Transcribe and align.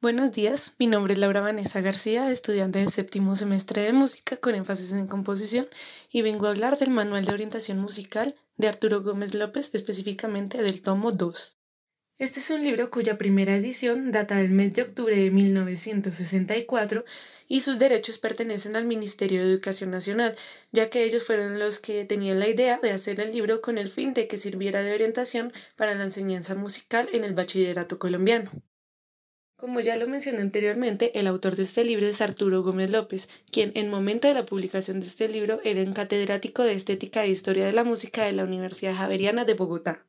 Buenos 0.00 0.30
días, 0.30 0.76
mi 0.78 0.86
nombre 0.86 1.14
es 1.14 1.18
Laura 1.18 1.40
Vanessa 1.40 1.80
García, 1.80 2.30
estudiante 2.30 2.78
del 2.78 2.88
séptimo 2.88 3.34
semestre 3.34 3.82
de 3.82 3.92
música 3.92 4.36
con 4.36 4.54
énfasis 4.54 4.92
en 4.92 5.08
composición 5.08 5.66
y 6.08 6.22
vengo 6.22 6.46
a 6.46 6.50
hablar 6.50 6.78
del 6.78 6.90
Manual 6.90 7.24
de 7.24 7.32
Orientación 7.32 7.80
Musical 7.80 8.36
de 8.56 8.68
Arturo 8.68 9.02
Gómez 9.02 9.34
López, 9.34 9.74
específicamente 9.74 10.62
del 10.62 10.82
tomo 10.82 11.10
2. 11.10 11.58
Este 12.18 12.38
es 12.38 12.48
un 12.50 12.62
libro 12.62 12.92
cuya 12.92 13.18
primera 13.18 13.56
edición 13.56 14.12
data 14.12 14.36
del 14.36 14.52
mes 14.52 14.72
de 14.74 14.82
octubre 14.82 15.16
de 15.16 15.32
1964 15.32 17.04
y 17.48 17.62
sus 17.62 17.80
derechos 17.80 18.18
pertenecen 18.18 18.76
al 18.76 18.84
Ministerio 18.84 19.40
de 19.40 19.50
Educación 19.50 19.90
Nacional, 19.90 20.36
ya 20.70 20.90
que 20.90 21.02
ellos 21.02 21.24
fueron 21.24 21.58
los 21.58 21.80
que 21.80 22.04
tenían 22.04 22.38
la 22.38 22.46
idea 22.46 22.78
de 22.80 22.92
hacer 22.92 23.18
el 23.18 23.32
libro 23.32 23.60
con 23.60 23.78
el 23.78 23.88
fin 23.88 24.14
de 24.14 24.28
que 24.28 24.36
sirviera 24.36 24.80
de 24.80 24.94
orientación 24.94 25.52
para 25.74 25.96
la 25.96 26.04
enseñanza 26.04 26.54
musical 26.54 27.08
en 27.12 27.24
el 27.24 27.34
bachillerato 27.34 27.98
colombiano. 27.98 28.52
Como 29.58 29.80
ya 29.80 29.96
lo 29.96 30.06
mencioné 30.06 30.40
anteriormente, 30.40 31.18
el 31.18 31.26
autor 31.26 31.56
de 31.56 31.64
este 31.64 31.82
libro 31.82 32.06
es 32.06 32.20
Arturo 32.20 32.62
Gómez 32.62 32.90
López, 32.90 33.28
quien 33.50 33.72
en 33.74 33.90
momento 33.90 34.28
de 34.28 34.34
la 34.34 34.46
publicación 34.46 35.00
de 35.00 35.06
este 35.08 35.26
libro 35.26 35.60
era 35.64 35.84
catedrático 35.92 36.62
de 36.62 36.74
Estética 36.74 37.24
e 37.24 37.30
Historia 37.30 37.66
de 37.66 37.72
la 37.72 37.82
Música 37.82 38.24
de 38.24 38.30
la 38.30 38.44
Universidad 38.44 38.94
Javeriana 38.94 39.44
de 39.44 39.54
Bogotá. 39.54 40.06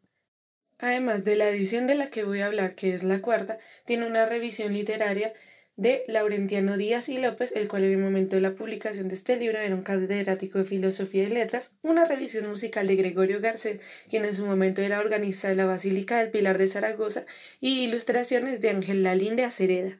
Además 0.77 1.25
de 1.25 1.35
la 1.35 1.49
edición 1.49 1.87
de 1.87 1.95
la 1.95 2.11
que 2.11 2.23
voy 2.23 2.41
a 2.41 2.45
hablar, 2.45 2.75
que 2.75 2.93
es 2.93 3.01
la 3.01 3.23
cuarta, 3.23 3.57
tiene 3.85 4.05
una 4.05 4.27
revisión 4.27 4.71
literaria 4.71 5.33
de 5.79 6.03
Laurentiano 6.07 6.75
Díaz 6.75 7.07
y 7.07 7.17
López, 7.17 7.53
el 7.55 7.69
cual 7.69 7.85
en 7.85 7.93
el 7.93 7.97
momento 7.99 8.35
de 8.35 8.41
la 8.41 8.53
publicación 8.53 9.07
de 9.07 9.15
este 9.15 9.37
libro 9.37 9.59
era 9.59 9.73
un 9.73 9.81
catedrático 9.81 10.59
de 10.59 10.65
Filosofía 10.65 11.23
y 11.23 11.29
Letras, 11.29 11.77
una 11.81 12.03
revisión 12.03 12.49
musical 12.49 12.85
de 12.85 12.97
Gregorio 12.97 13.39
Garcés, 13.39 13.79
quien 14.09 14.25
en 14.25 14.35
su 14.35 14.45
momento 14.45 14.81
era 14.81 14.99
organista 14.99 15.47
de 15.47 15.55
la 15.55 15.65
Basílica 15.65 16.17
del 16.17 16.31
Pilar 16.31 16.57
de 16.57 16.67
Zaragoza, 16.67 17.25
y 17.61 17.79
ilustraciones 17.79 18.59
de 18.59 18.71
Ángel 18.71 19.03
Lalín 19.03 19.37
de 19.37 19.45
Acereda. 19.45 19.99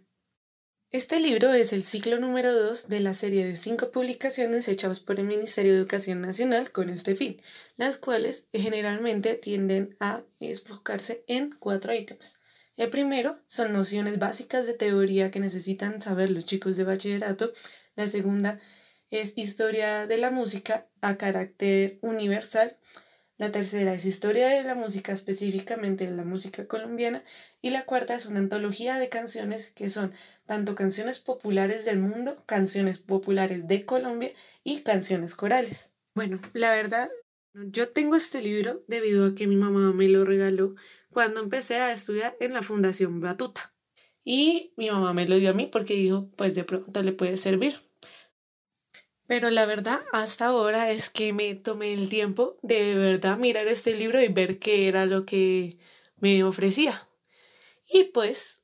Este 0.91 1.21
libro 1.21 1.53
es 1.53 1.71
el 1.71 1.83
ciclo 1.85 2.19
número 2.19 2.51
2 2.51 2.89
de 2.89 2.99
la 2.99 3.13
serie 3.13 3.45
de 3.45 3.55
cinco 3.55 3.89
publicaciones 3.91 4.67
hechas 4.67 4.99
por 4.99 5.17
el 5.17 5.27
Ministerio 5.27 5.71
de 5.71 5.77
Educación 5.77 6.19
Nacional 6.19 6.71
con 6.71 6.89
este 6.89 7.15
fin, 7.15 7.41
las 7.77 7.97
cuales 7.97 8.47
generalmente 8.51 9.35
tienden 9.35 9.95
a 10.01 10.23
enfocarse 10.41 11.23
en 11.27 11.51
cuatro 11.57 11.93
ítems. 11.93 12.38
El 12.79 12.89
primero 12.89 13.37
son 13.45 13.73
nociones 13.73 14.19
básicas 14.19 14.65
de 14.65 14.73
teoría 14.73 15.31
que 15.31 15.41
necesitan 15.41 16.01
saber 16.01 16.29
los 16.29 16.45
chicos 16.45 16.77
de 16.77 16.85
bachillerato. 16.85 17.51
La 17.97 18.07
segunda 18.07 18.61
es 19.09 19.37
historia 19.37 20.07
de 20.07 20.17
la 20.17 20.31
música 20.31 20.87
a 21.01 21.17
carácter 21.17 21.99
universal. 21.99 22.77
La 23.37 23.51
tercera 23.51 23.93
es 23.93 24.05
historia 24.05 24.47
de 24.47 24.63
la 24.63 24.75
música, 24.75 25.11
específicamente 25.11 26.05
de 26.05 26.15
la 26.15 26.23
música 26.23 26.67
colombiana. 26.67 27.21
Y 27.61 27.71
la 27.71 27.83
cuarta 27.83 28.15
es 28.15 28.27
una 28.27 28.39
antología 28.39 28.97
de 28.97 29.09
canciones 29.09 29.71
que 29.71 29.89
son 29.89 30.13
tanto 30.45 30.73
canciones 30.73 31.19
populares 31.19 31.83
del 31.83 31.99
mundo, 31.99 32.41
canciones 32.45 32.97
populares 32.97 33.67
de 33.67 33.83
Colombia 33.83 34.31
y 34.63 34.83
canciones 34.83 35.35
corales. 35.35 35.91
Bueno, 36.15 36.39
la 36.53 36.71
verdad, 36.71 37.09
yo 37.53 37.89
tengo 37.89 38.15
este 38.15 38.39
libro 38.41 38.85
debido 38.87 39.25
a 39.25 39.35
que 39.35 39.47
mi 39.47 39.57
mamá 39.57 39.91
me 39.91 40.07
lo 40.07 40.23
regaló 40.23 40.75
cuando 41.11 41.39
empecé 41.39 41.77
a 41.77 41.91
estudiar 41.91 42.35
en 42.39 42.53
la 42.53 42.61
Fundación 42.61 43.19
Batuta. 43.21 43.73
Y 44.23 44.73
mi 44.77 44.89
mamá 44.91 45.13
me 45.13 45.27
lo 45.27 45.37
dio 45.37 45.51
a 45.51 45.53
mí 45.53 45.67
porque 45.67 45.95
dijo, 45.95 46.29
pues 46.35 46.55
de 46.55 46.63
pronto 46.63 47.01
le 47.01 47.13
puede 47.13 47.37
servir. 47.37 47.81
Pero 49.29 49.51
la 49.51 49.67
verdad, 49.67 50.01
hasta 50.11 50.47
ahora 50.47 50.89
es 50.89 51.11
que 51.11 51.33
me 51.33 51.53
tomé 51.53 51.93
el 51.93 52.09
tiempo 52.09 52.57
de, 52.63 52.95
verdad 52.95 53.37
mirar 53.37 53.67
este 53.67 53.93
libro 53.93 54.19
y 54.19 54.27
ver 54.27 54.57
qué 54.57 54.87
era 54.87 55.05
lo 55.05 55.23
que 55.23 55.77
me 56.17 56.43
ofrecía. 56.43 57.07
Y 57.87 58.05
pues 58.05 58.63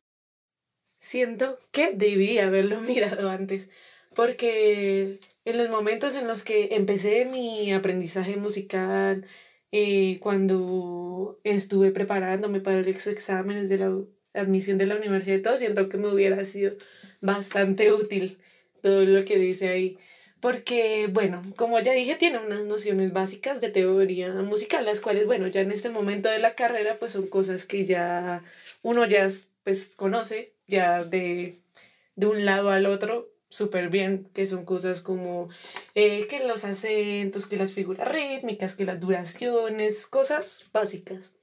siento 0.96 1.56
que 1.72 1.92
debí 1.94 2.40
haberlo 2.40 2.82
mirado 2.82 3.30
antes, 3.30 3.70
porque 4.16 5.20
en 5.46 5.58
los 5.60 5.70
momentos 5.70 6.16
en 6.16 6.26
los 6.26 6.44
que 6.44 6.70
empecé 6.72 7.26
mi 7.26 7.72
aprendizaje 7.72 8.36
musical, 8.36 9.28
eh, 9.72 10.20
cuando 10.22 11.40
estuve 11.44 11.92
preparándome 11.92 12.62
para 12.62 12.82
los 12.82 13.08
exámenes 13.08 13.70
de 13.70 13.78
la 13.80 13.94
admisión 14.34 14.78
de 14.78 14.86
la 14.86 14.96
universidad 14.96 15.38
y 15.38 15.42
todo, 15.42 15.58
siento 15.58 15.90
que 15.90 15.98
me 15.98 16.10
hubiera 16.10 16.44
sido 16.44 16.74
bastante 17.22 17.92
útil 17.92 18.38
todo 18.82 19.04
lo 19.06 19.26
que 19.26 19.38
dice 19.38 19.70
ahí. 19.70 19.98
Porque, 20.40 21.08
bueno, 21.12 21.42
como 21.56 21.80
ya 21.80 21.94
dije, 21.94 22.16
tiene 22.16 22.38
unas 22.38 22.66
nociones 22.66 23.14
básicas 23.14 23.62
de 23.62 23.70
teoría 23.70 24.32
musical, 24.34 24.86
las 24.86 25.02
cuales, 25.02 25.26
bueno, 25.26 25.48
ya 25.48 25.62
en 25.62 25.72
este 25.72 25.90
momento 25.90 26.30
de 26.30 26.40
la 26.40 26.54
carrera, 26.56 26.98
pues 27.00 27.14
son 27.14 27.28
cosas 27.28 27.66
que 27.66 27.86
ya 27.86 28.44
uno 28.84 29.06
ya 29.06 29.28
pues 29.64 29.96
conoce, 29.96 30.54
ya 30.68 31.04
de, 31.04 31.60
de 32.16 32.28
un 32.28 32.46
lado 32.46 32.70
al 32.70 32.86
otro, 32.86 33.30
súper 33.56 33.90
bien, 33.90 34.30
que 34.34 34.46
son 34.46 34.66
cosas 34.66 35.02
como 35.02 35.50
eh, 35.96 36.28
que 36.28 36.46
los 36.46 36.66
acentos, 36.66 37.48
que 37.48 37.58
las 37.58 37.72
figuras 37.72 38.08
rítmicas, 38.12 38.76
que 38.76 38.86
las 38.86 39.00
duraciones, 39.00 40.08
cosas 40.08 40.66
básicas. 40.74 41.38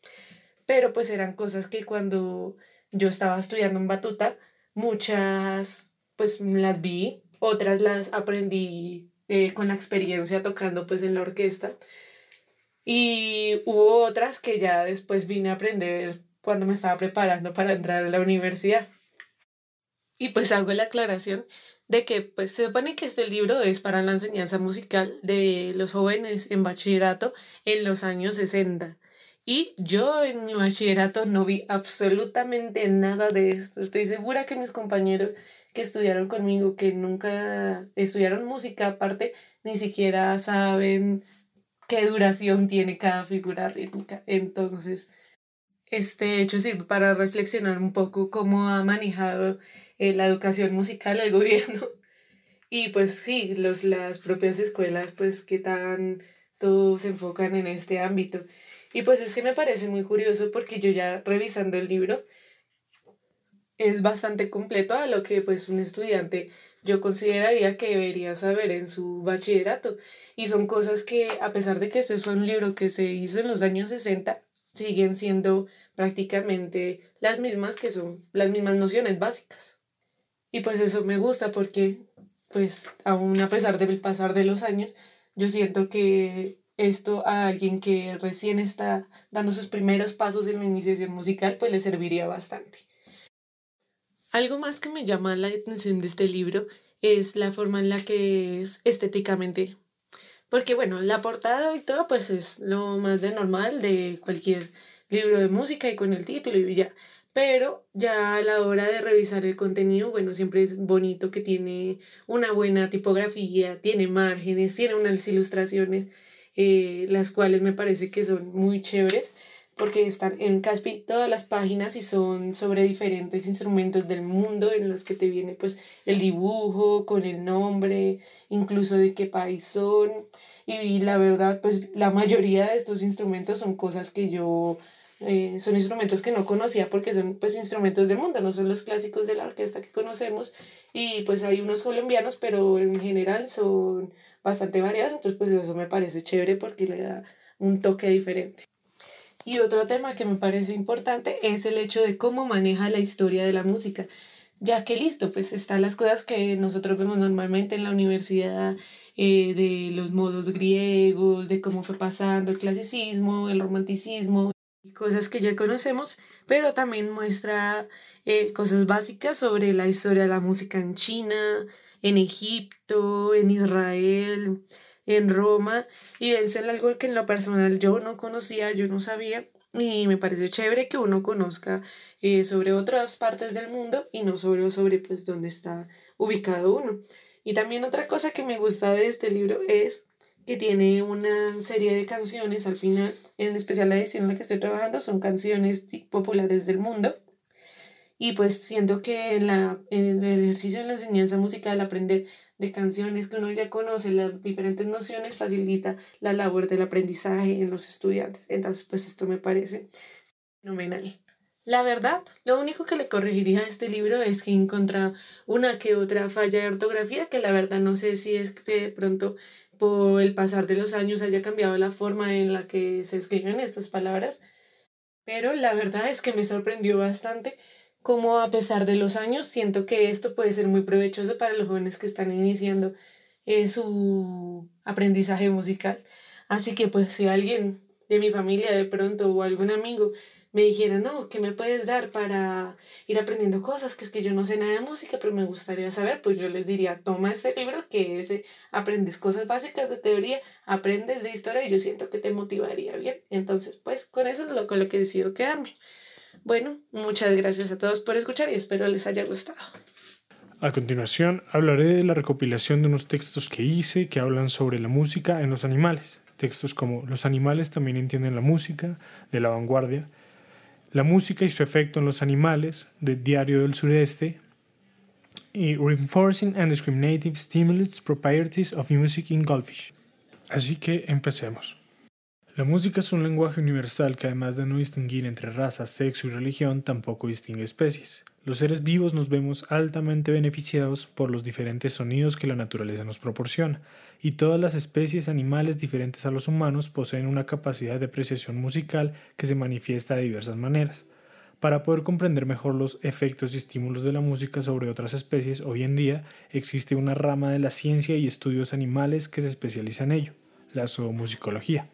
Pero 0.66 0.92
pues 0.92 1.10
eran 1.10 1.34
cosas 1.34 1.68
que 1.68 1.84
cuando 1.84 2.56
yo 2.92 3.08
estaba 3.08 3.38
estudiando 3.38 3.80
en 3.80 3.88
Batuta, 3.88 4.36
muchas 4.74 5.94
pues 6.16 6.40
las 6.40 6.82
vi, 6.82 7.22
otras 7.38 7.80
las 7.80 8.12
aprendí 8.12 9.10
eh, 9.28 9.54
con 9.54 9.68
la 9.68 9.74
experiencia 9.74 10.42
tocando 10.42 10.86
pues 10.86 11.02
en 11.02 11.14
la 11.14 11.22
orquesta. 11.22 11.72
Y 12.84 13.62
hubo 13.64 14.04
otras 14.04 14.38
que 14.40 14.58
ya 14.58 14.84
después 14.84 15.26
vine 15.26 15.48
a 15.50 15.54
aprender 15.54 16.20
cuando 16.42 16.66
me 16.66 16.74
estaba 16.74 16.98
preparando 16.98 17.54
para 17.54 17.72
entrar 17.72 18.04
a 18.04 18.10
la 18.10 18.20
universidad. 18.20 18.86
Y 20.18 20.28
pues 20.30 20.52
hago 20.52 20.72
la 20.72 20.84
aclaración 20.84 21.46
de 21.88 22.04
que 22.04 22.22
pues 22.22 22.52
se 22.52 22.66
supone 22.66 22.96
que 22.96 23.06
este 23.06 23.28
libro 23.28 23.60
es 23.60 23.80
para 23.80 24.02
la 24.02 24.12
enseñanza 24.12 24.58
musical 24.58 25.18
de 25.22 25.72
los 25.76 25.92
jóvenes 25.92 26.50
en 26.50 26.62
bachillerato 26.62 27.34
en 27.64 27.84
los 27.84 28.04
años 28.04 28.36
60. 28.36 28.98
Y 29.44 29.74
yo 29.76 30.24
en 30.24 30.44
mi 30.46 30.54
bachillerato 30.54 31.26
no 31.26 31.44
vi 31.44 31.64
absolutamente 31.68 32.88
nada 32.88 33.28
de 33.30 33.50
esto. 33.50 33.80
Estoy 33.80 34.04
segura 34.04 34.46
que 34.46 34.56
mis 34.56 34.72
compañeros 34.72 35.32
que 35.72 35.82
estudiaron 35.82 36.28
conmigo, 36.28 36.76
que 36.76 36.92
nunca 36.92 37.88
estudiaron 37.96 38.44
música 38.44 38.88
aparte, 38.88 39.32
ni 39.64 39.76
siquiera 39.76 40.36
saben 40.38 41.24
qué 41.88 42.06
duración 42.06 42.68
tiene 42.68 42.98
cada 42.98 43.24
figura 43.24 43.68
rítmica. 43.68 44.22
Entonces, 44.26 45.10
este 45.92 46.40
hecho 46.40 46.58
sirve 46.58 46.84
para 46.84 47.14
reflexionar 47.14 47.78
un 47.78 47.92
poco 47.92 48.30
cómo 48.30 48.70
ha 48.70 48.82
manejado 48.82 49.58
eh, 49.98 50.14
la 50.14 50.26
educación 50.26 50.74
musical 50.74 51.20
el 51.20 51.30
gobierno. 51.38 51.86
Y 52.70 52.88
pues 52.88 53.14
sí, 53.14 53.54
los, 53.54 53.84
las 53.84 54.18
propias 54.18 54.58
escuelas, 54.58 55.12
pues 55.12 55.44
qué 55.44 55.58
tan 55.58 56.22
todos 56.58 57.02
se 57.02 57.08
enfocan 57.08 57.54
en 57.54 57.66
este 57.66 58.00
ámbito. 58.00 58.44
Y 58.94 59.02
pues 59.02 59.20
es 59.20 59.34
que 59.34 59.42
me 59.42 59.52
parece 59.52 59.88
muy 59.88 60.02
curioso 60.02 60.50
porque 60.50 60.80
yo 60.80 60.90
ya 60.90 61.22
revisando 61.24 61.76
el 61.76 61.88
libro 61.88 62.24
es 63.76 64.00
bastante 64.00 64.48
completo 64.48 64.94
a 64.94 65.06
lo 65.06 65.22
que 65.22 65.42
pues 65.42 65.68
un 65.68 65.78
estudiante 65.78 66.50
yo 66.82 67.00
consideraría 67.00 67.76
que 67.76 67.90
debería 67.90 68.34
saber 68.36 68.70
en 68.70 68.88
su 68.88 69.22
bachillerato. 69.22 69.98
Y 70.36 70.48
son 70.48 70.66
cosas 70.66 71.02
que 71.02 71.28
a 71.40 71.52
pesar 71.52 71.80
de 71.80 71.90
que 71.90 71.98
este 71.98 72.14
es 72.14 72.26
un 72.26 72.46
libro 72.46 72.74
que 72.74 72.88
se 72.88 73.04
hizo 73.04 73.40
en 73.40 73.48
los 73.48 73.62
años 73.62 73.90
60, 73.90 74.42
siguen 74.74 75.16
siendo 75.16 75.66
prácticamente 75.94 77.00
las 77.20 77.38
mismas 77.38 77.76
que 77.76 77.90
son 77.90 78.24
las 78.32 78.50
mismas 78.50 78.76
nociones 78.76 79.18
básicas. 79.18 79.80
Y 80.50 80.60
pues 80.60 80.80
eso 80.80 81.04
me 81.04 81.16
gusta 81.16 81.50
porque, 81.50 82.02
pues, 82.48 82.90
aún 83.04 83.40
a 83.40 83.48
pesar 83.48 83.78
del 83.78 84.00
pasar 84.00 84.34
de 84.34 84.44
los 84.44 84.62
años, 84.62 84.94
yo 85.34 85.48
siento 85.48 85.88
que 85.88 86.60
esto 86.76 87.26
a 87.26 87.46
alguien 87.46 87.80
que 87.80 88.16
recién 88.18 88.58
está 88.58 89.08
dando 89.30 89.52
sus 89.52 89.66
primeros 89.66 90.12
pasos 90.12 90.46
en 90.46 90.58
la 90.58 90.64
iniciación 90.64 91.12
musical, 91.12 91.56
pues 91.58 91.72
le 91.72 91.80
serviría 91.80 92.26
bastante. 92.26 92.80
Algo 94.30 94.58
más 94.58 94.80
que 94.80 94.88
me 94.88 95.04
llama 95.04 95.36
la 95.36 95.48
atención 95.48 96.00
de 96.00 96.06
este 96.06 96.26
libro 96.26 96.66
es 97.02 97.36
la 97.36 97.52
forma 97.52 97.80
en 97.80 97.88
la 97.88 98.04
que 98.04 98.62
es 98.62 98.80
estéticamente. 98.84 99.76
Porque 100.48 100.74
bueno, 100.74 101.00
la 101.00 101.22
portada 101.22 101.74
y 101.74 101.80
todo 101.80 102.06
pues 102.08 102.30
es 102.30 102.58
lo 102.60 102.98
más 102.98 103.20
de 103.20 103.32
normal 103.32 103.80
de 103.80 104.20
cualquier 104.22 104.70
libro 105.12 105.38
de 105.38 105.48
música 105.48 105.88
y 105.88 105.96
con 105.96 106.12
el 106.12 106.24
título 106.24 106.58
y 106.58 106.74
ya 106.74 106.92
pero 107.32 107.86
ya 107.94 108.36
a 108.36 108.42
la 108.42 108.60
hora 108.62 108.86
de 108.86 109.00
revisar 109.00 109.44
el 109.46 109.56
contenido, 109.56 110.10
bueno, 110.10 110.34
siempre 110.34 110.62
es 110.62 110.76
bonito 110.76 111.30
que 111.30 111.40
tiene 111.40 111.98
una 112.26 112.52
buena 112.52 112.90
tipografía, 112.90 113.80
tiene 113.80 114.06
márgenes, 114.06 114.76
tiene 114.76 114.94
unas 114.94 115.26
ilustraciones, 115.28 116.08
eh, 116.56 117.06
las 117.08 117.30
cuales 117.30 117.62
me 117.62 117.72
parece 117.72 118.10
que 118.10 118.22
son 118.22 118.48
muy 118.54 118.82
chéveres 118.82 119.34
porque 119.76 120.06
están 120.06 120.38
en 120.38 120.60
casi 120.60 120.98
todas 120.98 121.30
las 121.30 121.44
páginas 121.44 121.96
y 121.96 122.02
son 122.02 122.54
sobre 122.54 122.82
diferentes 122.82 123.46
instrumentos 123.46 124.06
del 124.06 124.20
mundo 124.22 124.70
en 124.70 124.90
los 124.90 125.02
que 125.02 125.14
te 125.14 125.30
viene 125.30 125.54
pues 125.54 125.80
el 126.04 126.18
dibujo 126.18 127.06
con 127.06 127.24
el 127.24 127.42
nombre, 127.44 128.18
incluso 128.50 128.96
de 128.98 129.14
qué 129.14 129.26
país 129.26 129.64
son. 129.64 130.10
Y 130.66 131.00
la 131.00 131.16
verdad, 131.16 131.60
pues 131.62 131.88
la 131.94 132.10
mayoría 132.10 132.68
de 132.68 132.76
estos 132.76 133.02
instrumentos 133.02 133.58
son 133.60 133.74
cosas 133.74 134.10
que 134.10 134.28
yo 134.28 134.78
Eh, 135.24 135.58
son 135.60 135.76
instrumentos 135.76 136.22
que 136.22 136.32
no 136.32 136.44
conocía 136.44 136.88
porque 136.90 137.12
son 137.12 137.36
pues 137.36 137.54
instrumentos 137.54 138.08
del 138.08 138.18
mundo, 138.18 138.40
no 138.40 138.52
son 138.52 138.68
los 138.68 138.82
clásicos 138.82 139.26
de 139.26 139.34
la 139.34 139.44
orquesta 139.44 139.80
que 139.80 139.90
conocemos 139.90 140.54
y 140.92 141.22
pues 141.22 141.44
hay 141.44 141.60
unos 141.60 141.82
colombianos 141.82 142.36
pero 142.36 142.78
en 142.78 142.98
general 143.00 143.48
son 143.48 144.12
bastante 144.42 144.80
variados, 144.80 145.12
entonces 145.12 145.38
pues 145.38 145.50
eso 145.50 145.74
me 145.74 145.86
parece 145.86 146.22
chévere 146.24 146.56
porque 146.56 146.86
le 146.86 147.02
da 147.02 147.22
un 147.58 147.80
toque 147.80 148.08
diferente. 148.08 148.64
Y 149.44 149.58
otro 149.58 149.86
tema 149.86 150.14
que 150.14 150.24
me 150.24 150.36
parece 150.36 150.72
importante 150.72 151.38
es 151.42 151.66
el 151.66 151.78
hecho 151.78 152.02
de 152.02 152.16
cómo 152.16 152.46
maneja 152.46 152.90
la 152.90 152.98
historia 152.98 153.44
de 153.44 153.52
la 153.52 153.64
música, 153.64 154.06
ya 154.60 154.84
que 154.84 154.96
listo, 154.96 155.32
pues 155.32 155.52
están 155.52 155.82
las 155.82 155.96
cosas 155.96 156.22
que 156.22 156.56
nosotros 156.56 156.96
vemos 156.96 157.18
normalmente 157.18 157.74
en 157.74 157.84
la 157.84 157.90
universidad, 157.90 158.76
eh, 159.16 159.54
de 159.54 159.90
los 159.94 160.12
modos 160.12 160.50
griegos, 160.52 161.48
de 161.48 161.60
cómo 161.60 161.82
fue 161.82 161.98
pasando 161.98 162.50
el 162.52 162.58
clasicismo, 162.58 163.50
el 163.50 163.60
romanticismo, 163.60 164.52
cosas 164.94 165.28
que 165.28 165.40
ya 165.40 165.56
conocemos, 165.56 166.18
pero 166.46 166.74
también 166.74 167.10
muestra 167.10 167.88
eh, 168.24 168.52
cosas 168.52 168.86
básicas 168.86 169.36
sobre 169.36 169.72
la 169.72 169.86
historia 169.86 170.22
de 170.22 170.28
la 170.28 170.40
música 170.40 170.78
en 170.78 170.94
China, 170.94 171.66
en 172.02 172.18
Egipto, 172.18 173.34
en 173.34 173.50
Israel, 173.50 174.64
en 175.06 175.28
Roma 175.28 175.86
y 176.18 176.32
es 176.32 176.56
algo 176.56 176.96
que 176.98 177.06
en 177.06 177.14
lo 177.14 177.26
personal 177.26 177.78
yo 177.78 178.00
no 178.00 178.16
conocía, 178.16 178.72
yo 178.72 178.86
no 178.88 179.00
sabía 179.00 179.48
y 179.72 180.06
me 180.06 180.18
parece 180.18 180.50
chévere 180.50 180.88
que 180.88 180.98
uno 180.98 181.22
conozca 181.22 181.82
eh, 182.20 182.44
sobre 182.44 182.72
otras 182.72 183.16
partes 183.16 183.54
del 183.54 183.70
mundo 183.70 184.08
y 184.12 184.22
no 184.22 184.36
solo 184.36 184.70
sobre 184.70 184.98
pues 184.98 185.24
dónde 185.24 185.48
está 185.48 185.88
ubicado 186.18 186.74
uno. 186.76 187.00
Y 187.44 187.54
también 187.54 187.84
otra 187.84 188.06
cosa 188.06 188.30
que 188.30 188.44
me 188.44 188.58
gusta 188.58 188.92
de 188.92 189.06
este 189.06 189.30
libro 189.30 189.60
es 189.66 190.06
que 190.46 190.56
tiene 190.56 191.02
una 191.02 191.60
serie 191.60 191.94
de 191.94 192.06
canciones 192.06 192.66
al 192.66 192.76
final, 192.76 193.14
en 193.38 193.56
especial 193.56 193.88
la 193.88 193.98
edición 193.98 194.24
en 194.24 194.30
la 194.30 194.34
que 194.36 194.42
estoy 194.42 194.58
trabajando, 194.60 195.00
son 195.00 195.20
canciones 195.20 195.86
populares 196.10 196.66
del 196.66 196.78
mundo. 196.78 197.16
Y 198.18 198.32
pues 198.32 198.62
siento 198.62 199.02
que 199.02 199.36
en, 199.36 199.48
la, 199.48 199.80
en 199.90 200.22
el 200.22 200.44
ejercicio 200.44 200.80
de 200.80 200.86
la 200.86 200.92
enseñanza 200.92 201.36
musical, 201.36 201.80
aprender 201.80 202.26
de 202.58 202.70
canciones 202.70 203.28
que 203.28 203.36
uno 203.36 203.50
ya 203.50 203.68
conoce, 203.68 204.12
las 204.12 204.42
diferentes 204.42 204.86
nociones, 204.86 205.34
facilita 205.34 205.96
la 206.20 206.32
labor 206.32 206.68
del 206.68 206.82
aprendizaje 206.82 207.54
en 207.54 207.70
los 207.70 207.88
estudiantes. 207.88 208.46
Entonces, 208.48 208.84
pues 208.84 209.06
esto 209.08 209.26
me 209.26 209.38
parece 209.38 209.88
fenomenal. 210.60 211.18
La 211.64 211.84
verdad, 211.84 212.22
lo 212.44 212.60
único 212.60 212.84
que 212.84 212.96
le 212.96 213.08
corregiría 213.08 213.60
a 213.60 213.66
este 213.66 213.88
libro 213.88 214.20
es 214.20 214.42
que 214.42 214.50
he 214.50 214.54
encontrado 214.54 215.14
una 215.46 215.78
que 215.78 215.94
otra 215.94 216.28
falla 216.28 216.60
de 216.60 216.68
ortografía, 216.68 217.26
que 217.26 217.38
la 217.38 217.52
verdad 217.52 217.78
no 217.78 217.94
sé 217.94 218.16
si 218.16 218.34
es 218.34 218.50
que 218.50 218.80
de 218.80 218.88
pronto 218.88 219.36
por 219.82 220.22
el 220.22 220.32
pasar 220.32 220.68
de 220.68 220.76
los 220.76 220.94
años 220.94 221.22
haya 221.22 221.42
cambiado 221.42 221.76
la 221.76 221.90
forma 221.90 222.36
en 222.36 222.52
la 222.52 222.68
que 222.68 223.02
se 223.02 223.16
escriben 223.16 223.58
estas 223.58 223.88
palabras, 223.88 224.40
pero 225.24 225.54
la 225.54 225.74
verdad 225.74 226.08
es 226.08 226.22
que 226.22 226.32
me 226.32 226.44
sorprendió 226.44 226.98
bastante 226.98 227.58
como 228.00 228.38
a 228.38 228.48
pesar 228.52 228.86
de 228.86 228.94
los 228.94 229.16
años 229.16 229.44
siento 229.46 229.84
que 229.84 230.08
esto 230.08 230.36
puede 230.36 230.52
ser 230.52 230.68
muy 230.68 230.82
provechoso 230.82 231.36
para 231.36 231.54
los 231.54 231.66
jóvenes 231.66 231.98
que 231.98 232.06
están 232.06 232.30
iniciando 232.30 232.92
eh, 233.44 233.66
su 233.66 234.70
aprendizaje 234.84 235.50
musical. 235.50 235.98
Así 236.46 236.76
que 236.76 236.86
pues 236.86 237.12
si 237.14 237.26
alguien 237.26 237.80
de 238.08 238.20
mi 238.20 238.30
familia 238.30 238.70
de 238.70 238.84
pronto 238.84 239.34
o 239.34 239.42
algún 239.42 239.72
amigo 239.72 240.12
me 240.52 240.62
dijera, 240.62 240.98
no, 240.98 241.28
¿qué 241.28 241.40
me 241.40 241.52
puedes 241.52 241.86
dar 241.86 242.10
para 242.10 242.76
ir 243.06 243.18
aprendiendo 243.18 243.62
cosas? 243.62 243.96
Que 243.96 244.04
es 244.04 244.10
que 244.10 244.22
yo 244.22 244.32
no 244.32 244.44
sé 244.44 244.58
nada 244.58 244.72
de 244.72 244.80
música, 244.80 245.18
pero 245.20 245.32
me 245.32 245.44
gustaría 245.44 245.90
saber, 245.90 246.20
pues 246.20 246.38
yo 246.38 246.48
les 246.48 246.66
diría, 246.66 247.00
toma 247.02 247.32
este 247.32 247.54
libro 247.56 247.88
que 247.88 248.20
es, 248.20 248.32
aprendes 248.70 249.18
cosas 249.18 249.46
básicas 249.46 249.88
de 249.88 249.96
teoría, 249.96 250.40
aprendes 250.66 251.22
de 251.22 251.30
historia 251.30 251.64
y 251.66 251.70
yo 251.70 251.78
siento 251.78 252.10
que 252.10 252.18
te 252.18 252.32
motivaría 252.32 252.96
bien. 252.96 253.22
Entonces, 253.30 253.76
pues 253.82 254.04
con 254.04 254.26
eso 254.26 254.44
es 254.44 254.50
lo 254.50 254.66
con 254.66 254.78
lo 254.78 254.88
que 254.88 254.98
decido 254.98 255.32
quedarme. 255.32 255.76
Bueno, 256.44 256.78
muchas 256.90 257.34
gracias 257.36 257.72
a 257.72 257.78
todos 257.78 258.00
por 258.00 258.16
escuchar 258.16 258.50
y 258.50 258.54
espero 258.54 258.86
les 258.88 259.06
haya 259.06 259.24
gustado. 259.24 259.58
A 260.60 260.70
continuación, 260.70 261.42
hablaré 261.50 261.84
de 261.84 262.04
la 262.04 262.14
recopilación 262.14 262.82
de 262.82 262.88
unos 262.88 263.08
textos 263.08 263.48
que 263.48 263.62
hice 263.62 264.08
que 264.08 264.20
hablan 264.20 264.48
sobre 264.48 264.78
la 264.78 264.88
música 264.88 265.40
en 265.40 265.50
los 265.50 265.64
animales. 265.64 266.22
Textos 266.36 266.74
como 266.74 267.04
Los 267.06 267.26
animales 267.26 267.70
también 267.70 267.96
entienden 267.96 268.34
la 268.34 268.40
música, 268.40 268.98
de 269.30 269.40
la 269.40 269.48
vanguardia, 269.48 270.08
La 270.92 271.04
música 271.04 271.46
y 271.46 271.48
su 271.48 271.62
efecto 271.62 272.00
en 272.00 272.04
los 272.04 272.20
animales, 272.20 272.88
de 273.00 273.16
Diario 273.16 273.62
del 273.62 273.72
Sureste, 273.72 274.40
y 275.54 275.76
Reinforcing 275.76 276.54
and 276.56 276.70
Discriminative 276.70 277.34
Stimulus 277.34 277.98
Properties 277.98 278.74
of 278.74 278.90
Music 278.90 279.30
in 279.30 279.42
Goldfish. 279.42 279.94
Así 280.50 280.76
que 280.76 281.06
empecemos. 281.08 281.78
La 282.56 282.64
música 282.64 283.00
es 283.00 283.10
un 283.14 283.22
lenguaje 283.22 283.62
universal 283.62 284.16
que 284.16 284.26
además 284.26 284.56
de 284.56 284.66
no 284.66 284.76
distinguir 284.76 285.24
entre 285.24 285.50
raza, 285.50 285.86
sexo 285.86 286.26
y 286.26 286.30
religión, 286.30 286.82
tampoco 286.82 287.26
distingue 287.26 287.62
especies. 287.62 288.26
Los 288.44 288.58
seres 288.58 288.82
vivos 288.82 289.14
nos 289.14 289.28
vemos 289.28 289.70
altamente 289.70 290.32
beneficiados 290.32 291.06
por 291.06 291.30
los 291.30 291.44
diferentes 291.44 291.92
sonidos 291.92 292.34
que 292.34 292.48
la 292.48 292.56
naturaleza 292.56 293.04
nos 293.04 293.20
proporciona, 293.20 293.82
y 294.20 294.32
todas 294.32 294.58
las 294.58 294.74
especies 294.74 295.28
animales 295.28 295.78
diferentes 295.78 296.26
a 296.26 296.32
los 296.32 296.48
humanos 296.48 296.88
poseen 296.88 297.28
una 297.28 297.46
capacidad 297.46 298.00
de 298.00 298.06
apreciación 298.06 298.56
musical 298.56 299.14
que 299.36 299.46
se 299.46 299.54
manifiesta 299.54 300.16
de 300.16 300.22
diversas 300.22 300.56
maneras. 300.56 301.06
Para 301.60 301.84
poder 301.84 302.02
comprender 302.02 302.44
mejor 302.44 302.74
los 302.74 302.98
efectos 303.02 303.54
y 303.54 303.58
estímulos 303.58 304.02
de 304.02 304.12
la 304.12 304.20
música 304.20 304.60
sobre 304.60 304.90
otras 304.90 305.14
especies, 305.14 305.60
hoy 305.60 305.84
en 305.84 305.94
día 305.94 306.24
existe 306.50 306.96
una 306.96 307.14
rama 307.14 307.52
de 307.52 307.60
la 307.60 307.70
ciencia 307.70 308.16
y 308.16 308.26
estudios 308.26 308.72
animales 308.72 309.28
que 309.28 309.40
se 309.40 309.46
especializa 309.46 310.02
en 310.02 310.10
ello, 310.10 310.32
la 310.74 310.88
zoomusicología 310.88 311.88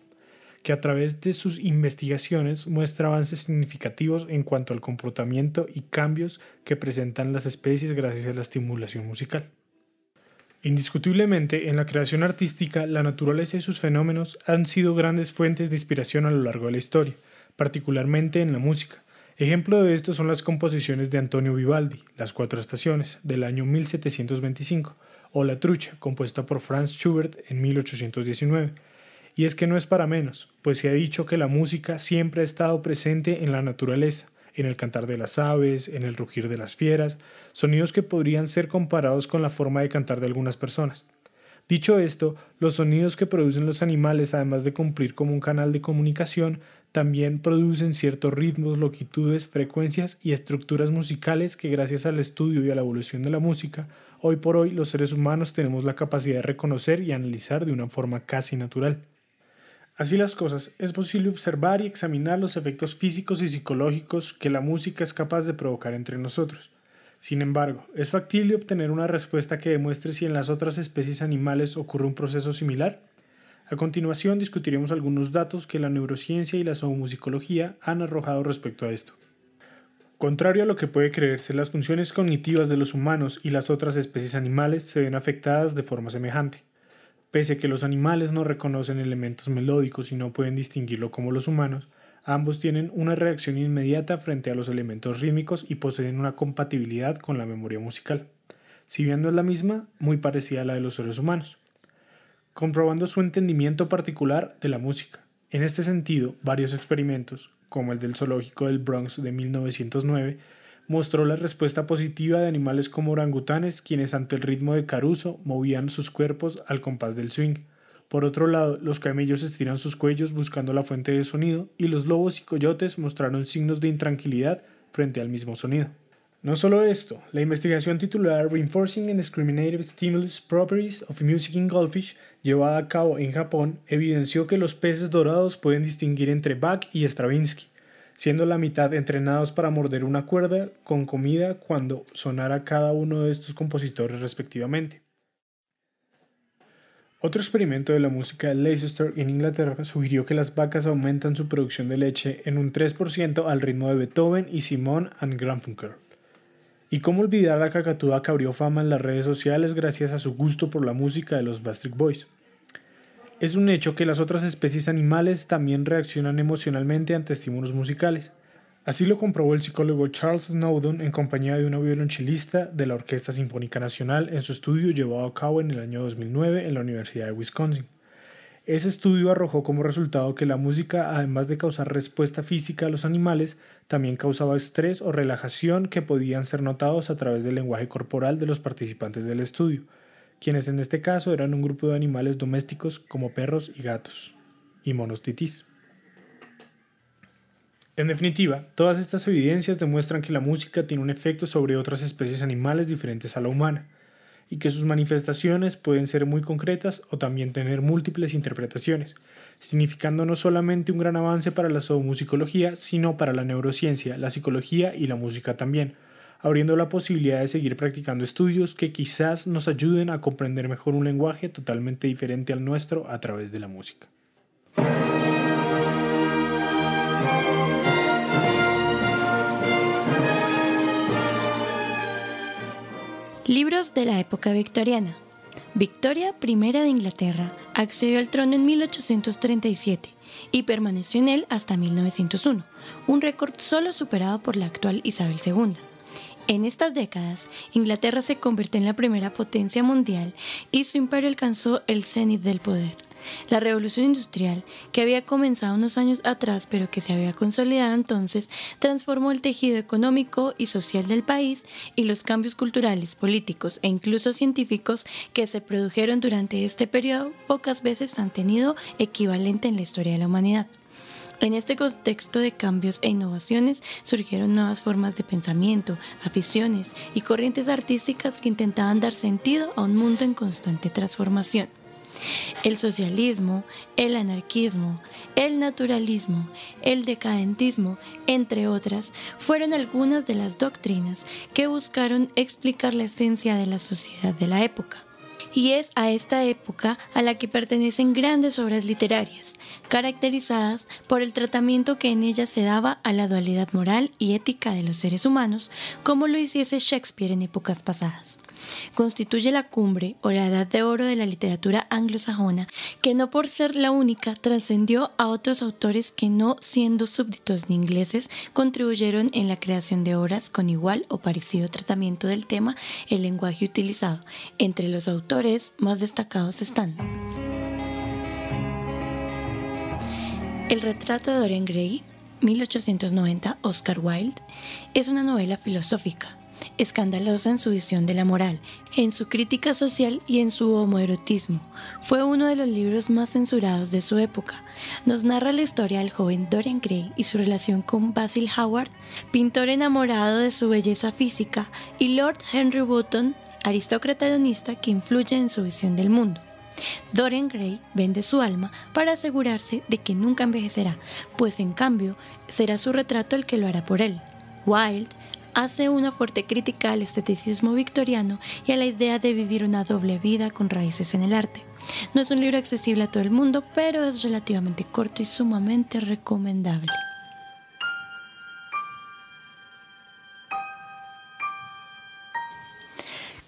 que 0.63 0.73
a 0.73 0.81
través 0.81 1.21
de 1.21 1.33
sus 1.33 1.59
investigaciones 1.59 2.67
muestra 2.67 3.09
avances 3.09 3.41
significativos 3.41 4.27
en 4.29 4.43
cuanto 4.43 4.75
al 4.75 4.81
comportamiento 4.81 5.67
y 5.73 5.83
cambios 5.83 6.41
que 6.65 6.77
presentan 6.77 7.33
las 7.33 7.47
especies 7.47 7.93
gracias 7.93 8.27
a 8.27 8.33
la 8.33 8.41
estimulación 8.41 9.07
musical. 9.07 9.49
Indiscutiblemente, 10.63 11.69
en 11.69 11.77
la 11.77 11.87
creación 11.87 12.25
artística, 12.25 12.85
la 12.87 13.05
naturaleza 13.05 13.57
y 13.57 13.61
sus 13.61 13.79
fenómenos 13.79 14.39
han 14.45 14.67
sido 14.67 14.95
grandes 14.95 15.33
fuentes 15.33 15.71
de 15.71 15.77
inspiración 15.77 16.27
a 16.27 16.31
lo 16.31 16.43
largo 16.43 16.67
de 16.67 16.73
la 16.73 16.79
historia, 16.79 17.15
particularmente 17.55 18.41
en 18.41 18.53
la 18.53 18.59
música. 18.59 19.05
Ejemplo 19.37 19.85
de 19.85 19.95
esto 19.95 20.15
son 20.15 20.27
las 20.27 20.43
composiciones 20.43 21.11
de 21.13 21.19
Antonio 21.19 21.55
Vivaldi, 21.55 22.03
Las 22.17 22.33
Cuatro 22.33 22.61
Estaciones, 22.61 23.21
del 23.23 23.45
año 23.45 23.65
1725, 23.65 24.97
o 25.31 25.45
La 25.45 25.61
Trucha, 25.61 25.93
compuesta 26.01 26.45
por 26.45 26.59
Franz 26.61 26.91
Schubert 26.93 27.39
en 27.49 27.63
1819, 27.63 28.73
y 29.39 29.45
es 29.45 29.55
que 29.55 29.69
no 29.69 29.77
es 29.77 29.87
para 29.87 30.09
menos, 30.09 30.53
pues 30.63 30.79
se 30.79 30.89
ha 30.89 30.93
dicho 30.93 31.25
que 31.25 31.39
la 31.39 31.47
música 31.47 31.99
siempre 31.99 32.41
ha 32.41 32.45
estado 32.45 32.83
presente 32.83 33.45
en 33.45 33.53
la 33.53 33.63
naturaleza, 33.63 34.31
en 34.53 34.67
el 34.67 34.75
cantar 34.75 35.07
de 35.07 35.17
las 35.17 35.39
aves, 35.39 35.87
en 35.87 36.03
el 36.03 36.17
rugir 36.17 36.49
de 36.49 36.59
las 36.59 36.75
fieras, 36.75 37.19
sonidos 37.53 37.93
que 37.93 38.03
podrían 38.03 38.49
ser 38.49 38.67
comparados 38.67 39.29
con 39.29 39.41
la 39.41 39.49
forma 39.49 39.81
de 39.81 39.91
cantar 39.91 40.19
de 40.19 40.27
algunas 40.27 40.57
personas. 40.57 41.09
Dicho 41.69 42.01
esto, 42.01 42.35
los 42.59 42.75
sonidos 42.75 43.15
que 43.15 43.27
producen 43.27 43.65
los 43.65 43.81
animales, 43.81 44.35
además 44.35 44.65
de 44.65 44.73
cumplir 44.73 45.15
como 45.15 45.33
un 45.33 45.39
canal 45.39 45.73
de 45.73 45.81
comunicación, 45.81 46.59
también 46.91 47.39
producen 47.39 47.95
ciertos 47.95 48.35
ritmos, 48.35 48.77
longitudes, 48.77 49.47
frecuencias 49.47 50.19
y 50.21 50.33
estructuras 50.33 50.91
musicales 50.91 51.57
que 51.57 51.69
gracias 51.69 52.07
al 52.07 52.19
estudio 52.19 52.65
y 52.65 52.73
a 52.73 52.75
la 52.75 52.81
evolución 52.81 53.23
de 53.23 53.31
la 53.31 53.39
música, 53.39 53.87
hoy 54.21 54.35
por 54.35 54.57
hoy 54.57 54.73
los 54.73 54.89
seres 54.89 55.13
humanos 55.13 55.53
tenemos 55.53 55.85
la 55.85 55.95
capacidad 55.95 56.39
de 56.39 56.43
reconocer 56.43 57.03
y 57.03 57.13
analizar 57.13 57.65
de 57.65 57.71
una 57.71 57.89
forma 57.89 58.27
casi 58.27 58.57
natural. 58.57 58.99
Así 59.99 60.17
las 60.17 60.37
cosas, 60.37 60.77
es 60.79 60.93
posible 60.93 61.29
observar 61.29 61.81
y 61.81 61.87
examinar 61.87 62.39
los 62.39 62.57
efectos 62.57 62.95
físicos 62.95 63.43
y 63.43 63.49
psicológicos 63.49 64.33
que 64.33 64.49
la 64.49 64.61
música 64.61 65.03
es 65.03 65.13
capaz 65.13 65.45
de 65.45 65.55
provocar 65.55 65.93
entre 65.93 66.19
nosotros. 66.19 66.71
Sin 67.19 67.43
embargo, 67.43 67.85
es 67.97 68.11
factible 68.11 68.55
obtener 68.55 68.93
una 68.93 69.09
respuesta 69.09 69.59
que 69.59 69.71
demuestre 69.71 70.13
si 70.13 70.25
en 70.25 70.35
las 70.35 70.51
otras 70.51 70.79
especies 70.79 71.21
animales 71.21 71.77
ocurre 71.77 72.07
un 72.07 72.15
proceso 72.15 72.53
similar. 72.53 73.03
A 73.67 73.75
continuación 73.75 74.39
discutiremos 74.39 74.93
algunos 74.93 75.33
datos 75.33 75.67
que 75.67 75.81
la 75.81 75.91
neurociencia 75.91 76.61
y 76.61 76.63
la 76.63 76.77
zoomusicología 76.77 77.77
han 77.81 78.01
arrojado 78.01 78.45
respecto 78.45 78.87
a 78.87 78.93
esto. 78.93 79.15
Contrario 80.17 80.63
a 80.63 80.67
lo 80.67 80.77
que 80.77 80.87
puede 80.87 81.11
creerse, 81.11 81.55
las 81.55 81.73
funciones 81.73 82.13
cognitivas 82.13 82.69
de 82.69 82.77
los 82.77 82.95
humanos 82.95 83.41
y 83.43 83.51
las 83.51 83.69
otras 83.69 83.97
especies 83.97 84.37
animales 84.37 84.85
se 84.85 85.01
ven 85.01 85.17
afectadas 85.17 85.75
de 85.75 85.83
forma 85.83 86.11
semejante. 86.11 86.68
Pese 87.31 87.55
a 87.55 87.59
que 87.59 87.69
los 87.69 87.85
animales 87.85 88.33
no 88.33 88.43
reconocen 88.43 88.99
elementos 88.99 89.49
melódicos 89.49 90.13
y 90.13 90.17
no 90.17 90.33
pueden 90.33 90.57
distinguirlo 90.57 91.11
como 91.11 91.31
los 91.31 91.47
humanos, 91.47 91.89
ambos 92.25 92.59
tienen 92.59 92.91
una 92.95 93.15
reacción 93.15 93.59
inmediata 93.59 94.17
frente 94.17 94.51
a 94.51 94.55
los 94.55 94.69
elementos 94.71 95.21
rítmicos 95.21 95.67
y 95.69 95.75
poseen 95.75 96.19
una 96.19 96.37
compatibilidad 96.37 97.19
con 97.19 97.37
la 97.37 97.45
memoria 97.45 97.81
musical. 97.81 98.29
Si 98.87 99.05
bien 99.05 99.21
no 99.21 99.29
es 99.29 99.35
la 99.35 99.43
misma, 99.43 99.87
muy 99.99 100.17
parecida 100.17 100.63
a 100.63 100.65
la 100.65 100.75
de 100.75 100.81
los 100.81 100.95
seres 100.95 101.19
humanos, 101.19 101.59
comprobando 102.55 103.07
su 103.07 103.21
entendimiento 103.21 103.91
particular 103.91 104.57
de 104.63 104.71
la 104.71 104.79
música. 104.79 105.21
En 105.51 105.63
este 105.63 105.83
sentido, 105.83 106.35
varios 106.43 106.73
experimentos, 106.73 107.51
como 107.69 107.93
el 107.93 107.99
del 107.99 108.15
zoológico 108.15 108.67
del 108.67 108.79
Bronx 108.79 109.23
de 109.23 109.33
1909, 109.33 110.39
mostró 110.89 111.27
la 111.27 111.37
respuesta 111.37 111.87
positiva 111.87 112.41
de 112.41 112.49
animales 112.49 112.89
como 112.89 113.13
orangutanes, 113.13 113.83
quienes 113.83 114.15
ante 114.15 114.37
el 114.37 114.43
ritmo 114.43 114.75
de 114.75 114.87
Caruso 114.87 115.39
movían 115.45 115.91
sus 115.91 116.11
cuerpos 116.11 116.65
al 116.67 116.81
compás 116.81 117.15
del 117.15 117.31
swing, 117.31 117.57
Por 118.09 118.25
otro 118.25 118.47
lado, 118.47 118.79
los 118.81 119.01
camellos 119.01 119.43
estiran 119.43 119.77
sus 119.77 119.95
cuellos 119.95 120.33
buscando 120.33 120.73
la 120.73 120.83
fuente 120.83 121.13
de 121.13 121.25
sonido 121.25 121.69
y 121.77 121.89
los 121.89 122.07
lobos 122.07 122.41
y 122.41 122.45
coyotes 122.45 122.99
mostraron 122.99 123.45
signos 123.45 123.81
de 123.81 123.89
intranquilidad 123.89 124.63
frente 124.93 125.21
al 125.21 125.29
mismo 125.29 125.55
sonido. 125.55 125.91
No 126.41 126.57
solo 126.57 126.85
esto, 126.85 127.21
la 127.33 127.43
investigación 127.43 127.99
titulada 127.99 128.45
Reinforcing 128.45 129.11
and 129.11 129.19
Discriminative 129.19 129.83
Stimulus 129.83 130.41
Properties 130.41 131.05
of 131.09 131.21
Music 131.21 131.57
in 131.57 131.69
Goldfish, 131.69 132.17
llevada 132.43 132.79
a 132.79 132.89
cabo 132.89 133.19
en 133.19 133.33
Japón, 133.33 133.81
evidenció 133.89 134.47
que 134.47 134.57
los 134.57 134.75
peces 134.75 135.11
dorados 135.11 135.59
pueden 135.59 135.83
distinguir 135.83 136.31
entre 136.31 136.55
Bach 136.55 136.89
y 136.93 137.05
Stravinsky, 137.05 137.67
siendo 138.19 138.47
la 138.47 138.59
mitad 138.59 138.93
entrenados 138.95 139.53
para 139.53 139.71
morder 139.71 140.03
una 140.03 140.27
cuerda 140.27 140.71
con 140.83 141.07
comida 141.07 141.55
cuando 141.55 142.05
sonara 142.13 142.65
cada 142.65 142.91
uno 142.91 143.23
de 143.23 143.31
estos 143.31 143.55
compositores 143.55 144.21
respectivamente. 144.21 145.03
Otro 147.21 147.41
experimento 147.41 147.93
de 147.93 148.01
la 148.01 148.09
música 148.09 148.49
de 148.49 148.57
Leicester 148.57 149.13
en 149.15 149.31
Inglaterra 149.31 149.85
sugirió 149.85 150.27
que 150.27 150.35
las 150.35 150.57
vacas 150.57 150.87
aumentan 150.87 151.37
su 151.37 151.47
producción 151.47 151.89
de 151.89 151.97
leche 151.97 152.43
en 152.45 152.59
un 152.59 152.73
3% 152.73 153.47
al 153.47 153.61
ritmo 153.61 153.89
de 153.89 153.95
Beethoven 153.95 154.49
y 154.51 154.63
Simon 154.63 155.11
and 155.21 155.37
Garfunkel. 155.37 155.93
Y 156.91 156.99
cómo 156.99 157.23
olvidar 157.23 157.61
la 157.61 157.71
cacatúa 157.71 158.21
que 158.21 158.33
abrió 158.33 158.53
fama 158.53 158.81
en 158.81 158.89
las 158.89 159.01
redes 159.01 159.27
sociales 159.27 159.75
gracias 159.75 160.13
a 160.13 160.19
su 160.19 160.35
gusto 160.35 160.71
por 160.71 160.85
la 160.85 160.93
música 160.93 161.37
de 161.37 161.45
los 161.45 161.63
Bastric 161.63 161.97
Boys. 161.97 162.27
Es 163.41 163.55
un 163.55 163.69
hecho 163.69 163.95
que 163.95 164.05
las 164.05 164.19
otras 164.19 164.43
especies 164.43 164.89
animales 164.89 165.47
también 165.47 165.85
reaccionan 165.85 166.41
emocionalmente 166.41 167.15
ante 167.15 167.35
estímulos 167.35 167.73
musicales. 167.73 168.35
Así 168.85 169.07
lo 169.07 169.17
comprobó 169.17 169.55
el 169.55 169.63
psicólogo 169.63 170.09
Charles 170.09 170.47
Snowdon 170.47 171.01
en 171.01 171.13
compañía 171.13 171.57
de 171.57 171.65
una 171.65 171.79
violonchelista 171.79 172.67
de 172.67 172.87
la 172.87 172.97
Orquesta 172.97 173.33
Sinfónica 173.33 173.79
Nacional 173.79 174.29
en 174.33 174.43
su 174.43 174.51
estudio 174.51 174.91
llevado 174.91 175.25
a 175.25 175.35
cabo 175.35 175.61
en 175.61 175.71
el 175.71 175.79
año 175.79 176.03
2009 176.03 176.67
en 176.67 176.75
la 176.75 176.81
Universidad 176.81 177.27
de 177.27 177.33
Wisconsin. 177.33 177.87
Ese 178.67 178.89
estudio 178.89 179.31
arrojó 179.31 179.63
como 179.63 179.85
resultado 179.85 180.35
que 180.35 180.45
la 180.45 180.57
música, 180.57 181.17
además 181.17 181.47
de 181.47 181.59
causar 181.59 181.95
respuesta 181.95 182.43
física 182.43 182.87
a 182.87 182.91
los 182.91 183.05
animales, 183.05 183.61
también 183.87 184.17
causaba 184.17 184.57
estrés 184.57 185.01
o 185.01 185.13
relajación 185.13 185.87
que 185.87 186.03
podían 186.03 186.45
ser 186.45 186.61
notados 186.61 187.09
a 187.09 187.17
través 187.17 187.45
del 187.45 187.55
lenguaje 187.55 187.87
corporal 187.87 188.37
de 188.37 188.47
los 188.47 188.59
participantes 188.59 189.27
del 189.27 189.39
estudio, 189.39 189.85
quienes 190.41 190.69
en 190.69 190.79
este 190.79 191.01
caso 191.01 191.33
eran 191.33 191.55
un 191.55 191.63
grupo 191.63 191.89
de 191.89 191.97
animales 191.97 192.39
domésticos 192.39 192.99
como 192.99 193.33
perros 193.33 193.73
y 193.77 193.83
gatos, 193.83 194.35
y 194.85 194.95
monos 194.95 195.23
titís. 195.23 195.65
En 197.97 198.07
definitiva, 198.07 198.69
todas 198.77 198.99
estas 198.99 199.27
evidencias 199.27 199.79
demuestran 199.81 200.23
que 200.23 200.33
la 200.33 200.39
música 200.39 200.87
tiene 200.87 201.03
un 201.03 201.11
efecto 201.11 201.47
sobre 201.47 201.77
otras 201.77 202.03
especies 202.03 202.43
animales 202.43 202.87
diferentes 202.87 203.37
a 203.37 203.41
la 203.41 203.49
humana, 203.49 203.89
y 204.51 204.59
que 204.59 204.71
sus 204.71 204.85
manifestaciones 204.85 205.77
pueden 205.77 206.07
ser 206.07 206.25
muy 206.25 206.41
concretas 206.41 207.03
o 207.11 207.19
también 207.19 207.53
tener 207.53 207.83
múltiples 207.83 208.35
interpretaciones, 208.35 209.17
significando 209.59 210.25
no 210.25 210.37
solamente 210.37 210.93
un 210.93 210.99
gran 210.99 211.17
avance 211.17 211.53
para 211.53 211.69
la 211.69 211.81
zoomusicología, 211.81 212.77
sino 212.77 213.17
para 213.17 213.33
la 213.33 213.45
neurociencia, 213.45 214.17
la 214.17 214.31
psicología 214.31 214.95
y 214.95 215.07
la 215.07 215.17
música 215.17 215.57
también, 215.57 215.97
abriendo 216.41 216.77
la 216.77 216.89
posibilidad 216.89 217.41
de 217.41 217.49
seguir 217.49 217.77
practicando 217.77 218.25
estudios 218.25 218.75
que 218.75 218.93
quizás 218.93 219.47
nos 219.47 219.69
ayuden 219.69 220.11
a 220.11 220.21
comprender 220.21 220.69
mejor 220.69 220.95
un 220.95 221.05
lenguaje 221.05 221.49
totalmente 221.49 222.07
diferente 222.07 222.53
al 222.53 222.65
nuestro 222.65 223.11
a 223.11 223.21
través 223.21 223.53
de 223.53 223.61
la 223.61 223.69
música. 223.69 224.09
Libros 233.47 233.95
de 233.95 234.05
la 234.05 234.21
época 234.21 234.53
victoriana. 234.53 235.17
Victoria 235.73 236.35
I 236.43 236.73
de 236.73 236.89
Inglaterra 236.89 237.51
accedió 237.73 238.19
al 238.19 238.29
trono 238.29 238.55
en 238.55 238.67
1837 238.67 240.11
y 240.53 240.65
permaneció 240.65 241.21
en 241.21 241.29
él 241.29 241.47
hasta 241.49 241.79
1901, 241.79 242.65
un 243.07 243.21
récord 243.23 243.55
solo 243.57 243.95
superado 243.95 244.43
por 244.43 244.57
la 244.57 244.67
actual 244.67 245.01
Isabel 245.03 245.39
II. 245.45 245.88
En 246.49 246.65
estas 246.65 246.95
décadas, 246.95 247.51
Inglaterra 247.75 248.23
se 248.23 248.37
convirtió 248.37 248.79
en 248.81 248.87
la 248.87 248.97
primera 248.97 249.35
potencia 249.35 249.83
mundial 249.83 250.33
y 250.73 250.85
su 250.85 250.97
imperio 250.97 251.29
alcanzó 251.29 251.83
el 251.87 252.05
cenit 252.05 252.41
del 252.41 252.61
poder. 252.61 252.95
La 253.51 253.61
revolución 253.61 254.07
industrial, 254.07 254.65
que 254.91 255.03
había 255.03 255.21
comenzado 255.21 255.75
unos 255.75 255.99
años 255.99 256.23
atrás 256.25 256.67
pero 256.67 256.91
que 256.91 257.03
se 257.03 257.13
había 257.13 257.35
consolidado 257.35 257.95
entonces, 257.95 258.49
transformó 258.79 259.31
el 259.31 259.43
tejido 259.43 259.77
económico 259.77 260.55
y 260.57 260.67
social 260.67 261.07
del 261.07 261.23
país 261.23 261.67
y 261.97 262.05
los 262.05 262.23
cambios 262.23 262.55
culturales, 262.55 263.15
políticos 263.15 263.79
e 263.83 263.89
incluso 263.89 264.33
científicos 264.33 265.05
que 265.35 265.47
se 265.47 265.61
produjeron 265.61 266.21
durante 266.21 266.65
este 266.65 266.87
periodo 266.87 267.31
pocas 267.47 267.83
veces 267.83 268.19
han 268.19 268.31
tenido 268.31 268.75
equivalente 268.99 269.69
en 269.69 269.77
la 269.77 269.83
historia 269.83 270.13
de 270.15 270.19
la 270.21 270.29
humanidad. 270.29 270.67
En 271.41 271.55
este 271.55 271.77
contexto 271.77 272.41
de 272.41 272.51
cambios 272.51 272.99
e 273.01 273.09
innovaciones 273.09 273.83
surgieron 274.03 274.57
nuevas 274.57 274.83
formas 274.83 275.15
de 275.15 275.23
pensamiento, 275.23 275.97
aficiones 276.25 276.93
y 277.15 277.21
corrientes 277.21 277.69
artísticas 277.69 278.41
que 278.41 278.49
intentaban 278.49 278.99
dar 278.99 279.15
sentido 279.15 279.73
a 279.77 279.83
un 279.83 279.97
mundo 279.97 280.25
en 280.25 280.35
constante 280.35 280.91
transformación. 280.91 281.69
El 282.65 282.77
socialismo, 282.77 283.63
el 283.97 284.17
anarquismo, 284.17 285.01
el 285.37 285.61
naturalismo, 285.61 286.49
el 286.83 287.05
decadentismo, 287.05 287.99
entre 288.27 288.67
otras, 288.67 289.13
fueron 289.39 289.73
algunas 289.73 290.27
de 290.27 290.35
las 290.35 290.59
doctrinas 290.59 291.25
que 291.55 291.69
buscaron 291.69 292.33
explicar 292.35 292.95
la 292.95 293.05
esencia 293.05 293.55
de 293.55 293.67
la 293.67 293.79
sociedad 293.79 294.35
de 294.35 294.49
la 294.49 294.65
época. 294.65 295.05
Y 295.55 295.73
es 295.73 295.91
a 295.95 296.11
esta 296.11 296.45
época 296.45 296.99
a 297.15 297.23
la 297.23 297.35
que 297.35 297.49
pertenecen 297.49 298.13
grandes 298.13 298.59
obras 298.59 298.85
literarias, 298.85 299.55
caracterizadas 299.89 300.87
por 301.07 301.23
el 301.23 301.33
tratamiento 301.33 301.99
que 301.99 302.11
en 302.11 302.23
ellas 302.23 302.49
se 302.49 302.63
daba 302.63 303.01
a 303.03 303.13
la 303.13 303.29
dualidad 303.29 303.69
moral 303.73 304.11
y 304.19 304.35
ética 304.35 304.73
de 304.73 304.83
los 304.83 304.99
seres 304.99 305.27
humanos, 305.27 305.71
como 306.03 306.27
lo 306.27 306.39
hiciese 306.39 306.79
Shakespeare 306.79 307.33
en 307.33 307.43
épocas 307.43 307.83
pasadas 307.83 308.39
constituye 308.95 309.51
la 309.51 309.69
cumbre 309.69 310.17
o 310.21 310.31
la 310.31 310.47
edad 310.47 310.67
de 310.67 310.83
oro 310.83 311.05
de 311.05 311.17
la 311.17 311.27
literatura 311.27 311.87
anglosajona, 311.91 312.69
que 313.01 313.15
no 313.15 313.31
por 313.31 313.49
ser 313.49 313.77
la 313.77 313.91
única 313.91 314.35
trascendió 314.35 315.13
a 315.17 315.29
otros 315.29 315.63
autores 315.63 316.13
que 316.13 316.29
no 316.29 316.57
siendo 316.61 317.07
súbditos 317.07 317.69
ni 317.69 317.77
ingleses 317.77 318.31
contribuyeron 318.53 319.31
en 319.33 319.49
la 319.49 319.59
creación 319.59 320.05
de 320.05 320.17
obras 320.17 320.51
con 320.51 320.69
igual 320.69 321.07
o 321.09 321.19
parecido 321.19 321.69
tratamiento 321.69 322.27
del 322.27 322.47
tema, 322.47 322.77
el 323.09 323.23
lenguaje 323.23 323.65
utilizado. 323.65 324.25
Entre 324.59 324.89
los 324.89 325.09
autores 325.09 325.75
más 325.79 326.01
destacados 326.01 326.63
están 326.63 326.97
El 330.69 330.83
retrato 330.83 331.31
de 331.31 331.39
Dorian 331.39 331.65
Gray, 331.65 332.03
1890, 332.43 333.57
Oscar 333.63 334.01
Wilde, 334.01 334.43
es 334.93 335.09
una 335.09 335.23
novela 335.23 335.57
filosófica 335.57 336.37
escandalosa 336.77 337.49
en 337.49 337.59
su 337.59 337.71
visión 337.71 338.05
de 338.05 338.13
la 338.13 338.27
moral, 338.27 338.61
en 338.95 339.11
su 339.11 339.29
crítica 339.29 339.73
social 339.73 340.21
y 340.27 340.41
en 340.41 340.51
su 340.51 340.75
homoerotismo. 340.75 341.61
Fue 342.03 342.23
uno 342.23 342.47
de 342.47 342.57
los 342.57 342.69
libros 342.69 343.09
más 343.09 343.31
censurados 343.31 343.91
de 343.91 344.03
su 344.03 344.19
época. 344.19 344.63
Nos 345.07 345.25
narra 345.25 345.53
la 345.53 345.63
historia 345.63 346.01
del 346.01 346.11
joven 346.11 346.49
Dorian 346.51 346.81
Gray 346.83 347.13
y 347.17 347.25
su 347.25 347.39
relación 347.39 347.81
con 347.81 348.13
Basil 348.13 348.51
Howard, 348.57 348.91
pintor 349.33 349.71
enamorado 349.71 350.39
de 350.39 350.51
su 350.51 350.69
belleza 350.69 351.13
física, 351.13 351.71
y 351.99 352.09
Lord 352.09 352.39
Henry 352.53 352.83
Wotton, 352.83 353.35
aristócrata 353.65 354.27
hedonista 354.27 354.75
que 354.75 354.91
influye 354.91 355.35
en 355.35 355.49
su 355.49 355.63
visión 355.63 355.97
del 355.97 356.11
mundo. 356.11 356.43
Dorian 357.13 357.49
Gray 357.49 357.81
vende 357.95 358.23
su 358.23 358.41
alma 358.41 358.71
para 358.93 359.13
asegurarse 359.13 359.83
de 359.89 359.99
que 359.99 360.15
nunca 360.15 360.45
envejecerá, 360.45 360.99
pues 361.37 361.61
en 361.61 361.73
cambio 361.73 362.17
será 362.49 362.79
su 362.79 362.93
retrato 362.93 363.37
el 363.37 363.47
que 363.47 363.57
lo 363.57 363.67
hará 363.67 363.85
por 363.85 364.03
él. 364.03 364.21
Wilde 364.67 365.09
hace 365.55 365.89
una 365.89 366.13
fuerte 366.13 366.45
crítica 366.45 366.93
al 366.93 367.03
esteticismo 367.03 367.73
victoriano 367.73 368.39
y 368.67 368.73
a 368.73 368.77
la 368.77 368.85
idea 368.85 369.19
de 369.19 369.33
vivir 369.33 369.65
una 369.65 369.85
doble 369.85 370.19
vida 370.19 370.51
con 370.51 370.71
raíces 370.71 371.15
en 371.15 371.23
el 371.23 371.33
arte. 371.33 371.65
No 372.15 372.21
es 372.21 372.31
un 372.31 372.41
libro 372.41 372.59
accesible 372.59 373.05
a 373.05 373.11
todo 373.11 373.23
el 373.23 373.31
mundo, 373.31 373.65
pero 373.75 374.05
es 374.05 374.23
relativamente 374.23 374.85
corto 374.85 375.23
y 375.23 375.25
sumamente 375.25 376.01
recomendable. 376.01 376.93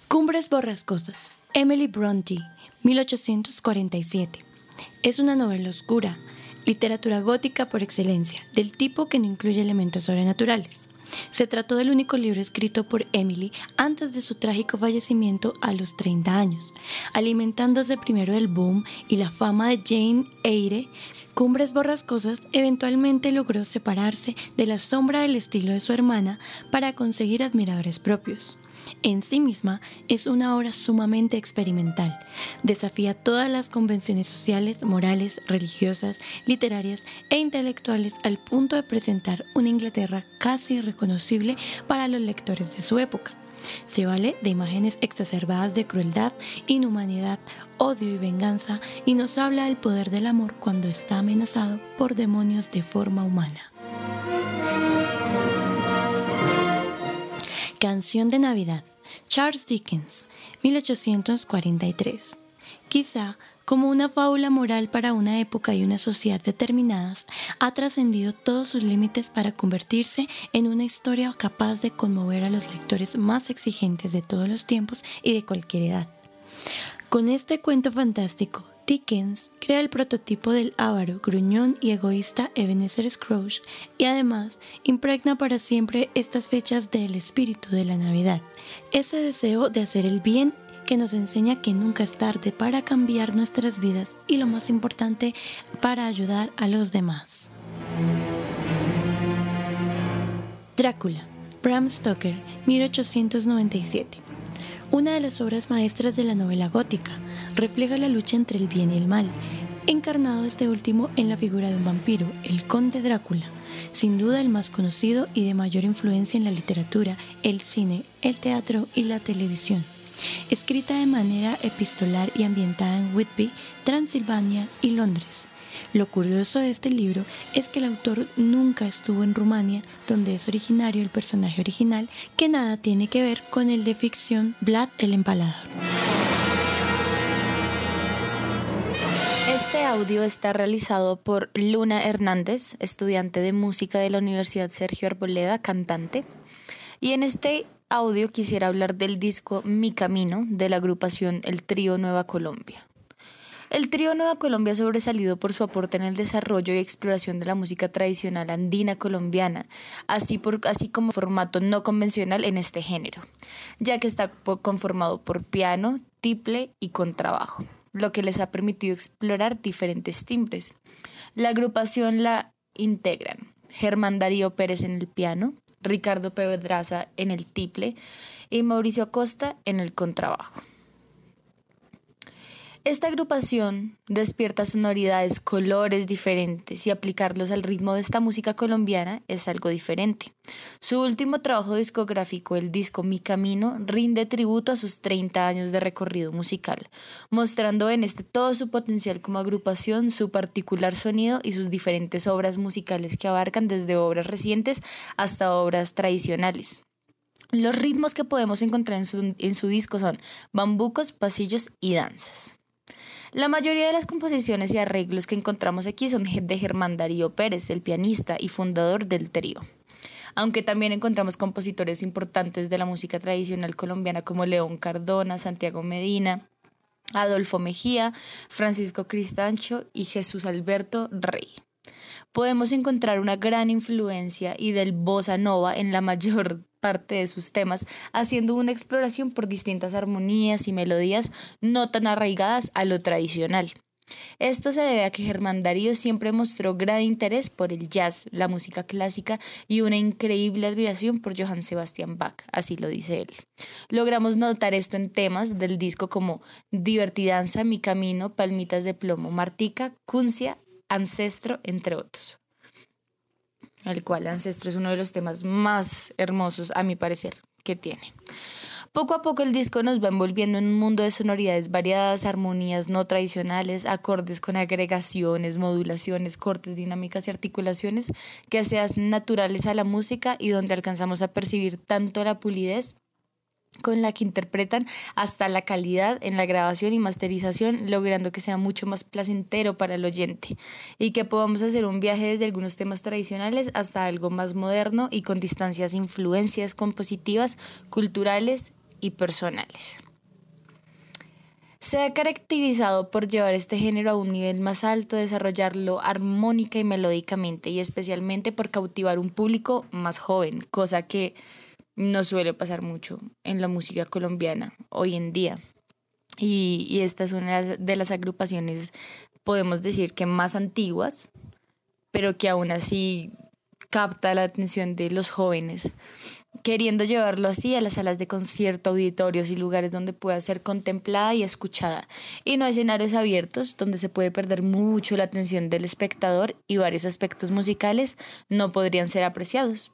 Cumbres 0.07 0.49
borrascosas. 0.49 1.37
Emily 1.53 1.87
Bronte, 1.87 2.37
1847. 2.83 4.39
Es 5.03 5.19
una 5.19 5.35
novela 5.35 5.69
oscura, 5.69 6.17
literatura 6.65 7.21
gótica 7.21 7.69
por 7.69 7.83
excelencia, 7.83 8.41
del 8.55 8.71
tipo 8.71 9.07
que 9.07 9.19
no 9.19 9.25
incluye 9.25 9.61
elementos 9.61 10.05
sobrenaturales. 10.05 10.89
Se 11.29 11.45
trató 11.45 11.75
del 11.75 11.91
único 11.91 12.17
libro 12.17 12.41
escrito 12.41 12.85
por 12.87 13.05
Emily 13.13 13.51
antes 13.77 14.13
de 14.13 14.21
su 14.21 14.35
trágico 14.35 14.77
fallecimiento 14.77 15.53
a 15.61 15.73
los 15.73 15.95
30 15.95 16.35
años. 16.35 16.73
Alimentándose 17.13 17.97
primero 17.97 18.33
del 18.33 18.47
boom 18.47 18.85
y 19.07 19.17
la 19.17 19.29
fama 19.29 19.69
de 19.69 19.81
Jane 19.85 20.23
Eyre, 20.43 20.87
Cumbres 21.35 21.73
Borrascosas 21.73 22.47
eventualmente 22.51 23.31
logró 23.31 23.63
separarse 23.63 24.35
de 24.57 24.65
la 24.65 24.79
sombra 24.79 25.21
del 25.21 25.35
estilo 25.35 25.71
de 25.71 25.79
su 25.81 25.93
hermana 25.93 26.39
para 26.71 26.95
conseguir 26.95 27.43
admiradores 27.43 27.99
propios. 27.99 28.57
En 29.03 29.23
sí 29.23 29.39
misma 29.39 29.81
es 30.07 30.27
una 30.27 30.55
obra 30.55 30.73
sumamente 30.73 31.37
experimental. 31.37 32.19
Desafía 32.63 33.13
todas 33.13 33.49
las 33.49 33.69
convenciones 33.69 34.27
sociales, 34.27 34.83
morales, 34.83 35.41
religiosas, 35.47 36.19
literarias 36.45 37.03
e 37.29 37.37
intelectuales 37.37 38.15
al 38.23 38.37
punto 38.37 38.75
de 38.75 38.83
presentar 38.83 39.43
una 39.55 39.69
Inglaterra 39.69 40.25
casi 40.39 40.75
irreconocible 40.75 41.57
para 41.87 42.07
los 42.07 42.21
lectores 42.21 42.75
de 42.75 42.81
su 42.81 42.99
época. 42.99 43.33
Se 43.85 44.05
vale 44.05 44.35
de 44.41 44.49
imágenes 44.49 44.97
exacerbadas 45.01 45.75
de 45.75 45.85
crueldad, 45.85 46.33
inhumanidad, 46.67 47.39
odio 47.77 48.13
y 48.13 48.17
venganza 48.17 48.81
y 49.05 49.13
nos 49.13 49.37
habla 49.37 49.65
del 49.65 49.77
poder 49.77 50.09
del 50.09 50.27
amor 50.27 50.55
cuando 50.55 50.87
está 50.87 51.19
amenazado 51.19 51.79
por 51.97 52.15
demonios 52.15 52.71
de 52.71 52.83
forma 52.83 53.23
humana. 53.23 53.70
Canción 57.81 58.29
de 58.29 58.37
Navidad. 58.37 58.83
Charles 59.25 59.65
Dickens, 59.65 60.27
1843. 60.61 62.37
Quizá 62.89 63.39
como 63.65 63.89
una 63.89 64.07
fábula 64.07 64.51
moral 64.51 64.87
para 64.87 65.13
una 65.13 65.39
época 65.39 65.73
y 65.73 65.83
una 65.83 65.97
sociedad 65.97 66.39
determinadas, 66.39 67.25
ha 67.59 67.73
trascendido 67.73 68.33
todos 68.33 68.67
sus 68.67 68.83
límites 68.83 69.31
para 69.31 69.53
convertirse 69.53 70.27
en 70.53 70.67
una 70.67 70.83
historia 70.83 71.33
capaz 71.35 71.81
de 71.81 71.89
conmover 71.89 72.43
a 72.43 72.51
los 72.51 72.71
lectores 72.71 73.17
más 73.17 73.49
exigentes 73.49 74.11
de 74.11 74.21
todos 74.21 74.47
los 74.47 74.67
tiempos 74.67 75.03
y 75.23 75.33
de 75.33 75.43
cualquier 75.43 75.81
edad. 75.81 76.07
Con 77.09 77.29
este 77.29 77.61
cuento 77.61 77.91
fantástico, 77.91 78.63
Dickens 78.91 79.53
crea 79.61 79.79
el 79.79 79.89
prototipo 79.89 80.51
del 80.51 80.73
avaro, 80.75 81.21
gruñón 81.23 81.77
y 81.79 81.91
egoísta 81.91 82.51
Ebenezer 82.55 83.09
Scrooge 83.09 83.61
y 83.97 84.03
además 84.03 84.59
impregna 84.83 85.37
para 85.37 85.59
siempre 85.59 86.09
estas 86.13 86.45
fechas 86.47 86.91
del 86.91 87.15
espíritu 87.15 87.69
de 87.69 87.85
la 87.85 87.95
Navidad, 87.95 88.41
ese 88.91 89.15
deseo 89.15 89.69
de 89.69 89.79
hacer 89.79 90.05
el 90.05 90.19
bien 90.19 90.53
que 90.85 90.97
nos 90.97 91.13
enseña 91.13 91.61
que 91.61 91.73
nunca 91.73 92.03
es 92.03 92.17
tarde 92.17 92.51
para 92.51 92.81
cambiar 92.81 93.33
nuestras 93.33 93.79
vidas 93.79 94.17
y 94.27 94.35
lo 94.35 94.45
más 94.45 94.69
importante, 94.69 95.33
para 95.79 96.05
ayudar 96.05 96.51
a 96.57 96.67
los 96.67 96.91
demás. 96.91 97.53
Drácula, 100.75 101.25
Bram 101.63 101.89
Stoker, 101.89 102.35
1897 102.65 104.30
una 104.91 105.13
de 105.13 105.21
las 105.21 105.39
obras 105.39 105.69
maestras 105.69 106.17
de 106.17 106.25
la 106.25 106.35
novela 106.35 106.67
gótica, 106.67 107.17
refleja 107.55 107.97
la 107.97 108.09
lucha 108.09 108.35
entre 108.35 108.59
el 108.59 108.67
bien 108.67 108.91
y 108.91 108.97
el 108.97 109.07
mal, 109.07 109.29
encarnado 109.87 110.43
este 110.43 110.67
último 110.67 111.09
en 111.15 111.29
la 111.29 111.37
figura 111.37 111.69
de 111.69 111.77
un 111.77 111.85
vampiro, 111.85 112.29
el 112.43 112.65
conde 112.65 113.01
Drácula, 113.01 113.45
sin 113.91 114.17
duda 114.17 114.41
el 114.41 114.49
más 114.49 114.69
conocido 114.69 115.27
y 115.33 115.45
de 115.45 115.53
mayor 115.53 115.85
influencia 115.85 116.37
en 116.37 116.43
la 116.43 116.51
literatura, 116.51 117.17
el 117.41 117.61
cine, 117.61 118.03
el 118.21 118.37
teatro 118.37 118.87
y 118.93 119.05
la 119.05 119.19
televisión. 119.19 119.83
Escrita 120.49 120.99
de 120.99 121.05
manera 121.05 121.57
epistolar 121.63 122.29
y 122.35 122.43
ambientada 122.43 122.97
en 122.97 123.15
Whitby, 123.15 123.49
Transilvania 123.85 124.67
y 124.81 124.91
Londres. 124.91 125.47
Lo 125.93 126.05
curioso 126.05 126.59
de 126.59 126.69
este 126.69 126.89
libro 126.89 127.23
es 127.53 127.67
que 127.67 127.79
el 127.79 127.85
autor 127.85 128.27
nunca 128.37 128.87
estuvo 128.87 129.23
en 129.23 129.35
Rumania, 129.35 129.81
donde 130.07 130.35
es 130.35 130.47
originario 130.47 131.01
el 131.01 131.09
personaje 131.09 131.61
original, 131.61 132.09
que 132.37 132.49
nada 132.49 132.77
tiene 132.77 133.07
que 133.07 133.21
ver 133.21 133.41
con 133.49 133.69
el 133.69 133.83
de 133.83 133.95
ficción 133.95 134.55
Vlad 134.61 134.89
el 134.97 135.13
Empalador. 135.13 135.67
Este 139.53 139.83
audio 139.83 140.23
está 140.23 140.53
realizado 140.53 141.17
por 141.17 141.49
Luna 141.53 142.03
Hernández, 142.03 142.75
estudiante 142.79 143.41
de 143.41 143.53
música 143.53 143.99
de 143.99 144.09
la 144.09 144.17
Universidad 144.17 144.69
Sergio 144.69 145.07
Arboleda, 145.07 145.59
cantante. 145.59 146.23
Y 146.99 147.11
en 147.13 147.23
este 147.23 147.65
audio 147.89 148.31
quisiera 148.31 148.67
hablar 148.67 148.95
del 148.95 149.19
disco 149.19 149.61
Mi 149.65 149.91
Camino 149.91 150.45
de 150.47 150.69
la 150.69 150.77
agrupación 150.77 151.41
El 151.43 151.63
Trío 151.63 151.97
Nueva 151.97 152.25
Colombia. 152.25 152.85
El 153.71 153.89
trío 153.89 154.13
Nueva 154.15 154.35
Colombia 154.35 154.73
ha 154.73 154.75
sobresalido 154.75 155.37
por 155.37 155.53
su 155.53 155.63
aporte 155.63 155.95
en 155.95 156.03
el 156.03 156.13
desarrollo 156.13 156.73
y 156.73 156.77
exploración 156.77 157.39
de 157.39 157.45
la 157.45 157.55
música 157.55 157.89
tradicional 157.89 158.49
andina 158.49 158.97
colombiana, 158.97 159.65
así, 160.07 160.37
por, 160.37 160.59
como 160.91 161.13
formato 161.13 161.61
no 161.61 161.81
convencional 161.81 162.43
en 162.43 162.57
este 162.57 162.81
género, 162.81 163.21
ya 163.79 163.97
que 163.97 164.07
está 164.07 164.29
conformado 164.61 165.21
por 165.21 165.45
piano, 165.45 165.99
tiple 166.19 166.73
y 166.81 166.89
contrabajo, 166.89 167.63
lo 167.93 168.11
que 168.11 168.23
les 168.23 168.41
ha 168.41 168.51
permitido 168.51 168.93
explorar 168.93 169.61
diferentes 169.61 170.25
timbres. 170.25 170.73
La 171.33 171.47
agrupación 171.47 172.23
la 172.23 172.51
integran 172.73 173.53
Germán 173.69 174.19
Darío 174.19 174.53
Pérez 174.53 174.83
en 174.83 174.95
el 174.97 175.07
piano, 175.07 175.53
Ricardo 175.79 176.35
Pedraza 176.35 177.07
en 177.15 177.31
el 177.31 177.45
tiple 177.45 177.95
y 178.49 178.63
Mauricio 178.63 179.03
Acosta 179.03 179.55
en 179.63 179.79
el 179.79 179.93
contrabajo. 179.93 180.61
Esta 182.83 183.09
agrupación 183.09 183.95
despierta 184.07 184.65
sonoridades, 184.65 185.39
colores 185.39 186.07
diferentes 186.07 186.87
y 186.87 186.89
aplicarlos 186.89 187.51
al 187.51 187.61
ritmo 187.61 187.93
de 187.93 188.01
esta 188.01 188.19
música 188.19 188.55
colombiana 188.55 189.21
es 189.27 189.47
algo 189.47 189.69
diferente. 189.69 190.33
Su 190.79 190.99
último 190.99 191.41
trabajo 191.41 191.75
discográfico, 191.75 192.55
el 192.55 192.71
disco 192.71 193.03
Mi 193.03 193.19
Camino, 193.19 193.77
rinde 193.85 194.25
tributo 194.25 194.71
a 194.71 194.75
sus 194.75 195.01
30 195.01 195.47
años 195.47 195.71
de 195.71 195.79
recorrido 195.79 196.31
musical, 196.31 196.89
mostrando 197.29 197.87
en 197.91 198.03
este 198.03 198.23
todo 198.23 198.55
su 198.55 198.71
potencial 198.71 199.21
como 199.21 199.37
agrupación, 199.37 200.09
su 200.09 200.31
particular 200.31 200.95
sonido 200.95 201.39
y 201.43 201.51
sus 201.51 201.69
diferentes 201.69 202.25
obras 202.25 202.57
musicales 202.57 203.15
que 203.15 203.27
abarcan 203.27 203.67
desde 203.67 203.95
obras 203.95 204.25
recientes 204.25 204.81
hasta 205.17 205.53
obras 205.53 205.93
tradicionales. 205.93 206.81
Los 207.51 207.75
ritmos 207.75 208.15
que 208.15 208.23
podemos 208.23 208.63
encontrar 208.63 208.97
en 208.97 209.05
su, 209.05 209.35
en 209.37 209.53
su 209.53 209.67
disco 209.67 209.99
son 209.99 210.17
bambucos, 210.51 211.11
pasillos 211.11 211.69
y 211.79 211.93
danzas. 211.93 212.57
La 213.33 213.47
mayoría 213.47 213.87
de 213.87 213.93
las 213.93 214.05
composiciones 214.05 214.73
y 214.73 214.77
arreglos 214.77 215.25
que 215.25 215.35
encontramos 215.35 215.87
aquí 215.87 216.09
son 216.09 216.23
de 216.23 216.57
Germán 216.57 216.97
Darío 216.97 217.29
Pérez, 217.33 217.69
el 217.69 217.81
pianista 217.81 218.35
y 218.37 218.49
fundador 218.49 219.05
del 219.05 219.31
trío. 219.31 219.61
Aunque 220.35 220.63
también 220.63 220.91
encontramos 220.91 221.37
compositores 221.37 222.03
importantes 222.03 222.69
de 222.69 222.77
la 222.77 222.85
música 222.85 223.19
tradicional 223.19 223.77
colombiana 223.77 224.21
como 224.21 224.45
León 224.45 224.77
Cardona, 224.77 225.37
Santiago 225.37 225.81
Medina, 225.81 226.49
Adolfo 227.13 227.57
Mejía, 227.57 228.11
Francisco 228.49 229.07
Cristancho 229.07 229.85
y 229.93 230.03
Jesús 230.03 230.45
Alberto 230.45 231.07
Rey 231.11 231.53
podemos 232.31 232.71
encontrar 232.71 233.19
una 233.19 233.35
gran 233.35 233.69
influencia 233.69 234.55
y 234.57 234.71
del 234.71 234.91
bossa 234.91 235.37
nova 235.37 235.75
en 235.75 235.91
la 235.91 236.01
mayor 236.01 236.65
parte 236.79 237.15
de 237.15 237.27
sus 237.27 237.51
temas, 237.51 237.85
haciendo 238.11 238.55
una 238.55 238.71
exploración 238.71 239.31
por 239.31 239.47
distintas 239.47 239.93
armonías 239.93 240.67
y 240.67 240.73
melodías 240.73 241.31
no 241.61 241.91
tan 241.91 242.07
arraigadas 242.07 242.71
a 242.73 242.85
lo 242.85 242.99
tradicional. 242.99 243.71
Esto 244.39 244.71
se 244.71 244.81
debe 244.81 245.03
a 245.03 245.11
que 245.11 245.23
Germán 245.23 245.61
Darío 245.61 245.95
siempre 245.95 246.31
mostró 246.31 246.75
gran 246.75 247.01
interés 247.01 247.49
por 247.49 247.71
el 247.71 247.89
jazz, 247.89 248.25
la 248.31 248.47
música 248.47 248.83
clásica 248.83 249.39
y 249.67 249.81
una 249.81 249.97
increíble 249.97 250.67
admiración 250.67 251.19
por 251.19 251.39
Johann 251.39 251.61
Sebastian 251.61 252.17
Bach, 252.17 252.35
así 252.51 252.75
lo 252.75 252.87
dice 252.87 253.21
él. 253.21 253.29
Logramos 253.89 254.37
notar 254.37 254.73
esto 254.73 254.97
en 254.97 255.09
temas 255.09 255.59
del 255.59 255.77
disco 255.77 256.09
como 256.09 256.41
Divertidanza, 256.71 257.63
Mi 257.63 257.79
Camino, 257.79 258.35
Palmitas 258.35 258.83
de 258.83 258.93
Plomo, 258.93 259.31
Martica, 259.31 259.93
Cuncia, 260.05 260.57
Ancestro, 260.91 261.61
entre 261.63 261.95
otros. 261.95 262.39
El 263.85 264.03
cual 264.03 264.27
Ancestro 264.27 264.69
es 264.69 264.75
uno 264.75 264.89
de 264.89 264.97
los 264.97 265.13
temas 265.13 265.45
más 265.45 266.13
hermosos, 266.17 266.73
a 266.75 266.83
mi 266.83 266.97
parecer, 266.97 267.35
que 267.63 267.77
tiene. 267.77 268.13
Poco 268.91 269.13
a 269.13 269.21
poco 269.21 269.41
el 269.41 269.53
disco 269.53 269.83
nos 269.83 270.03
va 270.03 270.09
envolviendo 270.09 270.57
en 270.57 270.65
un 270.65 270.73
mundo 270.73 271.01
de 271.01 271.11
sonoridades 271.11 271.71
variadas, 271.71 272.25
armonías 272.25 272.89
no 272.89 273.07
tradicionales, 273.07 273.85
acordes 273.85 274.41
con 274.41 274.57
agregaciones, 274.57 275.57
modulaciones, 275.57 276.35
cortes, 276.35 276.75
dinámicas 276.75 277.25
y 277.25 277.31
articulaciones 277.31 278.11
que 278.49 278.65
se 278.65 278.79
hacen 278.79 279.09
naturales 279.09 279.67
a 279.67 279.73
la 279.73 279.85
música 279.85 280.35
y 280.39 280.49
donde 280.49 280.73
alcanzamos 280.73 281.21
a 281.21 281.29
percibir 281.29 281.77
tanto 281.77 282.25
la 282.25 282.41
pulidez 282.41 282.97
con 283.81 284.01
la 284.01 284.11
que 284.11 284.23
interpretan 284.23 284.87
hasta 285.15 285.49
la 285.49 285.63
calidad 285.63 286.19
en 286.21 286.37
la 286.37 286.45
grabación 286.45 286.93
y 286.93 286.99
masterización, 286.99 287.89
logrando 287.89 288.31
que 288.31 288.41
sea 288.41 288.57
mucho 288.57 288.85
más 288.85 289.03
placentero 289.03 289.77
para 289.77 289.95
el 289.95 290.05
oyente 290.05 290.57
y 290.99 291.11
que 291.11 291.25
podamos 291.25 291.61
hacer 291.61 291.85
un 291.85 291.99
viaje 291.99 292.27
desde 292.27 292.45
algunos 292.45 292.75
temas 292.75 293.01
tradicionales 293.01 293.71
hasta 293.73 294.05
algo 294.05 294.29
más 294.29 294.53
moderno 294.53 295.07
y 295.11 295.23
con 295.23 295.39
distancias 295.39 295.93
influencias 295.93 296.75
compositivas, 296.75 297.57
culturales 297.89 298.73
y 298.99 299.11
personales. 299.11 299.97
Se 301.79 301.97
ha 301.97 302.13
caracterizado 302.13 303.09
por 303.09 303.27
llevar 303.27 303.55
este 303.55 303.75
género 303.75 304.11
a 304.11 304.15
un 304.15 304.27
nivel 304.27 304.59
más 304.59 304.83
alto, 304.83 305.15
desarrollarlo 305.15 305.99
armónica 305.99 306.77
y 306.77 306.83
melódicamente 306.83 307.71
y 307.71 307.79
especialmente 307.79 308.51
por 308.51 308.69
cautivar 308.69 309.17
un 309.17 309.31
público 309.31 309.87
más 309.89 310.19
joven, 310.19 310.63
cosa 310.69 311.07
que 311.07 311.33
no 312.01 312.23
suele 312.23 312.53
pasar 312.53 312.81
mucho 312.81 313.19
en 313.43 313.61
la 313.61 313.67
música 313.67 314.05
colombiana 314.05 314.73
hoy 314.89 315.15
en 315.15 315.31
día. 315.31 315.59
Y, 316.37 316.99
esta 317.01 317.23
es 317.23 317.33
una 317.33 317.61
de 317.61 317.95
las 317.95 318.09
agrupaciones, 318.09 318.91
podemos 319.43 319.83
decir 319.83 320.13
que 320.13 320.25
más 320.25 320.55
antiguas, 320.55 321.29
pero 322.09 322.37
que 322.37 322.49
aún 322.49 322.71
así 322.71 323.31
capta 323.91 324.33
la 324.33 324.43
atención 324.43 324.95
de 324.95 325.11
los 325.11 325.29
jóvenes. 325.29 325.91
queriendo 326.63 327.05
llevarlo 327.05 327.47
así 327.47 327.75
a 327.75 327.81
las 327.81 327.93
salas 327.93 328.17
de 328.17 328.27
concierto, 328.27 328.89
auditorios 328.89 329.49
y 329.49 329.55
lugares 329.55 329.91
donde 329.91 330.13
pueda 330.13 330.39
ser 330.41 330.61
contemplada 330.61 331.33
y 331.33 331.43
escuchada, 331.43 332.07
y 332.43 332.57
no 332.57 332.65
a 332.65 332.69
escenarios 332.69 333.13
abiertos 333.13 333.77
donde 333.77 333.97
se 333.97 334.09
puede 334.09 334.31
perder 334.31 334.61
mucho 334.61 335.15
la 335.17 335.23
atención 335.23 335.69
del 335.69 335.85
espectador 335.85 336.55
y 336.67 336.77
varios 336.77 337.05
aspectos 337.05 337.51
musicales 337.51 338.17
no 338.49 338.71
podrían 338.71 339.07
ser 339.07 339.23
apreciados. 339.23 339.91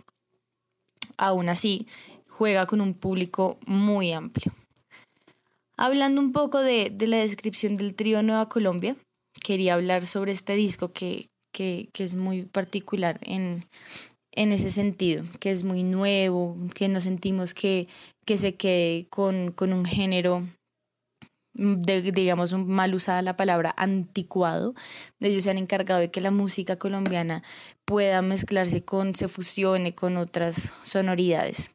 Aún 1.17 1.49
así, 1.49 1.87
juega 2.27 2.65
con 2.67 2.81
un 2.81 2.93
público 2.93 3.57
muy 3.65 4.11
amplio. 4.11 4.53
Hablando 5.77 6.21
un 6.21 6.31
poco 6.31 6.61
de, 6.61 6.95
la 6.99 7.17
descripción 7.17 7.77
del 7.77 7.95
trío 7.95 8.23
Nueva 8.23 8.49
Colombia, 8.49 8.95
quería 9.43 9.75
hablar 9.75 10.05
sobre 10.05 10.31
este 10.31 10.55
disco 10.55 10.91
que, 10.91 11.29
que 11.51 11.89
es 11.97 12.15
muy 12.15 12.43
particular 12.43 13.19
en, 13.21 13.63
en 14.37 14.51
ese 14.51 14.69
sentido, 14.69 15.25
que 15.39 15.49
es 15.49 15.63
muy 15.63 15.83
nuevo, 15.83 16.55
que 16.75 16.87
no 16.87 17.01
sentimos 17.01 17.55
que, 17.55 17.87
que 18.23 18.37
se 18.37 18.53
quede 18.53 19.07
con, 19.09 19.51
con 19.51 19.73
un 19.73 19.83
género 19.83 20.43
digamos, 21.57 22.53
mal 22.53 22.93
usada 22.93 23.21
la 23.21 23.35
palabra 23.35 23.73
anticuado. 23.77 24.75
Ellos 25.19 25.43
se 25.43 25.49
han 25.49 25.57
encargado 25.57 25.99
de 25.99 26.11
que 26.11 26.21
la 26.21 26.31
música 26.31 26.77
colombiana 26.77 27.43
pueda 27.85 28.21
mezclarse 28.21 28.83
con, 28.83 29.15
se 29.15 29.27
fusione 29.27 29.95
con 29.95 30.17
otras 30.17 30.71
sonoridades. 30.83 31.71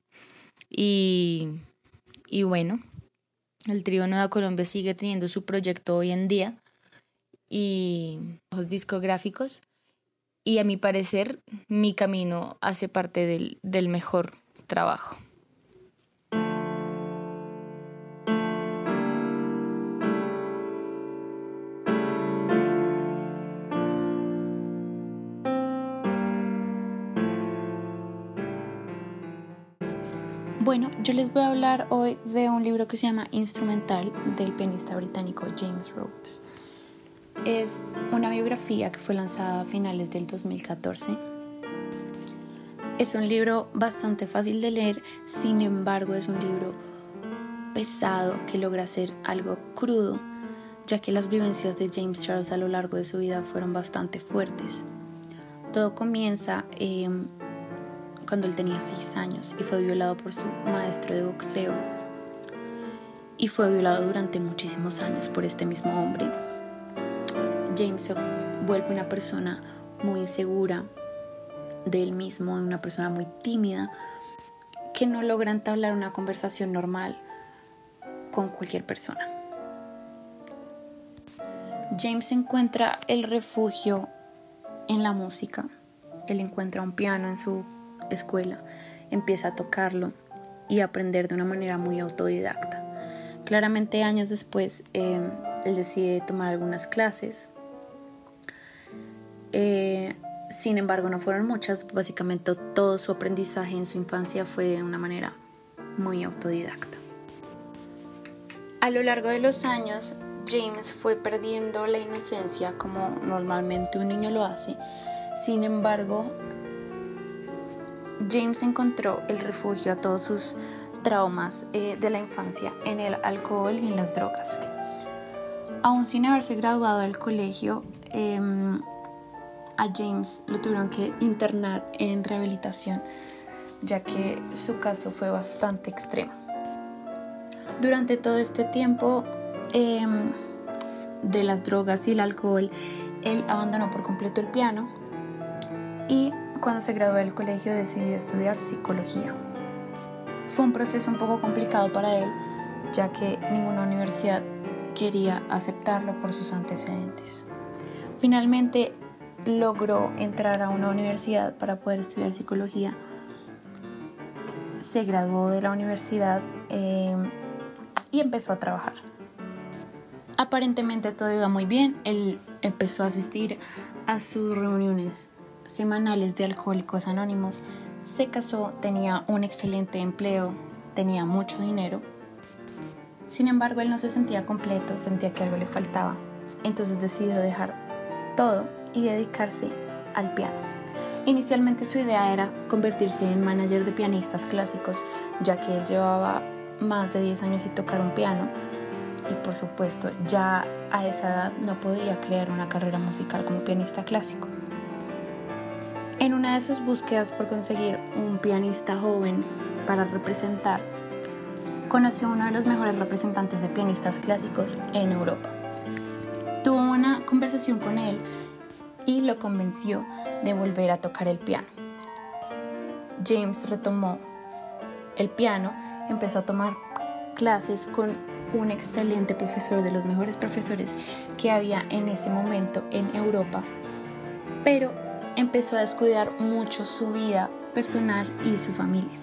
Y, 0.70 1.48
y 2.28 2.44
bueno, 2.44 2.80
el 3.66 3.82
trío 3.82 4.06
Nueva 4.06 4.30
Colombia 4.30 4.64
sigue 4.64 4.94
teniendo 4.94 5.28
su 5.28 5.44
proyecto 5.44 5.96
hoy 5.96 6.12
en 6.12 6.28
día 6.28 6.56
y 7.48 8.18
los 8.50 8.68
discográficos 8.68 9.62
y 10.44 10.58
a 10.58 10.64
mi 10.64 10.76
parecer 10.76 11.40
mi 11.68 11.92
camino 11.94 12.56
hace 12.60 12.88
parte 12.88 13.26
del, 13.26 13.58
del 13.62 13.88
mejor 13.88 14.32
trabajo. 14.66 15.16
Bueno, 30.72 30.90
yo 31.02 31.12
les 31.12 31.30
voy 31.34 31.42
a 31.42 31.48
hablar 31.48 31.86
hoy 31.90 32.16
de 32.24 32.48
un 32.48 32.64
libro 32.64 32.88
que 32.88 32.96
se 32.96 33.06
llama 33.06 33.28
Instrumental 33.30 34.10
del 34.38 34.54
pianista 34.54 34.96
británico 34.96 35.44
James 35.54 35.92
Rhodes. 35.94 36.40
Es 37.44 37.84
una 38.10 38.30
biografía 38.30 38.90
que 38.90 38.98
fue 38.98 39.14
lanzada 39.14 39.60
a 39.60 39.64
finales 39.66 40.10
del 40.10 40.26
2014. 40.26 41.14
Es 42.98 43.14
un 43.14 43.28
libro 43.28 43.68
bastante 43.74 44.26
fácil 44.26 44.62
de 44.62 44.70
leer, 44.70 45.02
sin 45.26 45.60
embargo 45.60 46.14
es 46.14 46.26
un 46.26 46.40
libro 46.40 46.72
pesado 47.74 48.34
que 48.46 48.56
logra 48.56 48.86
ser 48.86 49.12
algo 49.24 49.58
crudo, 49.74 50.22
ya 50.86 51.00
que 51.00 51.12
las 51.12 51.28
vivencias 51.28 51.76
de 51.76 51.90
James 51.90 52.22
Charles 52.22 52.50
a 52.50 52.56
lo 52.56 52.68
largo 52.68 52.96
de 52.96 53.04
su 53.04 53.18
vida 53.18 53.42
fueron 53.42 53.74
bastante 53.74 54.20
fuertes. 54.20 54.86
Todo 55.70 55.94
comienza 55.94 56.64
em, 56.78 57.28
cuando 58.32 58.48
él 58.48 58.56
tenía 58.56 58.80
6 58.80 59.16
años 59.18 59.54
y 59.60 59.62
fue 59.62 59.82
violado 59.82 60.16
por 60.16 60.32
su 60.32 60.46
maestro 60.64 61.14
de 61.14 61.22
boxeo. 61.22 61.74
Y 63.36 63.48
fue 63.48 63.70
violado 63.70 64.06
durante 64.06 64.40
muchísimos 64.40 65.02
años 65.02 65.28
por 65.28 65.44
este 65.44 65.66
mismo 65.66 66.02
hombre. 66.02 66.30
James 67.76 68.00
se 68.00 68.14
vuelve 68.66 68.90
una 68.90 69.06
persona 69.06 69.62
muy 70.02 70.20
insegura 70.20 70.84
de 71.84 72.02
él 72.02 72.12
mismo, 72.12 72.54
una 72.54 72.80
persona 72.80 73.10
muy 73.10 73.26
tímida, 73.42 73.92
que 74.94 75.06
no 75.06 75.20
logra 75.20 75.50
entablar 75.50 75.92
una 75.92 76.14
conversación 76.14 76.72
normal 76.72 77.20
con 78.30 78.48
cualquier 78.48 78.86
persona. 78.86 79.28
James 81.98 82.32
encuentra 82.32 82.98
el 83.08 83.24
refugio 83.24 84.08
en 84.88 85.02
la 85.02 85.12
música. 85.12 85.68
Él 86.28 86.40
encuentra 86.40 86.80
un 86.80 86.92
piano 86.92 87.28
en 87.28 87.36
su 87.36 87.62
escuela, 88.14 88.58
empieza 89.10 89.48
a 89.48 89.54
tocarlo 89.54 90.12
y 90.68 90.80
aprender 90.80 91.28
de 91.28 91.34
una 91.34 91.44
manera 91.44 91.78
muy 91.78 92.00
autodidacta. 92.00 92.82
Claramente 93.44 94.02
años 94.02 94.28
después, 94.28 94.84
eh, 94.94 95.20
él 95.64 95.74
decide 95.76 96.20
tomar 96.26 96.48
algunas 96.48 96.86
clases 96.86 97.50
eh, 99.52 100.14
sin 100.50 100.78
embargo, 100.78 101.08
no 101.08 101.20
fueron 101.20 101.46
muchas, 101.46 101.86
básicamente 101.92 102.54
todo 102.74 102.98
su 102.98 103.12
aprendizaje 103.12 103.76
en 103.76 103.86
su 103.86 103.98
infancia 103.98 104.44
fue 104.44 104.64
de 104.64 104.82
una 104.82 104.98
manera 104.98 105.34
muy 105.98 106.24
autodidacta. 106.24 106.96
A 108.80 108.90
lo 108.90 109.02
largo 109.02 109.28
de 109.28 109.38
los 109.38 109.64
años, 109.64 110.16
James 110.48 110.92
fue 110.92 111.16
perdiendo 111.16 111.86
la 111.86 111.98
inocencia 111.98 112.76
como 112.76 113.10
normalmente 113.22 113.98
un 113.98 114.08
niño 114.08 114.30
lo 114.30 114.44
hace. 114.44 114.76
Sin 115.44 115.64
embargo, 115.64 116.32
James 118.30 118.62
encontró 118.62 119.22
el 119.28 119.38
refugio 119.38 119.92
a 119.92 119.96
todos 119.96 120.22
sus 120.22 120.56
traumas 121.02 121.66
eh, 121.72 121.96
de 122.00 122.10
la 122.10 122.18
infancia 122.18 122.72
en 122.84 123.00
el 123.00 123.14
alcohol 123.22 123.78
y 123.78 123.88
en 123.88 123.96
las 123.96 124.14
drogas. 124.14 124.58
Aún 125.82 126.06
sin 126.06 126.26
haberse 126.26 126.54
graduado 126.54 127.00
del 127.00 127.18
colegio, 127.18 127.82
em, 128.10 128.80
a 129.76 129.88
James 129.92 130.44
lo 130.46 130.60
tuvieron 130.60 130.90
que 130.90 131.12
internar 131.20 131.90
en 131.98 132.22
rehabilitación, 132.22 133.02
ya 133.82 134.00
que 134.00 134.40
su 134.54 134.78
caso 134.78 135.10
fue 135.10 135.30
bastante 135.30 135.90
extremo. 135.90 136.32
Durante 137.80 138.16
todo 138.16 138.38
este 138.38 138.64
tiempo 138.64 139.24
em, 139.72 140.32
de 141.22 141.42
las 141.42 141.64
drogas 141.64 142.06
y 142.06 142.12
el 142.12 142.20
alcohol, 142.20 142.70
él 143.22 143.44
abandonó 143.48 143.90
por 143.90 144.02
completo 144.02 144.40
el 144.40 144.48
piano 144.48 144.88
y 146.08 146.32
cuando 146.62 146.80
se 146.80 146.92
graduó 146.92 147.16
del 147.16 147.34
colegio 147.34 147.74
decidió 147.74 148.14
estudiar 148.16 148.60
psicología. 148.60 149.34
Fue 150.46 150.64
un 150.64 150.72
proceso 150.72 151.10
un 151.10 151.18
poco 151.18 151.40
complicado 151.40 151.92
para 151.92 152.14
él, 152.14 152.30
ya 152.92 153.10
que 153.10 153.36
ninguna 153.50 153.82
universidad 153.82 154.44
quería 154.94 155.42
aceptarlo 155.50 156.20
por 156.20 156.32
sus 156.32 156.52
antecedentes. 156.52 157.46
Finalmente, 158.20 158.94
logró 159.44 160.12
entrar 160.16 160.62
a 160.62 160.68
una 160.68 160.88
universidad 160.88 161.56
para 161.58 161.80
poder 161.80 161.98
estudiar 161.98 162.32
psicología. 162.32 162.96
Se 164.78 165.02
graduó 165.02 165.50
de 165.50 165.62
la 165.62 165.72
universidad 165.72 166.42
eh, 166.68 167.16
y 168.12 168.20
empezó 168.20 168.52
a 168.52 168.60
trabajar. 168.60 168.94
Aparentemente 170.36 171.10
todo 171.10 171.32
iba 171.32 171.48
muy 171.48 171.64
bien. 171.64 172.00
Él 172.04 172.40
empezó 172.62 173.02
a 173.02 173.06
asistir 173.06 173.58
a 174.06 174.20
sus 174.20 174.56
reuniones 174.56 175.32
semanales 175.72 176.36
de 176.36 176.44
alcohólicos 176.44 177.08
anónimos. 177.08 177.60
Se 178.02 178.26
casó, 178.26 178.70
tenía 178.80 179.24
un 179.26 179.42
excelente 179.42 179.98
empleo, 179.98 180.52
tenía 180.94 181.24
mucho 181.24 181.58
dinero. 181.58 182.02
Sin 183.26 183.48
embargo, 183.48 183.80
él 183.80 183.88
no 183.88 183.98
se 183.98 184.10
sentía 184.10 184.44
completo, 184.44 184.98
sentía 184.98 185.32
que 185.32 185.44
algo 185.44 185.56
le 185.56 185.66
faltaba. 185.66 186.16
Entonces 186.62 187.00
decidió 187.00 187.36
dejar 187.36 187.74
todo 188.36 188.68
y 188.92 189.04
dedicarse 189.04 189.68
al 190.14 190.34
piano. 190.34 190.60
Inicialmente 191.24 191.86
su 191.86 191.98
idea 191.98 192.32
era 192.32 192.50
convertirse 192.68 193.24
en 193.24 193.42
manager 193.42 193.84
de 193.84 193.92
pianistas 193.92 194.44
clásicos, 194.44 194.98
ya 195.42 195.58
que 195.58 195.78
él 195.78 195.86
llevaba 195.86 196.42
más 196.80 197.12
de 197.14 197.22
10 197.22 197.42
años 197.44 197.62
sin 197.62 197.74
tocar 197.74 198.00
un 198.00 198.10
piano 198.10 198.48
y 199.30 199.34
por 199.44 199.54
supuesto 199.54 200.10
ya 200.26 200.66
a 200.90 201.06
esa 201.06 201.28
edad 201.28 201.52
no 201.64 201.80
podía 201.80 202.20
crear 202.20 202.50
una 202.50 202.68
carrera 202.68 202.98
musical 202.98 203.44
como 203.44 203.60
pianista 203.60 204.04
clásico. 204.04 204.48
En 206.22 206.34
una 206.34 206.54
de 206.54 206.60
sus 206.60 206.78
búsquedas 206.78 207.32
por 207.32 207.48
conseguir 207.48 207.98
un 208.14 208.38
pianista 208.38 208.96
joven 208.96 209.44
para 209.88 210.04
representar, 210.04 210.80
conoció 211.88 212.28
a 212.28 212.30
uno 212.30 212.44
de 212.44 212.52
los 212.52 212.64
mejores 212.64 212.96
representantes 212.96 213.60
de 213.60 213.68
pianistas 213.68 214.20
clásicos 214.20 214.78
en 214.92 215.10
Europa. 215.10 215.50
Tuvo 216.62 216.76
una 216.76 217.26
conversación 217.26 217.80
con 217.80 217.98
él 217.98 218.20
y 219.04 219.22
lo 219.22 219.40
convenció 219.40 220.06
de 220.44 220.54
volver 220.54 220.92
a 220.92 220.96
tocar 220.96 221.26
el 221.26 221.40
piano. 221.40 221.66
James 223.26 223.68
retomó 223.68 224.20
el 225.16 225.28
piano, 225.28 225.72
empezó 226.08 226.38
a 226.38 226.42
tomar 226.42 226.76
clases 227.34 227.88
con 227.88 228.16
un 228.54 228.70
excelente 228.70 229.34
profesor, 229.34 229.82
de 229.82 229.90
los 229.90 230.04
mejores 230.04 230.36
profesores 230.36 230.94
que 231.36 231.50
había 231.50 231.84
en 231.90 232.06
ese 232.06 232.30
momento 232.30 232.84
en 232.92 233.12
Europa, 233.12 233.64
pero 234.62 235.10
empezó 235.36 235.76
a 235.76 235.80
descuidar 235.80 236.32
mucho 236.40 236.84
su 236.84 237.12
vida 237.12 237.50
personal 237.74 238.26
y 238.44 238.56
su 238.56 238.72
familia, 238.72 239.18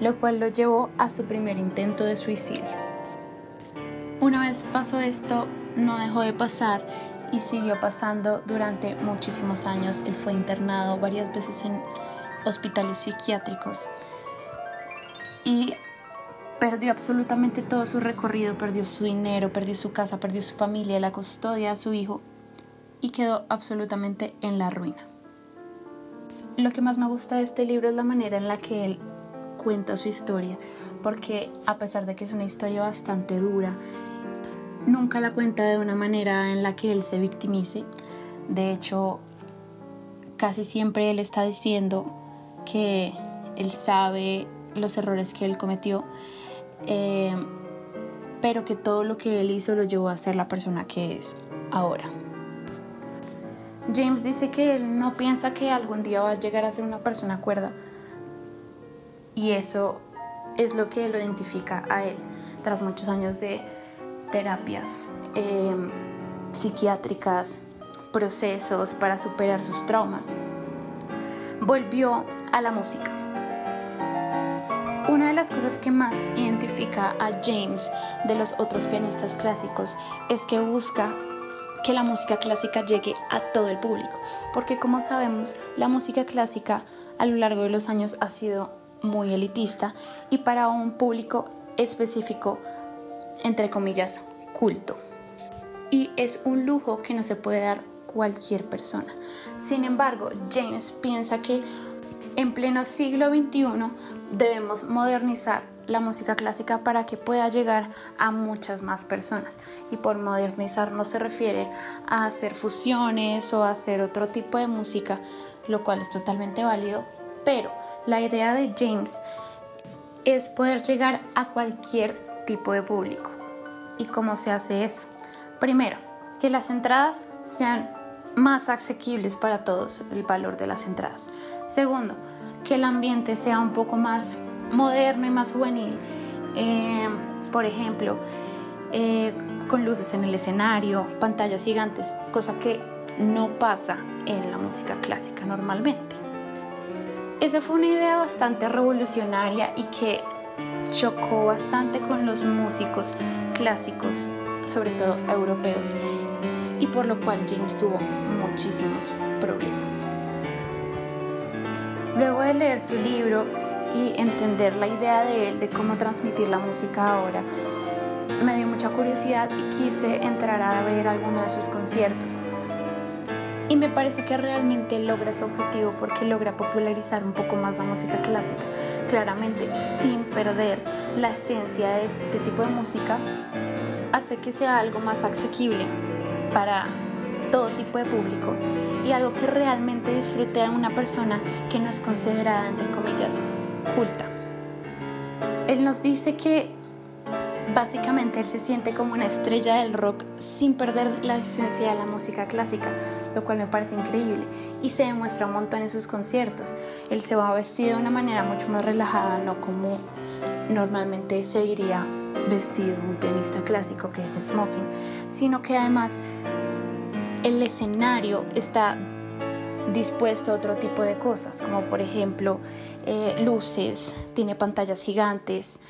lo 0.00 0.18
cual 0.18 0.40
lo 0.40 0.48
llevó 0.48 0.90
a 0.98 1.10
su 1.10 1.24
primer 1.24 1.58
intento 1.58 2.04
de 2.04 2.16
suicidio. 2.16 2.64
Una 4.20 4.40
vez 4.40 4.64
pasó 4.72 5.00
esto, 5.00 5.46
no 5.76 5.98
dejó 5.98 6.22
de 6.22 6.32
pasar 6.32 6.86
y 7.32 7.40
siguió 7.40 7.78
pasando 7.80 8.42
durante 8.46 8.94
muchísimos 8.94 9.66
años. 9.66 10.02
Él 10.06 10.14
fue 10.14 10.32
internado 10.32 10.98
varias 10.98 11.34
veces 11.34 11.64
en 11.64 11.80
hospitales 12.46 12.98
psiquiátricos. 12.98 13.88
y 15.46 15.74
perdió 16.58 16.90
absolutamente 16.92 17.60
todo 17.60 17.84
su 17.84 18.00
recorrido, 18.00 18.56
perdió 18.56 18.86
su 18.86 19.04
dinero, 19.04 19.52
perdió 19.52 19.74
su 19.74 19.92
casa, 19.92 20.18
perdió 20.18 20.40
su 20.40 20.54
familia, 20.54 20.98
la 20.98 21.12
custodia 21.12 21.72
de 21.72 21.76
su 21.76 21.92
hijo 21.92 22.22
y 23.02 23.10
quedó 23.10 23.44
absolutamente 23.50 24.34
en 24.40 24.58
la 24.58 24.70
ruina. 24.70 25.13
Lo 26.56 26.70
que 26.70 26.80
más 26.80 26.98
me 26.98 27.08
gusta 27.08 27.36
de 27.36 27.42
este 27.42 27.64
libro 27.64 27.88
es 27.88 27.94
la 27.94 28.04
manera 28.04 28.36
en 28.36 28.46
la 28.46 28.58
que 28.58 28.84
él 28.84 28.98
cuenta 29.56 29.96
su 29.96 30.08
historia, 30.08 30.56
porque 31.02 31.50
a 31.66 31.78
pesar 31.78 32.06
de 32.06 32.14
que 32.14 32.24
es 32.24 32.32
una 32.32 32.44
historia 32.44 32.82
bastante 32.82 33.40
dura, 33.40 33.74
nunca 34.86 35.18
la 35.18 35.32
cuenta 35.32 35.64
de 35.64 35.78
una 35.78 35.96
manera 35.96 36.52
en 36.52 36.62
la 36.62 36.76
que 36.76 36.92
él 36.92 37.02
se 37.02 37.18
victimice. 37.18 37.84
De 38.48 38.70
hecho, 38.72 39.18
casi 40.36 40.62
siempre 40.62 41.10
él 41.10 41.18
está 41.18 41.42
diciendo 41.42 42.06
que 42.64 43.12
él 43.56 43.70
sabe 43.70 44.46
los 44.76 44.96
errores 44.96 45.34
que 45.34 45.46
él 45.46 45.58
cometió, 45.58 46.04
eh, 46.86 47.34
pero 48.40 48.64
que 48.64 48.76
todo 48.76 49.02
lo 49.02 49.16
que 49.16 49.40
él 49.40 49.50
hizo 49.50 49.74
lo 49.74 49.82
llevó 49.82 50.08
a 50.08 50.16
ser 50.16 50.36
la 50.36 50.46
persona 50.46 50.86
que 50.86 51.16
es 51.16 51.34
ahora. 51.72 52.23
James 53.92 54.22
dice 54.22 54.50
que 54.50 54.76
él 54.76 54.98
no 54.98 55.14
piensa 55.14 55.52
que 55.52 55.70
algún 55.70 56.02
día 56.02 56.22
va 56.22 56.30
a 56.30 56.34
llegar 56.34 56.64
a 56.64 56.72
ser 56.72 56.84
una 56.84 56.98
persona 56.98 57.40
cuerda 57.40 57.72
y 59.34 59.50
eso 59.50 60.00
es 60.56 60.74
lo 60.74 60.88
que 60.88 61.08
lo 61.08 61.18
identifica 61.18 61.84
a 61.90 62.04
él 62.04 62.16
tras 62.62 62.82
muchos 62.82 63.08
años 63.08 63.40
de 63.40 63.60
terapias 64.30 65.12
em, 65.34 65.90
psiquiátricas, 66.52 67.58
procesos 68.12 68.94
para 68.94 69.18
superar 69.18 69.60
sus 69.60 69.84
traumas. 69.86 70.34
Volvió 71.60 72.24
a 72.52 72.60
la 72.60 72.70
música. 72.70 73.10
Una 75.08 75.28
de 75.28 75.34
las 75.34 75.50
cosas 75.50 75.78
que 75.78 75.90
más 75.90 76.22
identifica 76.36 77.14
a 77.20 77.40
James 77.44 77.90
de 78.26 78.34
los 78.34 78.54
otros 78.58 78.86
pianistas 78.86 79.34
clásicos 79.34 79.96
es 80.30 80.46
que 80.46 80.60
busca 80.60 81.14
que 81.84 81.92
la 81.92 82.02
música 82.02 82.38
clásica 82.38 82.84
llegue 82.84 83.14
a 83.30 83.40
todo 83.40 83.68
el 83.68 83.78
público, 83.78 84.18
porque 84.52 84.78
como 84.78 85.00
sabemos, 85.00 85.56
la 85.76 85.86
música 85.86 86.24
clásica 86.24 86.82
a 87.18 87.26
lo 87.26 87.36
largo 87.36 87.62
de 87.62 87.68
los 87.68 87.88
años 87.88 88.16
ha 88.20 88.30
sido 88.30 88.72
muy 89.02 89.32
elitista 89.32 89.94
y 90.30 90.38
para 90.38 90.68
un 90.68 90.92
público 90.92 91.44
específico, 91.76 92.58
entre 93.44 93.68
comillas, 93.68 94.22
culto. 94.52 94.96
Y 95.90 96.10
es 96.16 96.40
un 96.44 96.64
lujo 96.64 97.02
que 97.02 97.14
no 97.14 97.22
se 97.22 97.36
puede 97.36 97.60
dar 97.60 97.82
cualquier 98.06 98.64
persona. 98.64 99.14
Sin 99.58 99.84
embargo, 99.84 100.30
James 100.50 100.90
piensa 100.90 101.42
que 101.42 101.62
en 102.36 102.54
pleno 102.54 102.84
siglo 102.84 103.28
XXI 103.28 103.66
debemos 104.32 104.84
modernizar 104.84 105.73
la 105.86 106.00
música 106.00 106.36
clásica 106.36 106.78
para 106.78 107.06
que 107.06 107.16
pueda 107.16 107.48
llegar 107.48 107.90
a 108.18 108.30
muchas 108.30 108.82
más 108.82 109.04
personas. 109.04 109.58
Y 109.90 109.96
por 109.96 110.18
modernizar 110.18 110.92
no 110.92 111.04
se 111.04 111.18
refiere 111.18 111.70
a 112.06 112.26
hacer 112.26 112.54
fusiones 112.54 113.52
o 113.52 113.64
a 113.64 113.70
hacer 113.70 114.00
otro 114.00 114.28
tipo 114.28 114.58
de 114.58 114.66
música, 114.66 115.20
lo 115.68 115.84
cual 115.84 116.00
es 116.00 116.10
totalmente 116.10 116.64
válido, 116.64 117.04
pero 117.44 117.70
la 118.06 118.20
idea 118.20 118.54
de 118.54 118.74
James 118.78 119.20
es 120.24 120.48
poder 120.48 120.82
llegar 120.82 121.20
a 121.34 121.50
cualquier 121.50 122.44
tipo 122.46 122.72
de 122.72 122.82
público. 122.82 123.30
¿Y 123.98 124.06
cómo 124.06 124.36
se 124.36 124.50
hace 124.50 124.84
eso? 124.84 125.06
Primero, 125.60 125.96
que 126.40 126.50
las 126.50 126.70
entradas 126.70 127.26
sean 127.44 127.90
más 128.34 128.68
asequibles 128.68 129.36
para 129.36 129.64
todos, 129.64 130.02
el 130.12 130.24
valor 130.24 130.56
de 130.56 130.66
las 130.66 130.86
entradas. 130.86 131.28
Segundo, 131.66 132.16
que 132.64 132.74
el 132.74 132.84
ambiente 132.84 133.36
sea 133.36 133.60
un 133.60 133.72
poco 133.72 133.96
más 133.96 134.34
moderno 134.74 135.26
y 135.26 135.30
más 135.30 135.52
juvenil. 135.52 135.96
Eh, 136.56 137.08
por 137.50 137.64
ejemplo, 137.64 138.18
eh, 138.92 139.32
con 139.68 139.84
luces 139.84 140.12
en 140.14 140.24
el 140.24 140.34
escenario, 140.34 141.06
pantallas 141.20 141.64
gigantes, 141.64 142.12
cosa 142.32 142.58
que 142.58 142.80
no 143.18 143.58
pasa 143.58 143.96
en 144.26 144.50
la 144.50 144.58
música 144.58 144.96
clásica 145.00 145.44
normalmente. 145.44 146.16
Esa 147.40 147.60
fue 147.60 147.76
una 147.76 147.86
idea 147.86 148.16
bastante 148.16 148.68
revolucionaria 148.68 149.72
y 149.76 149.84
que 149.84 150.20
chocó 150.90 151.46
bastante 151.46 152.00
con 152.00 152.26
los 152.26 152.42
músicos 152.42 153.08
clásicos, 153.54 154.32
sobre 154.66 154.90
todo 154.90 155.16
europeos, 155.28 155.92
y 156.78 156.86
por 156.86 157.06
lo 157.06 157.18
cual 157.20 157.40
James 157.48 157.76
tuvo 157.76 157.98
muchísimos 158.40 159.12
problemas. 159.40 160.08
Luego 162.16 162.40
de 162.42 162.54
leer 162.54 162.80
su 162.80 162.94
libro 162.94 163.44
y 163.94 164.12
entender 164.20 164.76
la 164.76 164.88
idea 164.88 165.24
de 165.24 165.48
él 165.48 165.60
de 165.60 165.70
cómo 165.70 165.96
transmitir 165.96 166.48
la 166.48 166.58
música 166.58 167.14
ahora, 167.14 167.42
me 168.44 168.56
dio 168.56 168.66
mucha 168.66 168.90
curiosidad 168.90 169.48
y 169.50 169.70
quise 169.70 170.16
entrar 170.16 170.60
a 170.60 170.82
ver 170.82 171.06
alguno 171.06 171.42
de 171.42 171.50
sus 171.50 171.66
conciertos. 171.66 172.32
Y 173.68 173.76
me 173.76 173.88
parece 173.88 174.24
que 174.24 174.36
realmente 174.36 174.98
logra 174.98 175.32
su 175.32 175.44
objetivo 175.44 175.92
porque 175.98 176.26
logra 176.26 176.56
popularizar 176.56 177.24
un 177.24 177.32
poco 177.32 177.56
más 177.56 177.78
la 177.78 177.84
música 177.84 178.18
clásica, 178.18 178.62
claramente 179.08 179.80
sin 179.80 180.24
perder 180.24 180.80
la 181.16 181.30
esencia 181.30 181.88
de 181.88 182.04
este 182.04 182.38
tipo 182.40 182.62
de 182.62 182.68
música, 182.68 183.18
hace 184.12 184.36
que 184.36 184.52
sea 184.52 184.78
algo 184.78 185.00
más 185.00 185.24
asequible 185.24 185.86
para 186.52 186.86
todo 187.50 187.68
tipo 187.68 187.98
de 187.98 188.04
público 188.04 188.54
y 189.04 189.12
algo 189.12 189.30
que 189.30 189.46
realmente 189.46 190.14
disfrute 190.14 190.62
a 190.62 190.70
una 190.70 190.90
persona 190.90 191.40
que 191.70 191.78
no 191.78 191.88
es 191.88 192.00
considerada, 192.00 192.68
entre 192.68 192.90
comillas, 192.90 193.40
culta. 193.84 194.24
Él 195.68 195.84
nos 195.84 196.02
dice 196.02 196.36
que 196.36 196.70
básicamente 197.74 198.40
él 198.40 198.44
se 198.44 198.58
siente 198.58 198.92
como 198.94 199.14
una 199.14 199.26
estrella 199.26 199.76
del 199.76 199.94
rock 199.94 200.24
sin 200.38 200.74
perder 200.74 201.24
la 201.24 201.36
esencia 201.36 201.90
de 201.90 201.98
la 201.98 202.06
música 202.06 202.46
clásica, 202.46 202.90
lo 203.34 203.44
cual 203.44 203.58
me 203.58 203.66
parece 203.66 203.94
increíble 203.94 204.44
y 204.82 204.90
se 204.90 205.04
demuestra 205.04 205.46
un 205.46 205.54
montón 205.54 205.82
en 205.82 205.88
sus 205.88 206.06
conciertos. 206.06 206.74
Él 207.10 207.22
se 207.22 207.36
va 207.36 207.54
vestido 207.54 207.96
de 207.96 208.00
una 208.02 208.10
manera 208.10 208.44
mucho 208.44 208.68
más 208.68 208.84
relajada, 208.84 209.38
no 209.38 209.60
como 209.60 209.98
normalmente 210.68 211.42
se 211.44 211.64
iría 211.64 212.06
vestido 212.48 212.96
un 213.08 213.16
pianista 213.16 213.62
clásico 213.62 214.10
que 214.12 214.24
es 214.24 214.32
smoking, 214.32 214.84
sino 215.30 215.62
que 215.62 215.76
además 215.76 216.20
el 217.42 217.62
escenario 217.62 218.44
está 218.54 218.96
dispuesto 219.92 220.52
a 220.52 220.54
otro 220.54 220.76
tipo 220.76 221.02
de 221.02 221.18
cosas, 221.18 221.62
como 221.62 221.82
por 221.82 222.00
ejemplo 222.00 222.58
eh, 223.06 223.42
luces, 223.44 224.14
tiene 224.34 224.54
pantallas 224.54 225.02
gigantes. 225.02 225.80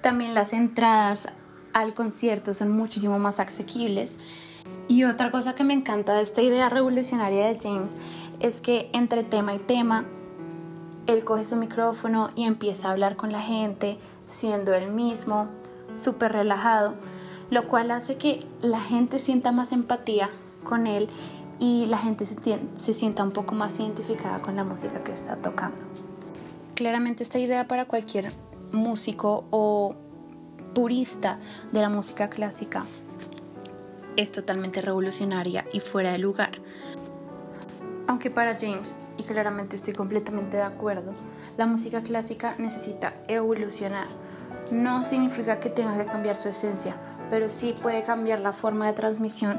También 0.00 0.34
las 0.34 0.52
entradas 0.52 1.28
al 1.72 1.94
concierto 1.94 2.54
son 2.54 2.70
muchísimo 2.70 3.18
más 3.18 3.40
asequibles. 3.40 4.16
Y 4.88 5.04
otra 5.04 5.30
cosa 5.30 5.54
que 5.54 5.64
me 5.64 5.74
encanta 5.74 6.14
de 6.14 6.22
esta 6.22 6.42
idea 6.42 6.68
revolucionaria 6.68 7.46
de 7.46 7.58
James 7.60 7.96
es 8.40 8.60
que 8.60 8.88
entre 8.92 9.22
tema 9.24 9.54
y 9.54 9.58
tema, 9.58 10.04
él 11.06 11.24
coge 11.24 11.44
su 11.44 11.56
micrófono 11.56 12.28
y 12.34 12.44
empieza 12.44 12.88
a 12.88 12.92
hablar 12.92 13.16
con 13.16 13.30
la 13.30 13.40
gente, 13.40 13.98
siendo 14.24 14.74
él 14.74 14.90
mismo, 14.90 15.48
súper 15.96 16.32
relajado, 16.32 16.94
lo 17.50 17.68
cual 17.68 17.90
hace 17.90 18.16
que 18.16 18.46
la 18.60 18.80
gente 18.80 19.18
sienta 19.18 19.52
más 19.52 19.72
empatía 19.72 20.30
con 20.64 20.86
él 20.86 21.08
y 21.58 21.86
la 21.86 21.98
gente 21.98 22.26
se, 22.26 22.36
se 22.76 22.92
sienta 22.92 23.22
un 23.22 23.30
poco 23.30 23.54
más 23.54 23.78
identificada 23.80 24.40
con 24.40 24.56
la 24.56 24.64
música 24.64 25.02
que 25.02 25.12
está 25.12 25.36
tocando. 25.36 25.95
Claramente 26.76 27.22
esta 27.22 27.38
idea 27.38 27.66
para 27.66 27.86
cualquier 27.86 28.30
músico 28.70 29.46
o 29.50 29.94
purista 30.74 31.38
de 31.72 31.80
la 31.80 31.88
música 31.88 32.28
clásica 32.28 32.84
es 34.16 34.30
totalmente 34.30 34.82
revolucionaria 34.82 35.64
y 35.72 35.80
fuera 35.80 36.12
de 36.12 36.18
lugar. 36.18 36.60
Aunque 38.06 38.30
para 38.30 38.58
James, 38.58 38.98
y 39.16 39.22
claramente 39.22 39.74
estoy 39.74 39.94
completamente 39.94 40.58
de 40.58 40.64
acuerdo, 40.64 41.14
la 41.56 41.66
música 41.66 42.02
clásica 42.02 42.56
necesita 42.58 43.14
evolucionar. 43.26 44.08
No 44.70 45.06
significa 45.06 45.58
que 45.58 45.70
tenga 45.70 45.96
que 45.96 46.04
cambiar 46.04 46.36
su 46.36 46.50
esencia, 46.50 46.94
pero 47.30 47.48
sí 47.48 47.74
puede 47.80 48.02
cambiar 48.02 48.40
la 48.40 48.52
forma 48.52 48.86
de 48.86 48.92
transmisión 48.92 49.56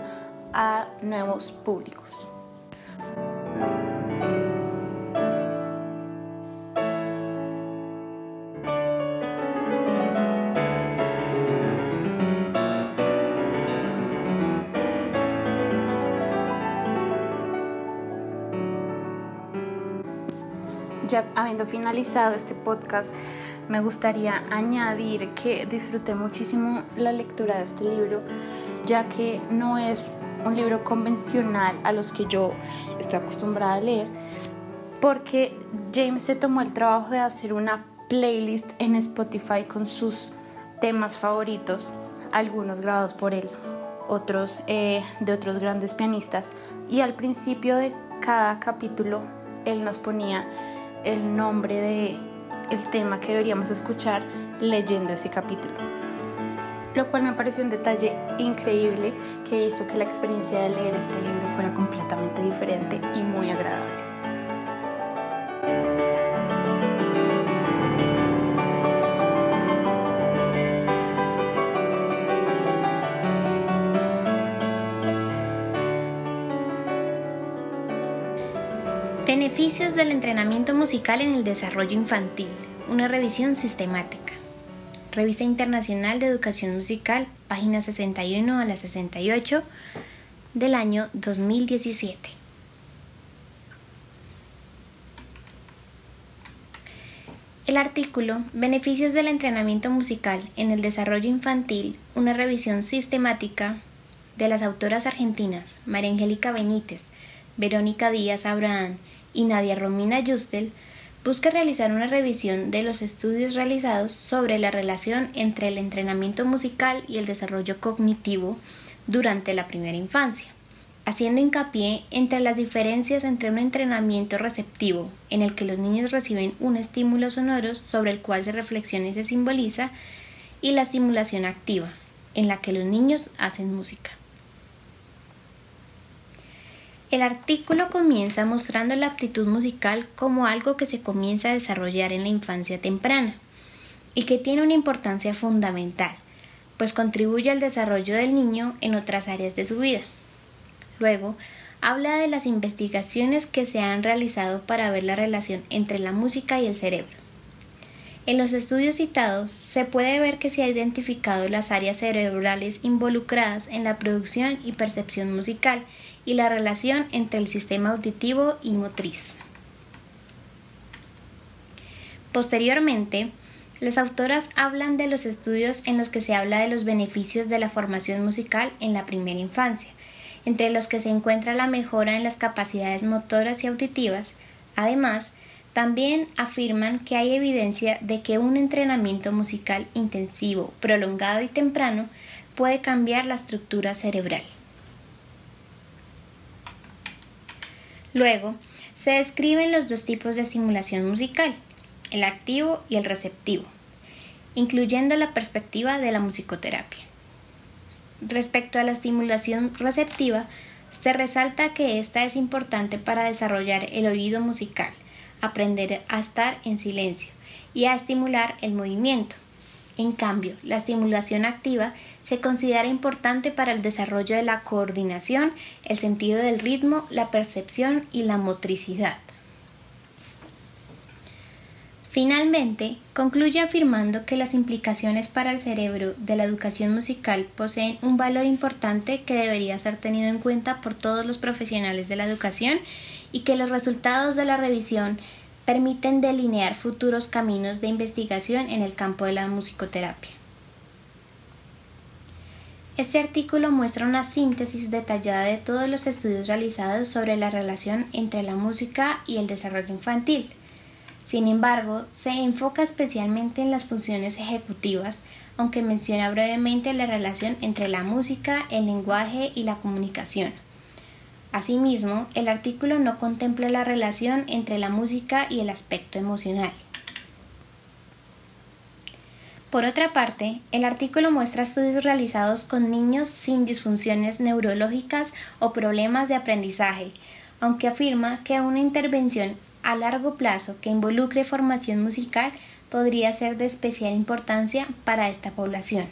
a 0.53 0.87
nuevos 1.01 1.51
públicos. 1.51 2.27
Ya 21.07 21.25
habiendo 21.35 21.65
finalizado 21.65 22.35
este 22.35 22.53
podcast, 22.53 23.15
me 23.69 23.79
gustaría 23.79 24.43
añadir 24.49 25.29
que 25.35 25.65
disfruté 25.65 26.15
muchísimo 26.15 26.83
la 26.97 27.13
lectura 27.13 27.57
de 27.57 27.63
este 27.63 27.85
libro, 27.85 28.21
ya 28.85 29.07
que 29.07 29.41
no 29.49 29.77
es 29.77 30.05
un 30.45 30.55
libro 30.55 30.83
convencional 30.83 31.79
a 31.83 31.93
los 31.93 32.11
que 32.11 32.25
yo 32.25 32.51
estoy 32.99 33.19
acostumbrada 33.19 33.75
a 33.75 33.81
leer, 33.81 34.07
porque 34.99 35.57
James 35.93 36.23
se 36.23 36.35
tomó 36.35 36.61
el 36.61 36.73
trabajo 36.73 37.11
de 37.11 37.19
hacer 37.19 37.53
una 37.53 37.85
playlist 38.09 38.71
en 38.79 38.95
Spotify 38.95 39.63
con 39.63 39.85
sus 39.85 40.29
temas 40.81 41.17
favoritos, 41.17 41.93
algunos 42.33 42.81
grabados 42.81 43.13
por 43.13 43.33
él, 43.33 43.49
otros 44.09 44.61
eh, 44.67 45.03
de 45.21 45.31
otros 45.31 45.59
grandes 45.59 45.93
pianistas. 45.93 46.51
Y 46.89 46.99
al 46.99 47.13
principio 47.13 47.77
de 47.77 47.93
cada 48.19 48.59
capítulo 48.59 49.21
él 49.65 49.83
nos 49.83 49.97
ponía 49.97 50.47
el 51.03 51.35
nombre 51.35 51.75
de 51.75 52.15
el 52.69 52.89
tema 52.91 53.19
que 53.19 53.31
deberíamos 53.31 53.69
escuchar 53.69 54.23
leyendo 54.59 55.13
ese 55.13 55.29
capítulo. 55.29 55.73
Lo 56.95 57.09
cual 57.09 57.23
me 57.23 57.33
pareció 57.33 57.63
un 57.63 57.69
detalle 57.69 58.13
increíble 58.39 59.13
que 59.47 59.67
hizo 59.67 59.87
que 59.87 59.97
la 59.97 60.03
experiencia 60.03 60.59
de 60.59 60.69
leer 60.69 60.95
este 60.95 61.21
libro 61.21 61.47
fuera 61.55 61.73
completamente 61.73 62.43
diferente 62.43 62.99
y 63.15 63.21
muy 63.21 63.51
agradable. 63.51 64.06
Beneficios 79.57 79.95
del 79.95 80.11
entrenamiento 80.11 80.75
musical 80.75 81.19
en 81.19 81.33
el 81.33 81.43
desarrollo 81.43 81.93
infantil. 81.93 82.47
Una 82.89 83.07
revisión 83.07 83.55
sistemática. 83.55 84.33
Revista 85.11 85.43
Internacional 85.43 86.19
de 86.19 86.27
Educación 86.27 86.77
Musical, 86.77 87.25
página 87.47 87.81
61 87.81 88.59
a 88.59 88.65
la 88.65 88.77
68 88.77 89.63
del 90.53 90.75
año 90.75 91.09
2017. 91.13 92.29
El 97.65 97.77
artículo 97.77 98.43
Beneficios 98.53 99.13
del 99.13 99.27
entrenamiento 99.27 99.89
musical 99.89 100.39
en 100.55 100.69
el 100.69 100.81
desarrollo 100.81 101.27
infantil, 101.27 101.97
una 102.13 102.33
revisión 102.33 102.83
sistemática 102.83 103.77
de 104.35 104.49
las 104.49 104.61
autoras 104.61 105.07
argentinas 105.07 105.79
María 105.87 106.11
Angélica 106.11 106.51
Benítez, 106.51 107.07
Verónica 107.57 108.11
Díaz 108.11 108.45
Abraham 108.45 108.97
y 109.37 109.45
Nadia 109.45 109.75
Romina 109.75 110.23
Justel 110.25 110.71
busca 111.23 111.51
realizar 111.51 111.91
una 111.91 112.07
revisión 112.07 112.71
de 112.71 112.81
los 112.81 113.03
estudios 113.03 113.53
realizados 113.53 114.11
sobre 114.11 114.57
la 114.57 114.71
relación 114.71 115.29
entre 115.35 115.67
el 115.67 115.77
entrenamiento 115.77 116.43
musical 116.43 117.03
y 117.07 117.19
el 117.19 117.27
desarrollo 117.27 117.79
cognitivo 117.79 118.57
durante 119.05 119.53
la 119.53 119.67
primera 119.67 119.95
infancia, 119.95 120.47
haciendo 121.05 121.39
hincapié 121.39 122.03
entre 122.09 122.39
las 122.39 122.57
diferencias 122.57 123.23
entre 123.23 123.51
un 123.51 123.59
entrenamiento 123.59 124.39
receptivo, 124.39 125.11
en 125.29 125.43
el 125.43 125.53
que 125.53 125.65
los 125.65 125.77
niños 125.77 126.09
reciben 126.09 126.55
un 126.59 126.75
estímulo 126.75 127.29
sonoro 127.29 127.75
sobre 127.75 128.09
el 128.09 128.21
cual 128.21 128.43
se 128.43 128.53
reflexiona 128.53 129.09
y 129.09 129.13
se 129.13 129.23
simboliza, 129.23 129.91
y 130.61 130.71
la 130.71 130.81
estimulación 130.81 131.45
activa, 131.45 131.89
en 132.33 132.47
la 132.47 132.57
que 132.57 132.73
los 132.73 132.85
niños 132.85 133.29
hacen 133.37 133.71
música. 133.75 134.16
El 137.09 137.21
artículo 137.21 137.89
comienza 137.89 138.45
mostrando 138.45 138.93
la 138.95 139.07
aptitud 139.07 139.47
musical 139.47 140.05
como 140.17 140.45
algo 140.45 140.75
que 140.75 140.85
se 140.85 140.99
comienza 140.99 141.49
a 141.49 141.53
desarrollar 141.53 142.11
en 142.11 142.23
la 142.23 142.27
infancia 142.27 142.81
temprana 142.81 143.35
y 144.13 144.23
que 144.23 144.37
tiene 144.37 144.61
una 144.61 144.73
importancia 144.73 145.33
fundamental, 145.33 146.11
pues 146.75 146.91
contribuye 146.91 147.49
al 147.49 147.61
desarrollo 147.61 148.13
del 148.13 148.35
niño 148.35 148.75
en 148.81 148.93
otras 148.93 149.29
áreas 149.29 149.55
de 149.55 149.63
su 149.63 149.79
vida. 149.79 150.01
Luego, 150.99 151.37
habla 151.79 152.17
de 152.17 152.27
las 152.27 152.45
investigaciones 152.45 153.45
que 153.45 153.63
se 153.63 153.79
han 153.79 154.03
realizado 154.03 154.63
para 154.63 154.91
ver 154.91 155.03
la 155.03 155.15
relación 155.15 155.63
entre 155.69 155.99
la 155.99 156.11
música 156.11 156.59
y 156.59 156.67
el 156.67 156.75
cerebro. 156.75 157.15
En 158.25 158.37
los 158.37 158.51
estudios 158.51 158.95
citados 158.95 159.53
se 159.53 159.85
puede 159.85 160.19
ver 160.19 160.39
que 160.39 160.49
se 160.49 160.61
ha 160.61 160.67
identificado 160.67 161.47
las 161.47 161.71
áreas 161.71 161.95
cerebrales 161.95 162.81
involucradas 162.83 163.69
en 163.69 163.85
la 163.85 163.97
producción 163.97 164.59
y 164.65 164.73
percepción 164.73 165.33
musical 165.33 165.85
y 166.27 166.33
la 166.33 166.49
relación 166.49 167.07
entre 167.13 167.39
el 167.39 167.47
sistema 167.47 167.91
auditivo 167.91 168.57
y 168.61 168.71
motriz. 168.71 169.33
Posteriormente, 172.33 173.31
las 173.79 173.97
autoras 173.97 174.49
hablan 174.55 174.97
de 174.97 175.07
los 175.07 175.25
estudios 175.25 175.87
en 175.87 175.97
los 175.97 176.09
que 176.09 176.19
se 176.19 176.35
habla 176.35 176.59
de 176.59 176.67
los 176.67 176.83
beneficios 176.83 177.47
de 177.47 177.59
la 177.59 177.69
formación 177.69 178.25
musical 178.25 178.73
en 178.81 178.91
la 178.91 179.05
primera 179.05 179.39
infancia, 179.39 179.89
entre 180.43 180.69
los 180.69 180.87
que 180.87 180.99
se 180.99 181.09
encuentra 181.09 181.53
la 181.53 181.67
mejora 181.67 182.17
en 182.17 182.23
las 182.23 182.35
capacidades 182.35 183.03
motoras 183.03 183.63
y 183.63 183.67
auditivas. 183.67 184.35
Además, 184.75 185.31
también 185.71 186.27
afirman 186.35 186.99
que 186.99 187.15
hay 187.15 187.35
evidencia 187.35 187.99
de 188.01 188.21
que 188.21 188.37
un 188.37 188.57
entrenamiento 188.57 189.31
musical 189.31 189.87
intensivo, 189.93 190.73
prolongado 190.81 191.41
y 191.41 191.47
temprano 191.47 192.09
puede 192.55 192.81
cambiar 192.81 193.23
la 193.23 193.35
estructura 193.35 193.93
cerebral. 193.93 194.43
Luego, 198.17 198.55
se 198.95 199.11
describen 199.11 199.71
los 199.71 199.87
dos 199.87 200.03
tipos 200.03 200.35
de 200.35 200.41
estimulación 200.41 201.07
musical, 201.07 201.53
el 202.09 202.23
activo 202.23 202.83
y 202.89 202.95
el 202.95 203.05
receptivo, 203.05 203.65
incluyendo 204.55 205.15
la 205.15 205.35
perspectiva 205.35 205.99
de 205.99 206.11
la 206.11 206.19
musicoterapia. 206.19 207.03
Respecto 208.21 208.79
a 208.79 208.83
la 208.83 208.93
estimulación 208.93 209.71
receptiva, 209.75 210.47
se 210.91 211.13
resalta 211.13 211.75
que 211.75 211.99
esta 211.99 212.23
es 212.23 212.35
importante 212.35 212.97
para 212.97 213.23
desarrollar 213.23 213.85
el 213.91 214.07
oído 214.07 214.41
musical, 214.41 214.91
aprender 215.41 216.01
a 216.07 216.17
estar 216.17 216.57
en 216.65 216.79
silencio 216.79 217.31
y 217.75 217.85
a 217.85 217.93
estimular 217.93 218.55
el 218.63 218.73
movimiento. 218.73 219.35
En 219.97 220.11
cambio, 220.11 220.55
la 220.63 220.77
estimulación 220.77 221.43
activa 221.43 221.93
se 222.21 222.39
considera 222.39 222.85
importante 222.85 223.51
para 223.51 223.73
el 223.73 223.81
desarrollo 223.81 224.35
de 224.35 224.43
la 224.43 224.61
coordinación, 224.61 225.53
el 225.85 225.97
sentido 225.97 226.37
del 226.39 226.59
ritmo, 226.59 227.05
la 227.09 227.31
percepción 227.31 228.05
y 228.11 228.23
la 228.23 228.37
motricidad. 228.37 229.17
Finalmente, 232.09 232.97
concluye 233.13 233.59
afirmando 233.59 234.25
que 234.25 234.37
las 234.37 234.55
implicaciones 234.55 235.27
para 235.27 235.51
el 235.51 235.61
cerebro 235.61 236.15
de 236.17 236.35
la 236.35 236.45
educación 236.45 236.91
musical 236.93 237.45
poseen 237.55 237.99
un 238.01 238.17
valor 238.17 238.45
importante 238.45 239.21
que 239.21 239.35
debería 239.35 239.77
ser 239.77 239.97
tenido 239.97 240.27
en 240.27 240.39
cuenta 240.39 240.81
por 240.81 240.95
todos 240.95 241.27
los 241.27 241.37
profesionales 241.37 242.07
de 242.07 242.15
la 242.15 242.25
educación 242.25 242.79
y 243.31 243.41
que 243.41 243.55
los 243.55 243.69
resultados 243.69 244.35
de 244.35 244.45
la 244.45 244.57
revisión 244.57 245.19
permiten 245.67 246.21
delinear 246.21 246.75
futuros 246.75 247.27
caminos 247.27 247.81
de 247.81 247.87
investigación 247.87 248.69
en 248.69 248.81
el 248.81 248.93
campo 248.93 249.25
de 249.25 249.33
la 249.33 249.47
musicoterapia. 249.47 250.31
Este 252.95 253.19
artículo 253.19 253.69
muestra 253.69 254.07
una 254.07 254.23
síntesis 254.23 254.91
detallada 254.91 255.43
de 255.43 255.57
todos 255.57 255.89
los 255.89 256.07
estudios 256.07 256.47
realizados 256.47 257.09
sobre 257.09 257.35
la 257.35 257.49
relación 257.49 258.07
entre 258.13 258.43
la 258.43 258.55
música 258.55 259.19
y 259.27 259.35
el 259.35 259.47
desarrollo 259.47 259.93
infantil. 259.93 260.49
Sin 261.25 261.49
embargo, 261.49 262.05
se 262.11 262.29
enfoca 262.29 262.81
especialmente 262.81 263.61
en 263.61 263.69
las 263.69 263.83
funciones 263.83 264.39
ejecutivas, 264.39 265.25
aunque 265.57 265.81
menciona 265.81 266.31
brevemente 266.31 266.93
la 266.93 267.07
relación 267.07 267.57
entre 267.59 267.89
la 267.89 268.03
música, 268.03 268.65
el 268.71 268.85
lenguaje 268.85 269.51
y 269.53 269.63
la 269.63 269.75
comunicación. 269.75 270.53
Asimismo, 271.57 272.27
el 272.35 272.49
artículo 272.49 272.99
no 272.99 273.17
contempla 273.17 273.67
la 273.67 273.83
relación 273.83 274.43
entre 274.47 274.77
la 274.77 274.89
música 274.89 275.47
y 275.49 275.59
el 275.59 275.71
aspecto 275.71 276.19
emocional. 276.19 276.69
Por 279.71 279.83
otra 279.83 280.13
parte, 280.13 280.61
el 280.71 280.85
artículo 280.85 281.31
muestra 281.31 281.63
estudios 281.63 282.03
realizados 282.03 282.63
con 282.63 282.91
niños 282.91 283.27
sin 283.27 283.65
disfunciones 283.65 284.39
neurológicas 284.39 285.33
o 285.57 285.73
problemas 285.73 286.29
de 286.29 286.35
aprendizaje, 286.35 287.11
aunque 287.59 287.87
afirma 287.87 288.43
que 288.43 288.61
una 288.61 288.77
intervención 288.77 289.55
a 289.81 289.95
largo 289.95 290.35
plazo 290.35 290.75
que 290.79 290.91
involucre 290.91 291.43
formación 291.43 292.03
musical 292.03 292.51
podría 292.91 293.31
ser 293.31 293.57
de 293.57 293.65
especial 293.65 294.13
importancia 294.13 294.87
para 295.05 295.27
esta 295.27 295.49
población. 295.49 296.05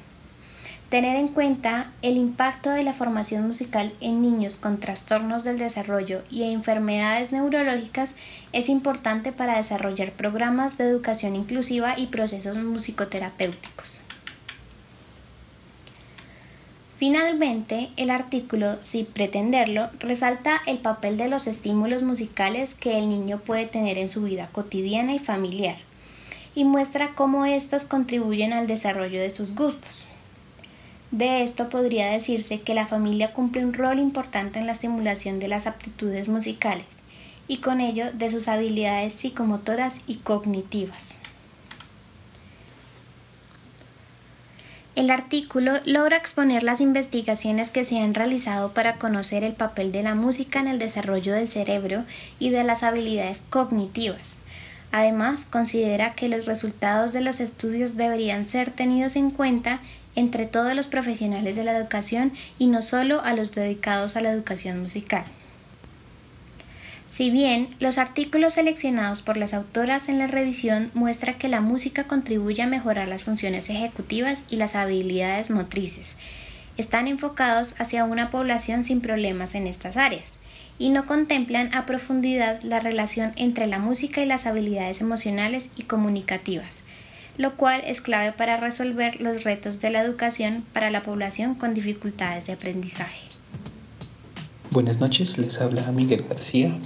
Tener 0.90 1.16
en 1.16 1.30
cuenta 1.30 1.92
el 2.04 2.16
impacto 2.16 2.70
de 2.70 2.84
la 2.84 2.94
formación 2.94 3.48
musical 3.48 3.92
en 4.02 4.22
niños 4.22 4.56
con 4.56 4.80
trastornos 4.80 5.44
del 5.44 5.58
desarrollo 5.58 6.22
y 6.30 6.44
enfermedades 6.44 7.32
neurológicas 7.32 8.18
es 8.54 8.70
importante 8.70 9.32
para 9.32 9.58
desarrollar 9.58 10.12
programas 10.12 10.78
de 10.78 10.84
educación 10.84 11.36
inclusiva 11.36 11.98
y 11.98 12.08
procesos 12.08 12.58
musicoterapéuticos. 12.58 14.02
Finalmente, 16.98 17.90
el 17.98 18.12
artículo, 18.12 18.78
sin 18.84 19.08
pretenderlo, 19.08 19.90
resalta 20.00 20.62
el 20.66 20.78
papel 20.78 21.18
de 21.18 21.28
los 21.28 21.48
estímulos 21.48 22.04
musicales 22.04 22.74
que 22.76 23.00
el 23.00 23.10
niño 23.10 23.40
puede 23.40 23.66
tener 23.66 23.98
en 23.98 24.08
su 24.08 24.24
vida 24.24 24.50
cotidiana 24.52 25.14
y 25.14 25.20
familiar, 25.20 25.78
y 26.54 26.64
muestra 26.64 27.14
cómo 27.16 27.46
estos 27.46 27.86
contribuyen 27.86 28.54
al 28.54 28.68
desarrollo 28.68 29.20
de 29.20 29.30
sus 29.30 29.56
gustos. 29.56 30.08
De 31.12 31.44
esto 31.44 31.70
podría 31.70 32.08
decirse 32.08 32.62
que 32.62 32.74
la 32.74 32.88
familia 32.88 33.34
cumple 33.34 33.64
un 33.64 33.74
rol 33.74 34.00
importante 34.00 34.60
en 34.60 34.66
la 34.66 34.72
estimulación 34.72 35.40
de 35.40 35.48
las 35.48 35.68
aptitudes 35.68 36.28
musicales 36.28 36.86
y 37.48 37.58
con 37.58 37.80
ello 37.80 38.12
de 38.12 38.30
sus 38.30 38.48
habilidades 38.48 39.14
psicomotoras 39.14 40.02
y 40.08 40.16
cognitivas. 40.16 41.20
El 44.96 45.12
artículo 45.12 45.74
logra 45.84 46.16
exponer 46.16 46.64
las 46.64 46.80
investigaciones 46.80 47.70
que 47.70 47.84
se 47.84 48.00
han 48.00 48.14
realizado 48.14 48.72
para 48.72 48.96
conocer 48.96 49.44
el 49.44 49.52
papel 49.52 49.92
de 49.92 50.04
la 50.04 50.16
música 50.16 50.62
en 50.62 50.70
el 50.70 50.80
desarrollo 50.80 51.34
del 51.34 51.50
cerebro 51.50 52.06
y 52.40 52.50
de 52.50 52.64
las 52.64 52.82
habilidades 52.82 53.44
cognitivas. 53.50 54.40
Además, 54.94 55.46
considera 55.46 56.14
que 56.14 56.30
los 56.30 56.46
resultados 56.46 57.12
de 57.12 57.20
los 57.20 57.42
estudios 57.42 57.98
deberían 57.98 58.46
ser 58.46 58.72
tenidos 58.72 59.18
en 59.18 59.32
cuenta 59.32 59.82
entre 60.16 60.46
todos 60.46 60.74
los 60.74 60.88
profesionales 60.88 61.56
de 61.56 61.64
la 61.64 61.78
educación 61.78 62.34
y 62.58 62.68
no 62.68 62.82
solo 62.82 63.22
a 63.22 63.34
los 63.34 63.54
dedicados 63.54 64.16
a 64.16 64.22
la 64.22 64.32
educación 64.32 64.82
musical. 64.82 65.26
Si 67.06 67.30
bien 67.30 67.70
los 67.80 67.98
artículos 67.98 68.56
seleccionados 68.56 69.22
por 69.22 69.38
las 69.38 69.54
autoras 69.54 70.10
en 70.10 70.20
la 70.20 70.28
revisión 70.28 70.92
muestran 70.94 71.38
que 71.38 71.48
la 71.48 71.62
música 71.62 72.06
contribuye 72.06 72.62
a 72.62 72.68
mejorar 72.68 73.08
las 73.08 73.24
funciones 73.24 73.70
ejecutivas 73.70 74.44
y 74.50 74.58
las 74.58 74.76
habilidades 74.76 75.50
motrices, 75.50 76.18
están 76.78 77.08
enfocados 77.08 77.80
hacia 77.80 78.04
una 78.04 78.30
población 78.30 78.84
sin 78.84 79.00
problemas 79.00 79.56
en 79.56 79.66
estas 79.68 79.96
áreas 79.96 80.40
y 80.78 80.90
no 80.90 81.06
contemplan 81.06 81.74
a 81.74 81.86
profundidad 81.86 82.62
la 82.64 82.80
relación 82.80 83.32
entre 83.38 83.68
la 83.68 83.80
música 83.80 84.22
y 84.22 84.26
las 84.26 84.46
habilidades 84.46 85.00
emocionales 85.00 85.70
y 85.78 85.84
comunicativas, 85.84 86.84
lo 87.38 87.56
cual 87.56 87.82
es 87.86 88.02
clave 88.02 88.32
para 88.32 88.58
resolver 88.58 89.22
los 89.22 89.44
retos 89.44 89.80
de 89.80 89.90
la 89.90 90.02
educación 90.02 90.64
para 90.74 90.90
la 90.90 91.04
población 91.04 91.56
con 91.56 91.74
dificultades 91.74 92.48
de 92.48 92.54
aprendizaje. 92.54 93.28
Buenas 94.72 95.00
noches, 95.00 95.38
les 95.38 95.62
habla 95.62 95.92
Miguel 95.92 96.26
García, 96.28 96.78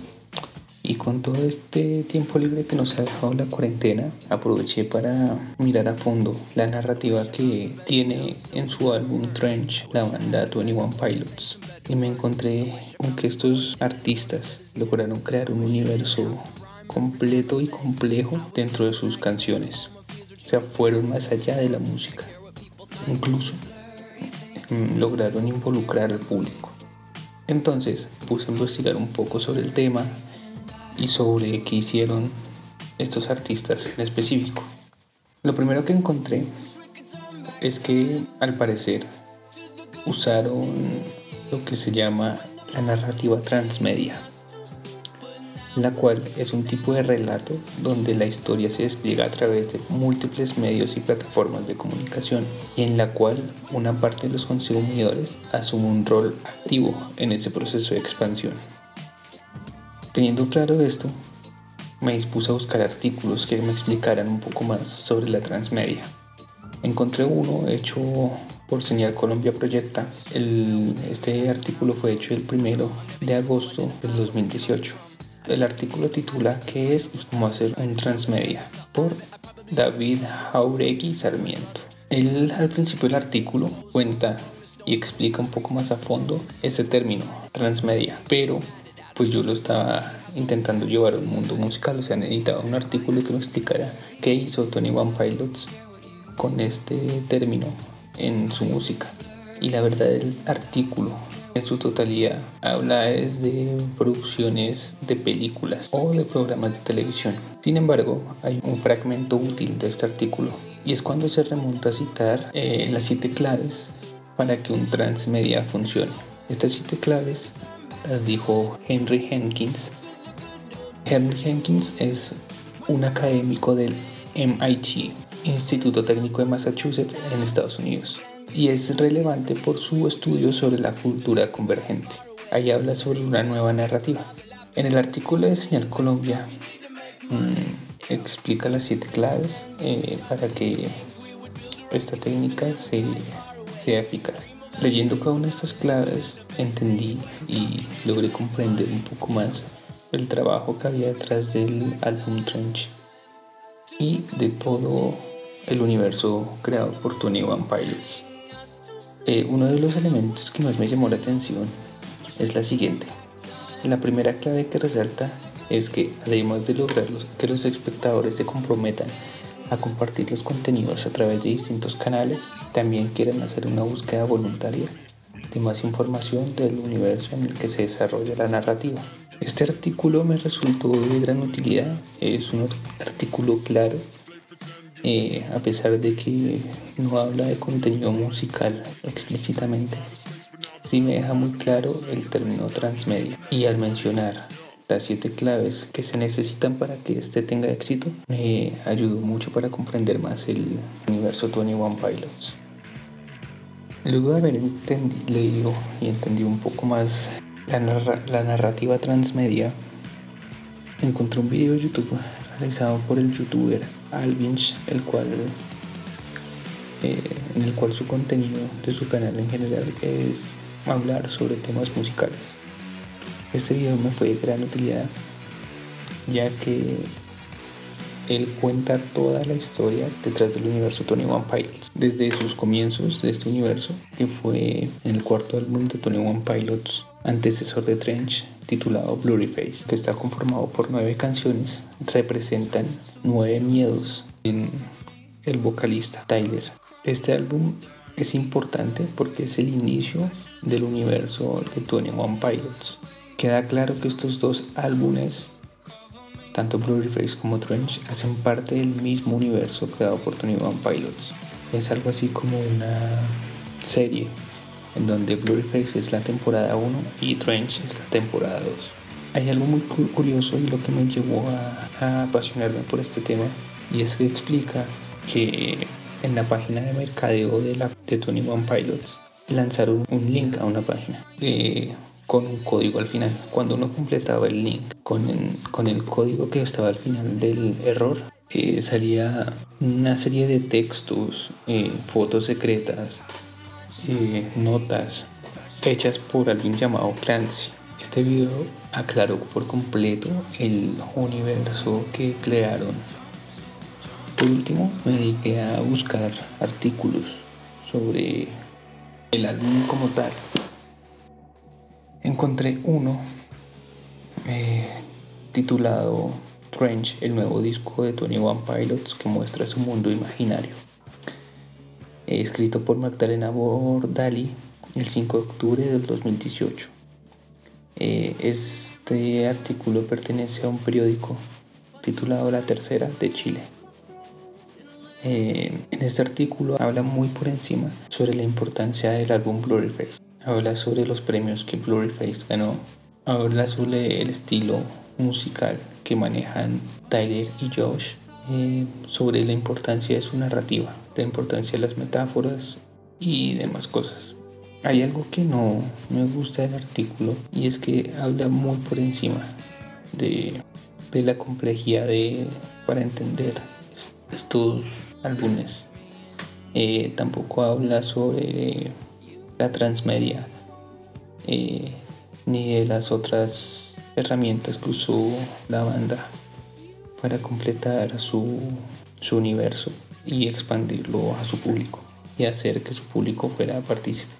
y 0.89 0.95
con 0.95 1.21
todo 1.21 1.43
este 1.43 2.03
tiempo 2.03 2.39
libre 2.39 2.65
que 2.65 2.75
nos 2.75 2.97
ha 2.97 3.03
dejado 3.03 3.33
la 3.33 3.45
cuarentena, 3.45 4.11
aproveché 4.29 4.85
para 4.85 5.37
mirar 5.57 5.87
a 5.87 5.95
fondo 5.95 6.35
la 6.55 6.67
narrativa 6.67 7.29
que 7.31 7.75
tiene 7.85 8.37
en 8.53 8.69
su 8.69 8.91
álbum 8.91 9.21
Trench 9.33 9.87
la 9.93 10.03
banda 10.05 10.45
21 10.45 10.89
Pilots. 10.91 11.59
Y 11.87 11.95
me 11.95 12.07
encontré 12.07 12.79
con 12.97 13.15
que 13.15 13.27
estos 13.27 13.77
artistas 13.81 14.73
lograron 14.75 15.19
crear 15.19 15.51
un 15.51 15.61
universo 15.61 16.43
completo 16.87 17.61
y 17.61 17.67
complejo 17.67 18.51
dentro 18.55 18.85
de 18.85 18.93
sus 18.93 19.17
canciones. 19.17 19.91
Sea, 20.43 20.61
fueron 20.61 21.09
más 21.09 21.31
allá 21.31 21.57
de 21.57 21.69
la 21.69 21.79
música. 21.79 22.25
Incluso 23.07 23.53
mm, 24.69 24.97
lograron 24.97 25.47
involucrar 25.47 26.11
al 26.11 26.19
público. 26.19 26.69
Entonces 27.47 28.07
puse 28.27 28.47
a 28.47 28.51
investigar 28.51 28.95
un 28.95 29.07
poco 29.07 29.39
sobre 29.39 29.61
el 29.61 29.73
tema 29.73 30.05
y 30.97 31.07
sobre 31.07 31.63
qué 31.63 31.77
hicieron 31.77 32.31
estos 32.97 33.29
artistas 33.29 33.93
en 33.95 34.01
específico. 34.01 34.63
Lo 35.41 35.55
primero 35.55 35.85
que 35.85 35.93
encontré 35.93 36.43
es 37.61 37.79
que 37.79 38.23
al 38.39 38.55
parecer 38.55 39.05
usaron 40.05 40.69
lo 41.51 41.63
que 41.65 41.75
se 41.75 41.91
llama 41.91 42.39
la 42.73 42.81
narrativa 42.81 43.41
transmedia, 43.41 44.21
la 45.81 45.91
cual 45.91 46.23
es 46.37 46.53
un 46.53 46.63
tipo 46.63 46.93
de 46.93 47.03
relato 47.03 47.53
donde 47.81 48.15
la 48.15 48.25
historia 48.25 48.69
se 48.69 48.83
despliega 48.83 49.25
a 49.25 49.31
través 49.31 49.71
de 49.71 49.79
múltiples 49.89 50.57
medios 50.57 50.97
y 50.97 50.99
plataformas 50.99 51.67
de 51.67 51.75
comunicación 51.75 52.45
y 52.75 52.83
en 52.83 52.97
la 52.97 53.09
cual 53.13 53.37
una 53.71 53.93
parte 53.93 54.27
de 54.27 54.33
los 54.33 54.45
consumidores 54.45 55.37
asume 55.51 55.87
un 55.87 56.05
rol 56.05 56.35
activo 56.43 56.95
en 57.17 57.31
ese 57.31 57.51
proceso 57.51 57.93
de 57.93 57.99
expansión. 57.99 58.53
Teniendo 60.11 60.47
claro 60.49 60.79
esto, 60.81 61.07
me 62.01 62.13
dispuse 62.13 62.51
a 62.51 62.53
buscar 62.53 62.81
artículos 62.81 63.45
que 63.45 63.57
me 63.57 63.71
explicaran 63.71 64.27
un 64.27 64.39
poco 64.39 64.63
más 64.63 64.87
sobre 64.87 65.29
la 65.29 65.41
transmedia. 65.41 66.01
Encontré 66.81 67.25
uno 67.25 67.67
hecho 67.67 67.99
por 68.69 68.81
Señal 68.81 69.13
Colombia 69.13 69.51
Proyecta. 69.51 70.07
este 71.11 71.49
artículo 71.49 71.93
fue 71.93 72.13
hecho 72.13 72.33
el 72.33 72.41
primero 72.41 72.89
de 73.19 73.35
agosto 73.35 73.91
del 74.01 74.15
2018. 74.15 75.08
El 75.49 75.63
artículo 75.63 76.11
titula 76.11 76.59
¿Qué 76.59 76.93
es 76.95 77.09
cómo 77.31 77.47
hacer 77.47 77.73
un 77.77 77.95
transmedia? 77.95 78.63
por 78.91 79.15
David 79.71 80.19
Jauregui 80.51 81.15
Sarmiento. 81.15 81.81
Él 82.11 82.53
al 82.55 82.69
principio 82.69 83.09
del 83.09 83.15
artículo 83.15 83.67
cuenta 83.91 84.37
y 84.85 84.93
explica 84.93 85.41
un 85.41 85.47
poco 85.47 85.73
más 85.73 85.89
a 85.89 85.97
fondo 85.97 86.39
ese 86.61 86.83
término, 86.83 87.25
transmedia, 87.51 88.19
pero 88.29 88.59
pues 89.15 89.31
yo 89.31 89.41
lo 89.41 89.53
estaba 89.53 90.13
intentando 90.35 90.85
llevar 90.85 91.15
a 91.15 91.17
un 91.17 91.27
mundo 91.27 91.55
musical, 91.55 91.97
o 91.97 92.03
sea, 92.03 92.15
necesitaba 92.15 92.59
un 92.59 92.75
artículo 92.75 93.23
que 93.23 93.31
me 93.31 93.39
explicara 93.39 93.91
qué 94.21 94.33
hizo 94.33 94.65
Tony 94.65 94.91
One 94.91 95.13
Pilots 95.17 95.67
con 96.37 96.59
este 96.59 96.95
término 97.27 97.65
en 98.19 98.51
su 98.51 98.65
música. 98.65 99.07
Y 99.61 99.69
la 99.69 99.81
verdad 99.81 100.11
el 100.11 100.37
artículo 100.45 101.17
en 101.53 101.65
su 101.65 101.77
totalidad 101.77 102.39
habla 102.61 103.01
de 103.03 103.77
producciones 103.97 104.95
de 105.01 105.15
películas 105.15 105.89
o 105.91 106.11
de 106.11 106.25
programas 106.25 106.73
de 106.73 106.79
televisión. 106.79 107.35
Sin 107.61 107.77
embargo, 107.77 108.21
hay 108.43 108.59
un 108.63 108.79
fragmento 108.79 109.35
útil 109.35 109.77
de 109.77 109.87
este 109.87 110.05
artículo 110.05 110.51
y 110.85 110.93
es 110.93 111.01
cuando 111.01 111.29
se 111.29 111.43
remonta 111.43 111.89
a 111.89 111.93
citar 111.93 112.43
eh, 112.53 112.87
las 112.91 113.03
siete 113.03 113.31
claves 113.31 113.99
para 114.37 114.61
que 114.61 114.73
un 114.73 114.89
transmedia 114.89 115.63
funcione. 115.63 116.11
Estas 116.49 116.71
siete 116.73 116.97
claves 116.97 117.51
las 118.09 118.25
dijo 118.25 118.79
Henry 118.87 119.27
Jenkins. 119.27 119.91
Henry 121.05 121.37
Jenkins 121.37 121.93
es 121.99 122.33
un 122.87 123.03
académico 123.03 123.75
del 123.75 123.93
MIT, 124.35 125.13
Instituto 125.43 126.03
Técnico 126.05 126.39
de 126.39 126.45
Massachusetts 126.45 127.15
en 127.33 127.43
Estados 127.43 127.79
Unidos, 127.79 128.19
y 128.53 128.69
es 128.69 128.95
relevante 128.97 129.55
por 129.55 129.77
su 129.77 130.07
estudio 130.07 130.53
sobre 130.53 130.79
la 130.79 130.91
cultura 130.91 131.51
convergente. 131.51 132.15
Ahí 132.51 132.71
habla 132.71 132.95
sobre 132.95 133.21
una 133.21 133.43
nueva 133.43 133.73
narrativa. 133.73 134.21
En 134.75 134.85
el 134.85 134.97
artículo 134.97 135.47
de 135.47 135.55
Señal 135.55 135.89
Colombia 135.89 136.47
mm, 137.29 138.11
explica 138.13 138.69
las 138.69 138.83
siete 138.83 139.07
claves 139.07 139.65
eh, 139.79 140.17
para 140.27 140.47
que 140.47 140.87
esta 141.91 142.17
técnica 142.17 142.67
sea 142.73 143.99
eficaz. 143.99 144.47
Leyendo 144.81 145.19
cada 145.19 145.31
una 145.31 145.47
de 145.47 145.53
estas 145.53 145.73
claves 145.73 146.39
entendí 146.57 147.17
y 147.47 147.85
logré 148.05 148.29
comprender 148.29 148.87
un 148.87 149.01
poco 149.01 149.27
más 149.33 149.63
el 150.11 150.27
trabajo 150.27 150.77
que 150.77 150.87
había 150.87 151.07
detrás 151.07 151.53
del 151.53 151.97
álbum 152.01 152.43
Trench 152.45 152.89
y 153.99 154.23
de 154.37 154.49
todo 154.49 155.13
el 155.67 155.81
universo 155.81 156.57
creado 156.61 156.93
por 156.93 157.19
Tony 157.19 157.43
One 157.43 157.63
Pilots. 157.69 158.28
Eh, 159.31 159.45
uno 159.47 159.67
de 159.67 159.79
los 159.79 159.95
elementos 159.95 160.49
que 160.49 160.63
más 160.63 160.79
me 160.79 160.87
llamó 160.87 161.07
la 161.07 161.17
atención 161.17 161.67
es 162.39 162.55
la 162.55 162.63
siguiente. 162.63 163.05
La 163.83 164.01
primera 164.01 164.39
clave 164.39 164.65
que 164.65 164.79
resalta 164.79 165.31
es 165.69 165.91
que 165.91 166.11
además 166.25 166.65
de 166.65 166.73
lograr 166.73 167.05
que 167.37 167.45
los 167.45 167.63
espectadores 167.63 168.37
se 168.37 168.45
comprometan 168.47 169.07
a 169.69 169.77
compartir 169.77 170.31
los 170.31 170.41
contenidos 170.41 171.05
a 171.05 171.11
través 171.11 171.43
de 171.43 171.49
distintos 171.49 171.95
canales, 171.95 172.39
también 172.73 173.09
quieren 173.09 173.39
hacer 173.43 173.67
una 173.67 173.83
búsqueda 173.83 174.23
voluntaria 174.23 174.87
de 175.53 175.59
más 175.59 175.83
información 175.83 176.55
del 176.55 176.79
universo 176.79 177.35
en 177.35 177.43
el 177.43 177.53
que 177.53 177.67
se 177.67 177.83
desarrolla 177.83 178.33
la 178.35 178.47
narrativa. 178.47 178.99
Este 179.41 179.63
artículo 179.63 180.23
me 180.23 180.37
resultó 180.37 180.89
de 180.89 181.19
gran 181.19 181.43
utilidad, 181.43 182.01
es 182.19 182.51
un 182.51 182.67
artículo 182.99 183.59
claro, 183.63 183.99
eh, 185.03 185.45
a 185.55 185.59
pesar 185.59 185.99
de 185.99 186.15
que 186.15 186.59
no 186.97 187.17
habla 187.19 187.45
de 187.45 187.55
contenido 187.55 188.11
musical 188.11 188.83
explícitamente, 189.03 189.97
sí 190.83 191.01
me 191.01 191.13
deja 191.13 191.33
muy 191.33 191.51
claro 191.51 191.93
el 192.11 192.29
término 192.29 192.65
transmedia. 192.67 193.37
Y 193.49 193.65
al 193.65 193.77
mencionar 193.77 194.47
las 194.87 195.03
siete 195.03 195.29
claves 195.31 195.87
que 195.93 196.01
se 196.01 196.17
necesitan 196.17 196.75
para 196.75 196.95
que 196.95 197.19
este 197.19 197.43
tenga 197.43 197.69
éxito 197.69 198.07
me 198.27 198.73
ayudó 198.85 199.21
mucho 199.21 199.51
para 199.51 199.69
comprender 199.69 200.19
más 200.19 200.47
el 200.49 200.79
universo 201.07 201.49
21 201.49 201.97
Pilots. 201.97 202.55
Luego 204.03 204.31
de 204.31 204.37
haber 204.39 204.59
leído 205.27 205.73
y 206.01 206.07
entendido 206.07 206.49
un 206.49 206.59
poco 206.59 206.85
más 206.87 207.31
la, 207.67 208.43
narrativa 208.43 208.97
transmedia, 208.97 209.73
encontré 211.01 211.39
un 211.39 211.49
video 211.49 211.73
de 211.73 211.81
YouTube 211.81 212.17
realizado 212.59 212.97
por 213.07 213.17
el 213.17 213.31
youtuber 213.33 213.81
Alvinch, 214.11 214.75
el 214.87 215.01
cual, 215.01 215.27
eh, 217.03 217.21
en 217.55 217.61
el 217.61 217.73
cual 217.73 217.93
su 217.93 218.05
contenido 218.05 218.59
de 218.85 218.91
su 218.93 219.07
canal 219.07 219.39
en 219.39 219.49
general 219.49 219.85
es 220.01 220.51
hablar 220.85 221.29
sobre 221.29 221.55
temas 221.55 221.95
musicales. 221.95 222.53
Este 223.53 223.73
video 223.73 223.95
me 223.97 224.11
fue 224.11 224.29
de 224.29 224.35
gran 224.35 224.61
utilidad 224.61 225.05
ya 226.27 226.49
que 226.49 226.97
él 228.27 228.47
cuenta 228.61 228.97
toda 228.97 229.43
la 229.43 229.53
historia 229.53 230.07
detrás 230.23 230.53
del 230.53 230.67
universo 230.67 231.03
Tony 231.03 231.25
One 231.25 231.45
Pilots, 231.51 231.91
desde 231.95 232.31
sus 232.31 232.53
comienzos 232.53 233.21
de 233.21 233.31
este 233.31 233.49
universo, 233.49 233.93
que 234.17 234.27
fue 234.27 234.89
en 235.03 235.15
el 235.15 235.23
cuarto 235.23 235.57
álbum 235.57 235.87
de 235.87 235.97
Tony 235.97 236.17
One 236.17 236.41
Pilots, 236.45 237.05
antecesor 237.29 237.85
de 237.85 237.95
Trench, 237.95 238.45
titulado 238.65 239.15
Blurry 239.15 239.47
Face, 239.47 239.85
que 239.87 239.95
está 239.95 240.13
conformado 240.13 240.67
por 240.67 240.91
nueve 240.91 241.15
canciones, 241.15 241.81
representan 242.05 242.85
nueve 243.23 243.59
miedos 243.59 244.25
en 244.43 244.69
el 245.43 245.57
vocalista 245.57 246.23
Tyler. 246.27 246.63
Este 247.03 247.33
álbum 247.33 247.75
es 248.17 248.35
importante 248.35 249.05
porque 249.15 249.43
es 249.43 249.59
el 249.59 249.69
inicio 249.69 250.29
del 250.61 250.83
universo 250.83 251.63
de 251.73 251.81
Tony 251.81 252.09
One 252.09 252.39
Pilots. 252.41 252.97
Queda 253.37 253.67
claro 253.67 253.99
que 253.99 254.07
estos 254.07 254.39
dos 254.39 254.65
álbumes, 254.75 255.47
tanto 256.53 256.79
Face 256.79 257.37
como 257.39 257.59
Trench, 257.59 258.01
hacen 258.09 258.35
parte 258.35 258.75
del 258.75 258.87
mismo 258.87 259.37
universo 259.37 259.87
creado 259.87 260.17
por 260.17 260.35
Tony 260.35 260.57
One 260.59 260.77
Pilots. 260.83 261.31
Es 261.71 261.91
algo 261.91 262.09
así 262.09 262.27
como 262.27 262.59
una 262.59 263.21
serie 263.83 264.27
en 264.99 265.07
donde 265.07 265.37
Face 265.37 265.97
es 265.97 266.11
la 266.11 266.19
temporada 266.19 266.75
1 266.75 266.97
y 267.21 267.35
Trench 267.35 267.81
es 267.85 267.97
la 267.97 268.05
temporada 268.05 268.59
2. 268.59 268.69
Hay 269.33 269.49
algo 269.49 269.65
muy 269.65 269.79
curioso 269.81 270.57
y 270.57 270.67
lo 270.67 270.81
que 270.83 270.91
me 270.91 271.05
llevó 271.05 271.45
a, 271.49 272.23
apasionarme 272.23 272.79
por 272.81 272.99
este 272.99 273.21
tema 273.21 273.45
y 273.93 274.01
es 274.01 274.15
que 274.15 274.25
explica 274.25 274.85
que 275.31 275.77
en 276.23 276.35
la 276.35 276.43
página 276.43 276.81
de 276.81 276.93
mercadeo 276.93 277.61
de, 277.61 277.75
la, 277.75 277.89
de 278.07 278.17
Tony 278.17 278.43
One 278.47 278.63
Pilots 278.67 279.17
lanzaron 279.49 280.05
un 280.09 280.33
link 280.33 280.57
a 280.57 280.65
una 280.65 280.81
página 280.81 281.25
eh, 281.41 281.93
con 282.27 282.45
un 282.45 282.57
código 282.57 282.99
al 282.99 283.07
final. 283.07 283.31
Cuando 283.51 283.75
uno 283.75 283.91
completaba 283.93 284.47
el 284.47 284.63
link 284.63 284.83
con 285.03 285.29
el, 285.29 285.57
con 285.71 285.87
el 285.87 286.03
código 286.03 286.49
que 286.49 286.61
estaba 286.61 286.89
al 286.89 286.97
final 286.97 287.39
del 287.39 287.75
error, 287.85 288.21
eh, 288.49 288.81
salía 288.81 289.53
una 289.79 290.17
serie 290.17 290.47
de 290.47 290.59
textos, 290.59 291.51
eh, 291.67 291.91
fotos 292.11 292.45
secretas, 292.45 293.21
notas 294.55 295.25
hechas 295.83 296.19
por 296.19 296.49
alguien 296.49 296.73
llamado 296.73 297.13
Clancy. 297.21 297.71
Este 297.99 298.23
video 298.23 298.65
aclaró 298.93 299.37
por 299.37 299.67
completo 299.67 300.29
el 300.57 300.93
universo 301.15 302.05
que 302.13 302.33
crearon 302.41 302.95
por 304.39 304.49
último, 304.49 304.89
me 305.03 305.11
dediqué 305.11 305.61
a 305.61 305.81
buscar 305.81 306.31
artículos 306.61 307.25
sobre 307.91 308.47
el 309.31 309.45
álbum 309.45 309.85
como 309.85 310.07
tal. 310.07 310.31
Encontré 312.23 312.77
uno 312.85 313.19
eh, 314.47 314.87
titulado 315.51 316.29
Trench, 316.69 317.17
el 317.19 317.35
nuevo 317.35 317.61
disco 317.61 318.03
de 318.03 318.13
Tony 318.13 318.37
One 318.37 318.61
Pilots 318.65 319.13
que 319.13 319.27
muestra 319.27 319.67
su 319.67 319.81
mundo 319.81 320.09
imaginario. 320.09 320.88
Escrito 322.29 322.85
por 322.85 322.97
Magdalena 322.97 323.49
Bordali 323.49 324.49
el 324.95 325.07
5 325.07 325.37
de 325.37 325.43
octubre 325.43 325.83
del 325.83 326.05
2018. 326.05 326.87
Eh, 327.97 328.35
este 328.39 329.47
artículo 329.47 330.03
pertenece 330.03 330.65
a 330.65 330.69
un 330.69 330.77
periódico 330.77 331.35
titulado 332.01 332.49
La 332.51 332.61
Tercera 332.61 333.09
de 333.19 333.33
Chile. 333.33 333.61
Eh, 335.23 335.73
en 335.91 336.01
este 336.01 336.21
artículo 336.21 336.77
habla 336.79 337.01
muy 337.03 337.27
por 337.27 337.47
encima 337.47 337.91
sobre 338.07 338.33
la 338.33 338.43
importancia 338.43 339.11
del 339.11 339.31
álbum 339.33 339.61
Face 339.61 340.17
Habla 340.45 340.77
sobre 340.77 341.05
los 341.05 341.19
premios 341.19 341.65
que 341.65 341.77
Face 341.77 342.45
ganó. 342.47 342.75
Habla 343.25 343.67
sobre 343.67 344.21
el 344.21 344.29
estilo 344.29 344.79
musical 345.17 345.77
que 346.05 346.15
manejan 346.15 346.79
Tyler 347.09 347.49
y 347.59 347.69
Josh. 347.75 348.11
Eh, 348.51 348.85
sobre 349.05 349.43
la 349.45 349.51
importancia 349.51 350.15
de 350.15 350.23
su 350.23 350.35
narrativa, 350.35 350.95
la 351.19 351.25
importancia 351.25 351.73
de 351.73 351.79
las 351.79 351.97
metáforas 351.97 352.77
y 353.19 353.55
demás 353.55 353.87
cosas. 353.87 354.35
Hay 354.83 355.01
algo 355.03 355.25
que 355.29 355.43
no 355.43 355.81
me 356.09 356.25
gusta 356.25 356.61
del 356.61 356.75
artículo 356.75 357.35
y 357.51 357.67
es 357.67 357.77
que 357.77 358.13
habla 358.21 358.47
muy 358.47 358.77
por 358.77 358.97
encima 358.97 359.43
de, 360.13 360.61
de 361.11 361.21
la 361.21 361.37
complejidad 361.37 362.07
de, 362.07 362.47
para 362.87 363.01
entender 363.01 363.53
estos 364.31 364.81
álbumes. 365.21 365.89
Eh, 366.73 367.11
tampoco 367.15 367.63
habla 367.63 368.01
sobre 368.01 368.91
la 369.57 369.71
transmedia 369.71 370.47
eh, 371.47 371.91
ni 372.45 372.75
de 372.75 372.85
las 372.85 373.11
otras 373.11 373.95
herramientas 374.15 374.77
que 374.77 374.91
usó 374.91 375.29
la 375.67 375.83
banda 375.83 376.27
para 377.21 377.39
completar 377.39 378.17
su, 378.19 378.59
su 379.19 379.35
universo 379.35 379.91
y 380.29 380.47
expandirlo 380.47 381.35
a 381.35 381.43
su 381.43 381.57
público 381.59 381.99
y 382.37 382.45
hacer 382.45 382.83
que 382.83 382.93
su 382.93 383.03
público 383.03 383.49
fuera 383.49 383.81
partícipe. 383.81 384.31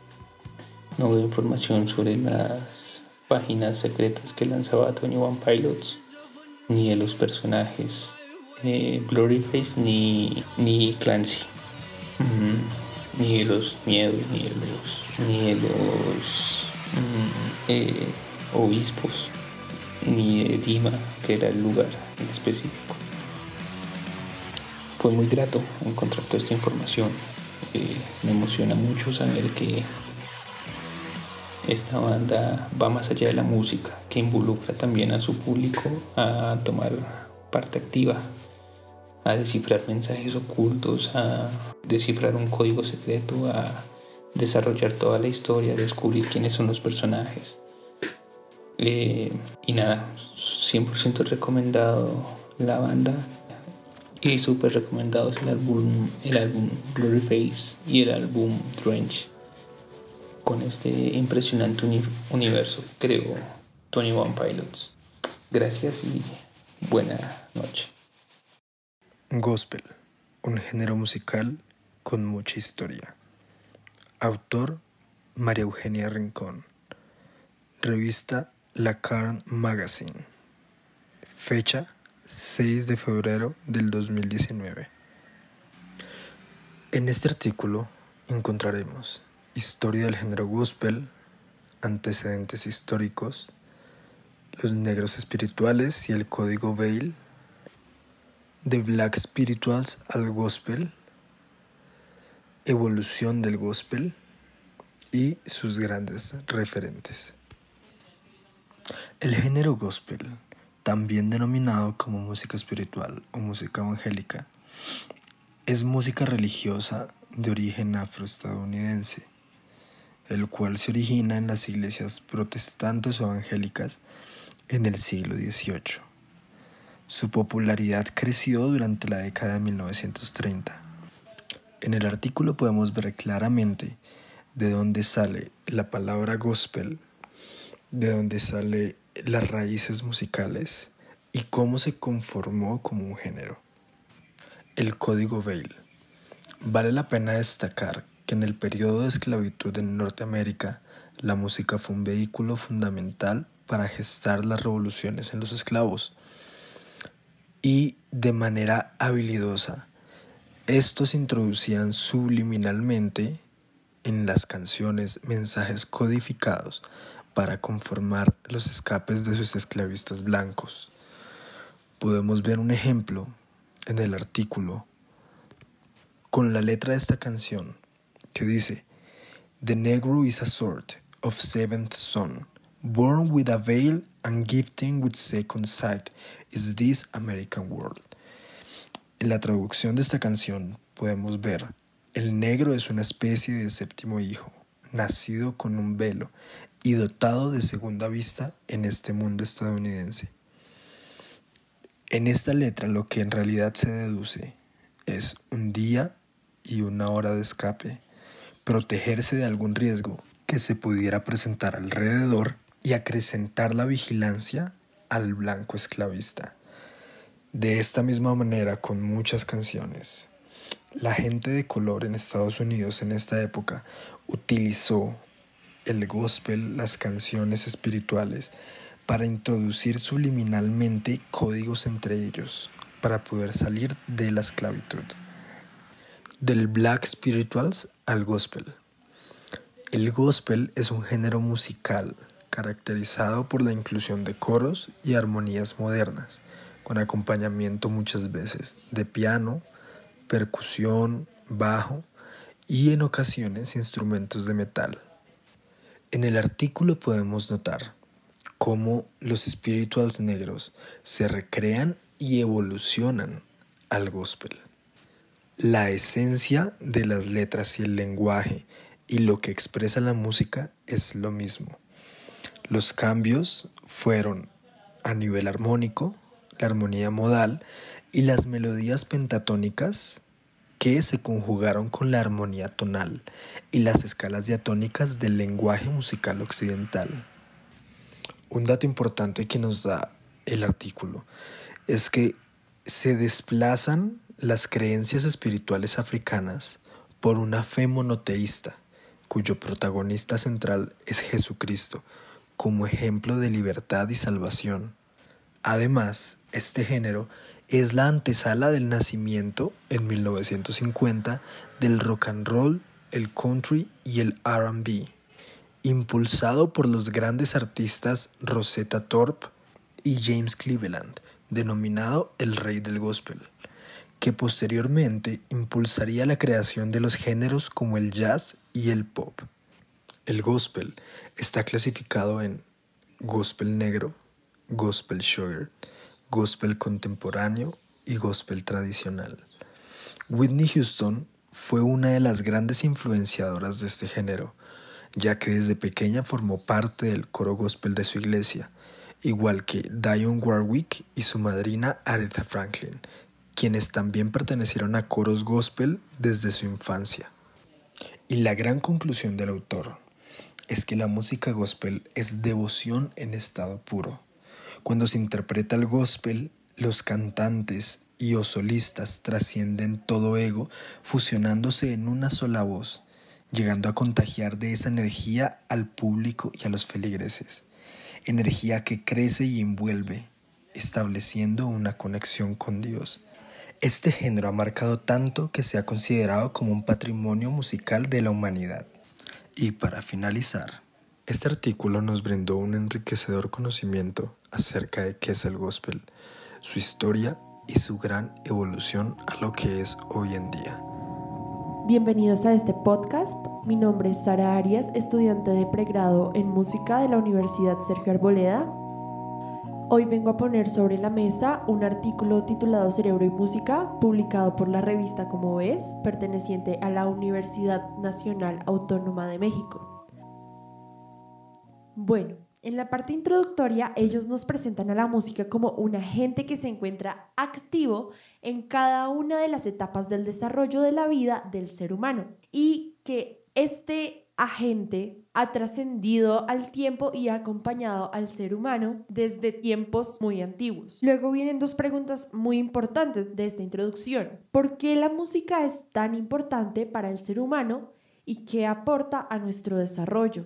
No 0.97 1.09
veo 1.09 1.19
información 1.19 1.87
sobre 1.87 2.15
las 2.15 3.01
páginas 3.27 3.77
secretas 3.79 4.33
que 4.33 4.45
lanzaba 4.45 4.93
Tony 4.93 5.17
One 5.17 5.37
Pilots 5.43 5.97
ni 6.67 6.89
de 6.89 6.95
los 6.95 7.15
personajes 7.15 8.11
eh, 8.63 9.01
Face 9.51 9.79
ni, 9.79 10.43
ni 10.57 10.93
Clancy. 10.99 11.43
Ni 13.17 13.43
los 13.43 13.75
miedos, 13.85 14.15
ni 14.31 14.43
los, 14.43 15.27
ni 15.27 15.55
los 15.55 16.63
mm, 16.93 17.69
eh, 17.69 18.07
obispos, 18.53 19.29
ni 20.05 20.43
de 20.43 20.57
Dima, 20.57 20.91
que 21.25 21.33
era 21.33 21.49
el 21.49 21.61
lugar 21.61 21.87
en 22.19 22.29
específico. 22.29 22.98
Fue 24.99 25.11
muy 25.11 25.27
grato 25.27 25.61
encontrar 25.85 26.25
toda 26.25 26.37
esta 26.37 26.53
información. 26.53 27.09
Eh, 27.73 27.97
me 28.23 28.31
emociona 28.31 28.75
mucho 28.75 29.11
saber 29.13 29.49
que 29.51 29.83
esta 31.67 31.99
banda 31.99 32.69
va 32.81 32.89
más 32.89 33.09
allá 33.09 33.27
de 33.27 33.33
la 33.33 33.43
música, 33.43 33.97
que 34.09 34.19
involucra 34.19 34.73
también 34.73 35.11
a 35.11 35.21
su 35.21 35.37
público 35.37 35.89
a 36.15 36.57
tomar 36.63 36.91
parte 37.51 37.79
activa 37.79 38.21
a 39.23 39.35
descifrar 39.35 39.81
mensajes 39.87 40.35
ocultos, 40.35 41.11
a 41.13 41.49
descifrar 41.87 42.35
un 42.35 42.47
código 42.47 42.83
secreto, 42.83 43.47
a 43.47 43.83
desarrollar 44.33 44.93
toda 44.93 45.19
la 45.19 45.27
historia, 45.27 45.75
descubrir 45.75 46.25
quiénes 46.25 46.53
son 46.53 46.67
los 46.67 46.79
personajes. 46.79 47.57
Eh, 48.77 49.31
y 49.67 49.73
nada, 49.73 50.07
100% 50.35 51.25
recomendado 51.25 52.09
la 52.57 52.79
banda 52.79 53.13
y 54.22 54.39
súper 54.39 54.74
recomendados 54.74 55.38
el 55.38 55.49
álbum, 55.49 56.09
el 56.24 56.38
álbum 56.38 56.70
Glory 56.93 57.22
Face 57.22 57.76
y 57.88 58.01
el 58.01 58.11
álbum 58.11 58.59
Trench 58.82 59.28
con 60.43 60.61
este 60.63 60.89
impresionante 60.89 61.86
universo 62.32 62.84
creo 62.97 63.38
Tony 63.91 64.11
One 64.11 64.34
Pilots. 64.34 64.91
Gracias 65.51 66.03
y 66.03 66.24
buena 66.89 67.47
noche. 67.53 67.89
Gospel, 69.30 69.84
un 70.41 70.57
género 70.57 70.95
musical 70.95 71.59
con 72.03 72.26
mucha 72.26 72.57
historia. 72.57 73.15
Autor 74.20 74.80
María 75.36 75.63
Eugenia 75.63 76.09
Rincón. 76.09 76.65
Revista 77.82 78.51
La 78.74 78.99
Carn 79.01 79.43
Magazine. 79.45 80.26
Fecha 81.36 81.93
6 82.32 82.86
de 82.86 82.95
febrero 82.95 83.55
del 83.65 83.89
2019. 83.89 84.88
En 86.91 87.09
este 87.09 87.27
artículo 87.27 87.89
encontraremos 88.27 89.23
historia 89.55 90.05
del 90.05 90.15
género 90.15 90.45
gospel, 90.45 91.09
antecedentes 91.82 92.67
históricos, 92.67 93.49
los 94.61 94.73
negros 94.73 95.17
espirituales 95.17 96.07
y 96.09 96.13
el 96.13 96.27
código 96.27 96.75
Veil 96.75 97.15
de 98.63 98.84
Black 98.84 99.17
Spirituals 99.17 99.97
al 100.07 100.30
Gospel, 100.30 100.93
evolución 102.65 103.41
del 103.41 103.57
Gospel 103.57 104.13
y 105.11 105.39
sus 105.47 105.80
grandes 105.80 106.36
referentes. 106.45 107.34
El 109.19 109.34
género 109.34 109.77
Gospel, 109.77 110.38
también 110.89 111.29
denominado 111.29 111.95
como 111.97 112.17
música 112.17 112.57
espiritual 112.57 113.21
o 113.31 113.37
música 113.37 113.81
evangélica, 113.81 114.47
es 115.67 115.83
música 115.83 116.25
religiosa 116.25 117.09
de 117.29 117.51
origen 117.51 117.95
afroestadounidense, 117.95 119.27
el 120.29 120.47
cual 120.47 120.79
se 120.79 120.89
origina 120.89 121.37
en 121.37 121.45
las 121.45 121.69
iglesias 121.69 122.21
protestantes 122.21 123.21
o 123.21 123.25
evangélicas 123.25 123.99
en 124.67 124.87
el 124.87 124.95
siglo 124.95 125.35
XVIII. 125.35 126.01
Su 127.05 127.29
popularidad 127.29 128.07
creció 128.11 128.61
durante 128.65 129.07
la 129.09 129.17
década 129.17 129.53
de 129.53 129.59
1930. 129.59 130.81
En 131.81 131.93
el 131.93 132.07
artículo 132.07 132.57
podemos 132.57 132.95
ver 132.95 133.13
claramente 133.13 133.95
de 134.55 134.71
dónde 134.71 135.03
sale 135.03 135.51
la 135.67 135.91
palabra 135.91 136.37
gospel, 136.37 136.97
de 137.91 138.09
dónde 138.09 138.39
sale 138.39 138.95
las 139.26 139.49
raíces 139.49 140.03
musicales 140.03 140.89
y 141.32 141.41
cómo 141.43 141.78
se 141.78 141.97
conformó 141.97 142.82
como 142.82 143.05
un 143.05 143.15
género. 143.15 143.59
El 144.76 144.97
código 144.97 145.41
Veil. 145.41 145.76
Vale 146.61 146.91
la 146.91 147.07
pena 147.07 147.34
destacar 147.34 148.05
que 148.26 148.36
en 148.36 148.43
el 148.43 148.55
periodo 148.55 149.01
de 149.01 149.07
esclavitud 149.07 149.78
en 149.78 149.97
Norteamérica, 149.97 150.82
la 151.17 151.36
música 151.36 151.78
fue 151.78 151.95
un 151.95 152.03
vehículo 152.03 152.55
fundamental 152.55 153.47
para 153.65 153.88
gestar 153.88 154.45
las 154.45 154.63
revoluciones 154.63 155.34
en 155.34 155.39
los 155.39 155.51
esclavos 155.51 156.13
y 157.61 157.97
de 158.11 158.34
manera 158.34 158.95
habilidosa. 158.99 159.88
Estos 160.67 161.13
introducían 161.13 161.93
subliminalmente 161.93 163.39
en 164.03 164.26
las 164.26 164.45
canciones 164.45 165.20
mensajes 165.24 165.86
codificados 165.86 166.84
para 167.34 167.61
conformar 167.61 168.36
los 168.45 168.65
escapes 168.65 169.23
de 169.23 169.36
sus 169.36 169.55
esclavistas 169.55 170.23
blancos. 170.23 170.91
Podemos 171.99 172.41
ver 172.41 172.59
un 172.59 172.71
ejemplo 172.71 173.27
en 173.86 173.99
el 173.99 174.13
artículo 174.13 174.86
con 176.30 176.53
la 176.53 176.61
letra 176.61 176.91
de 176.91 176.97
esta 176.97 177.17
canción 177.17 177.75
que 178.34 178.45
dice, 178.45 178.84
The 179.63 179.75
Negro 179.75 180.23
is 180.23 180.41
a 180.41 180.45
sort 180.45 180.97
of 181.21 181.39
seventh 181.39 181.93
son, 181.93 182.45
born 182.82 183.32
with 183.32 183.49
a 183.49 183.57
veil 183.57 184.03
and 184.23 184.47
gifting 184.47 185.01
with 185.01 185.15
second 185.15 185.65
sight, 185.65 186.09
is 186.51 186.75
this 186.75 187.07
American 187.13 187.69
world. 187.69 187.99
En 189.19 189.30
la 189.30 189.39
traducción 189.39 189.95
de 189.95 190.01
esta 190.01 190.19
canción 190.19 190.77
podemos 190.93 191.41
ver, 191.41 191.73
el 192.13 192.39
negro 192.39 192.73
es 192.73 192.89
una 192.89 193.01
especie 193.01 193.53
de 193.53 193.69
séptimo 193.69 194.19
hijo, 194.19 194.51
nacido 194.91 195.57
con 195.57 195.77
un 195.77 195.97
velo 195.97 196.32
y 196.84 196.93
dotado 196.93 197.51
de 197.51 197.61
segunda 197.61 198.07
vista 198.07 198.53
en 198.67 198.86
este 198.86 199.13
mundo 199.13 199.43
estadounidense. 199.43 200.30
En 202.09 202.27
esta 202.27 202.53
letra 202.53 202.88
lo 202.88 203.07
que 203.07 203.21
en 203.21 203.32
realidad 203.32 203.73
se 203.75 203.91
deduce 203.91 204.55
es 205.05 205.36
un 205.51 205.73
día 205.73 206.15
y 206.63 206.82
una 206.82 207.09
hora 207.09 207.36
de 207.36 207.41
escape, 207.41 207.99
protegerse 208.63 209.36
de 209.36 209.45
algún 209.45 209.75
riesgo 209.75 210.23
que 210.45 210.59
se 210.59 210.75
pudiera 210.75 211.23
presentar 211.23 211.75
alrededor 211.75 212.55
y 212.84 212.93
acrecentar 212.93 213.75
la 213.75 213.86
vigilancia 213.86 214.73
al 215.09 215.34
blanco 215.34 215.75
esclavista. 215.75 216.55
De 217.51 217.80
esta 217.80 218.03
misma 218.03 218.36
manera 218.36 218.77
con 218.77 219.01
muchas 219.01 219.45
canciones. 219.45 220.27
La 220.93 221.13
gente 221.13 221.51
de 221.51 221.67
color 221.67 222.05
en 222.05 222.15
Estados 222.15 222.59
Unidos 222.59 223.01
en 223.01 223.11
esta 223.11 223.41
época 223.41 223.84
utilizó 224.27 225.15
el 225.86 226.05
gospel, 226.07 226.77
las 226.77 226.97
canciones 226.97 227.67
espirituales, 227.67 228.51
para 229.05 229.25
introducir 229.25 229.99
subliminalmente 229.99 231.19
códigos 231.32 231.88
entre 231.88 232.23
ellos, 232.25 232.69
para 233.01 233.23
poder 233.23 233.53
salir 233.53 233.95
de 234.07 234.32
la 234.32 234.41
esclavitud. 234.41 235.03
Del 236.39 236.67
black 236.67 237.05
spirituals 237.05 237.89
al 238.05 238.23
gospel. 238.23 238.73
El 239.91 240.11
gospel 240.11 240.71
es 240.75 240.91
un 240.91 241.01
género 241.01 241.39
musical 241.39 242.15
caracterizado 242.49 243.49
por 243.49 243.61
la 243.61 243.71
inclusión 243.71 244.23
de 244.23 244.36
coros 244.36 244.91
y 245.03 245.15
armonías 245.15 245.80
modernas, 245.80 246.41
con 246.84 246.97
acompañamiento 246.97 247.89
muchas 247.89 248.32
veces 248.32 248.77
de 248.91 249.05
piano, 249.05 249.61
percusión, 250.27 251.27
bajo 251.47 252.03
y 252.67 252.93
en 252.93 253.01
ocasiones 253.01 253.75
instrumentos 253.75 254.45
de 254.45 254.53
metal. 254.53 255.01
En 256.12 256.24
el 256.24 256.38
artículo 256.38 256.99
podemos 256.99 257.51
notar 257.51 257.93
cómo 258.57 259.05
los 259.20 259.41
spirituals 259.41 260.20
negros 260.20 260.74
se 261.03 261.28
recrean 261.28 261.97
y 262.18 262.41
evolucionan 262.41 263.43
al 263.89 264.10
gospel. 264.10 264.60
La 265.57 265.91
esencia 265.91 266.74
de 266.80 267.05
las 267.05 267.28
letras 267.28 267.80
y 267.80 267.84
el 267.84 267.95
lenguaje 267.95 268.66
y 269.07 269.20
lo 269.20 269.38
que 269.38 269.51
expresa 269.51 270.01
la 270.01 270.14
música 270.14 270.72
es 270.88 271.14
lo 271.14 271.30
mismo. 271.30 271.78
Los 272.68 272.91
cambios 272.93 273.70
fueron 273.84 274.49
a 275.03 275.14
nivel 275.14 275.47
armónico, 275.47 276.16
la 276.57 276.68
armonía 276.68 277.12
modal 277.12 277.64
y 278.12 278.24
las 278.24 278.47
melodías 278.47 279.05
pentatónicas 279.05 280.22
que 280.80 281.01
se 281.01 281.21
conjugaron 281.21 281.89
con 281.89 282.09
la 282.09 282.21
armonía 282.21 282.69
tonal 282.69 283.21
y 283.71 283.80
las 283.80 284.05
escalas 284.05 284.45
diatónicas 284.45 285.19
del 285.19 285.38
lenguaje 285.38 285.89
musical 285.89 286.41
occidental. 286.41 287.27
Un 288.49 288.63
dato 288.63 288.86
importante 288.86 289.45
que 289.45 289.59
nos 289.59 289.84
da 289.84 290.11
el 290.45 290.63
artículo 290.63 291.25
es 291.86 292.09
que 292.09 292.36
se 292.86 293.15
desplazan 293.15 294.21
las 294.38 294.69
creencias 294.69 295.25
espirituales 295.25 295.99
africanas 295.99 296.80
por 297.19 297.38
una 297.38 297.63
fe 297.63 297.88
monoteísta, 297.88 298.77
cuyo 299.27 299.59
protagonista 299.59 300.38
central 300.38 300.95
es 301.05 301.19
Jesucristo, 301.19 302.03
como 302.55 302.88
ejemplo 302.88 303.38
de 303.38 303.49
libertad 303.49 304.07
y 304.07 304.15
salvación. 304.15 304.95
Además, 305.61 306.38
este 306.53 306.86
género 306.86 307.27
es 307.70 307.93
la 307.93 308.07
antesala 308.07 308.72
del 308.72 308.89
nacimiento 308.89 309.74
en 309.89 310.07
1950 310.07 311.39
del 311.80 311.99
rock 311.99 312.30
and 312.30 312.47
roll, 312.47 312.82
el 313.11 313.32
country 313.32 313.88
y 314.03 314.22
el 314.22 314.39
RB, 314.43 315.07
impulsado 315.84 316.74
por 316.74 316.88
los 316.88 317.11
grandes 317.11 317.55
artistas 317.55 318.32
Rosetta 318.41 319.07
Thorpe 319.07 319.47
y 320.03 320.20
James 320.22 320.55
Cleveland, 320.55 321.20
denominado 321.51 322.34
el 322.39 322.55
rey 322.55 322.80
del 322.80 322.97
gospel, 322.97 323.39
que 324.20 324.34
posteriormente 324.34 325.39
impulsaría 325.49 326.26
la 326.26 326.39
creación 326.39 326.91
de 326.91 327.01
los 327.01 327.15
géneros 327.15 327.70
como 327.70 327.97
el 327.97 328.11
jazz 328.11 328.57
y 328.74 328.89
el 328.89 329.05
pop. 329.05 329.41
El 330.26 330.41
gospel 330.41 330.95
está 331.38 331.63
clasificado 331.63 332.41
en 332.41 332.63
gospel 333.20 333.78
negro, 333.78 334.15
gospel 334.70 335.20
shore, 335.20 335.70
gospel 336.32 336.77
contemporáneo 336.77 337.75
y 338.05 338.17
gospel 338.17 338.63
tradicional. 338.63 339.43
Whitney 340.30 340.67
Houston 340.67 341.27
fue 341.51 341.82
una 341.82 342.09
de 342.09 342.19
las 342.19 342.43
grandes 342.43 342.84
influenciadoras 342.84 343.80
de 343.80 343.88
este 343.88 344.07
género, 344.07 344.53
ya 345.15 345.39
que 345.39 345.51
desde 345.51 345.75
pequeña 345.75 346.21
formó 346.23 346.63
parte 346.63 347.07
del 347.07 347.27
coro 347.27 347.55
gospel 347.55 347.95
de 347.95 348.03
su 348.03 348.19
iglesia, 348.19 348.69
igual 349.23 349.65
que 349.65 349.89
Dionne 349.91 350.41
Warwick 350.41 351.03
y 351.15 351.23
su 351.23 351.39
madrina 351.39 351.99
Aretha 352.05 352.43
Franklin, 352.43 352.99
quienes 353.55 353.91
también 353.91 354.32
pertenecieron 354.32 354.95
a 354.95 355.07
coros 355.07 355.43
gospel 355.43 355.99
desde 356.19 356.51
su 356.51 356.67
infancia. 356.67 357.32
Y 358.27 358.43
la 358.43 358.53
gran 358.53 358.80
conclusión 358.80 359.36
del 359.36 359.49
autor 359.49 359.97
es 360.67 360.86
que 360.86 360.95
la 360.95 361.07
música 361.07 361.51
gospel 361.51 362.07
es 362.13 362.43
devoción 362.43 363.11
en 363.15 363.34
estado 363.34 363.82
puro 363.82 364.28
cuando 364.89 365.05
se 365.05 365.19
interpreta 365.19 365.75
el 365.75 365.85
gospel, 365.85 366.49
los 366.75 367.03
cantantes 367.03 368.05
y 368.17 368.33
o 368.33 368.43
solistas 368.43 369.21
trascienden 369.21 370.03
todo 370.03 370.35
ego, 370.35 370.67
fusionándose 371.03 371.93
en 371.93 372.07
una 372.07 372.31
sola 372.31 372.63
voz, 372.63 373.03
llegando 373.51 373.87
a 373.87 373.93
contagiar 373.93 374.57
de 374.57 374.73
esa 374.73 374.89
energía 374.89 375.59
al 375.69 375.87
público 375.87 376.51
y 376.55 376.65
a 376.65 376.69
los 376.69 376.87
feligreses. 376.87 377.61
Energía 378.25 378.83
que 378.83 379.05
crece 379.05 379.45
y 379.45 379.61
envuelve, 379.61 380.27
estableciendo 380.73 381.67
una 381.67 381.95
conexión 381.95 382.55
con 382.55 382.81
Dios. 382.81 383.23
Este 383.81 384.11
género 384.11 384.47
ha 384.47 384.53
marcado 384.53 384.99
tanto 384.99 385.51
que 385.51 385.61
se 385.61 385.77
ha 385.77 385.85
considerado 385.85 386.51
como 386.51 386.71
un 386.71 386.83
patrimonio 386.83 387.51
musical 387.51 388.09
de 388.09 388.23
la 388.23 388.31
humanidad. 388.31 388.87
Y 389.55 389.73
para 389.73 390.01
finalizar, 390.01 390.81
este 391.27 391.47
artículo 391.47 392.01
nos 392.01 392.23
brindó 392.23 392.55
un 392.55 392.73
enriquecedor 392.73 393.51
conocimiento 393.51 394.35
acerca 394.51 395.01
de 395.03 395.17
qué 395.17 395.31
es 395.31 395.45
el 395.45 395.57
gospel, 395.57 396.03
su 396.59 396.79
historia 396.79 397.39
y 397.67 397.79
su 397.79 397.97
gran 397.97 398.33
evolución 398.45 399.17
a 399.27 399.35
lo 399.41 399.51
que 399.51 399.81
es 399.81 399.97
hoy 400.09 400.35
en 400.35 400.49
día. 400.51 400.81
Bienvenidos 401.87 402.45
a 402.45 402.53
este 402.53 402.73
podcast. 402.73 403.35
Mi 403.65 403.75
nombre 403.75 404.11
es 404.11 404.23
Sara 404.23 404.57
Arias, 404.57 404.91
estudiante 404.93 405.51
de 405.51 405.65
pregrado 405.65 406.31
en 406.35 406.47
música 406.47 406.99
de 406.99 407.09
la 407.09 407.17
Universidad 407.17 407.79
Sergio 407.81 408.13
Arboleda. 408.13 408.71
Hoy 409.91 410.05
vengo 410.05 410.29
a 410.29 410.37
poner 410.37 410.69
sobre 410.69 410.99
la 410.99 411.09
mesa 411.09 411.63
un 411.67 411.83
artículo 411.83 412.45
titulado 412.45 412.91
Cerebro 412.91 413.25
y 413.25 413.31
Música, 413.31 413.91
publicado 413.99 414.55
por 414.55 414.67
la 414.67 414.81
revista 414.81 415.27
Como 415.29 415.55
ves, 415.55 415.97
perteneciente 416.03 416.77
a 416.83 416.91
la 416.91 417.07
Universidad 417.07 417.89
Nacional 417.97 418.61
Autónoma 418.67 419.25
de 419.25 419.39
México. 419.39 420.05
Bueno, 421.95 422.35
en 422.62 422.76
la 422.76 422.89
parte 422.89 423.14
introductoria 423.14 423.93
ellos 423.95 424.28
nos 424.28 424.45
presentan 424.45 424.89
a 424.89 424.95
la 424.95 425.07
música 425.07 425.47
como 425.47 425.72
un 425.72 425.95
agente 425.95 426.45
que 426.45 426.57
se 426.57 426.68
encuentra 426.68 427.32
activo 427.36 428.12
en 428.41 428.64
cada 428.64 429.10
una 429.10 429.39
de 429.39 429.47
las 429.47 429.66
etapas 429.66 430.10
del 430.10 430.24
desarrollo 430.24 430.82
de 430.82 430.91
la 430.91 431.07
vida 431.07 431.47
del 431.51 431.70
ser 431.70 431.93
humano 431.93 432.28
y 432.51 432.97
que 433.03 433.45
este 433.55 434.30
agente 434.36 435.26
ha 435.34 435.51
trascendido 435.51 436.49
al 436.49 436.72
tiempo 436.72 437.12
y 437.14 437.28
ha 437.28 437.36
acompañado 437.36 438.14
al 438.14 438.30
ser 438.30 438.55
humano 438.55 439.05
desde 439.10 439.51
tiempos 439.51 440.18
muy 440.22 440.41
antiguos. 440.41 440.99
Luego 441.01 441.32
vienen 441.32 441.60
dos 441.60 441.76
preguntas 441.76 442.30
muy 442.34 442.57
importantes 442.57 443.36
de 443.36 443.45
esta 443.45 443.64
introducción. 443.64 444.39
¿Por 444.51 444.78
qué 444.78 444.95
la 444.95 445.10
música 445.10 445.66
es 445.66 445.82
tan 445.91 446.16
importante 446.16 446.86
para 446.86 447.10
el 447.10 447.20
ser 447.20 447.39
humano 447.39 447.91
y 448.26 448.45
qué 448.45 448.66
aporta 448.66 449.28
a 449.30 449.39
nuestro 449.39 449.78
desarrollo? 449.78 450.45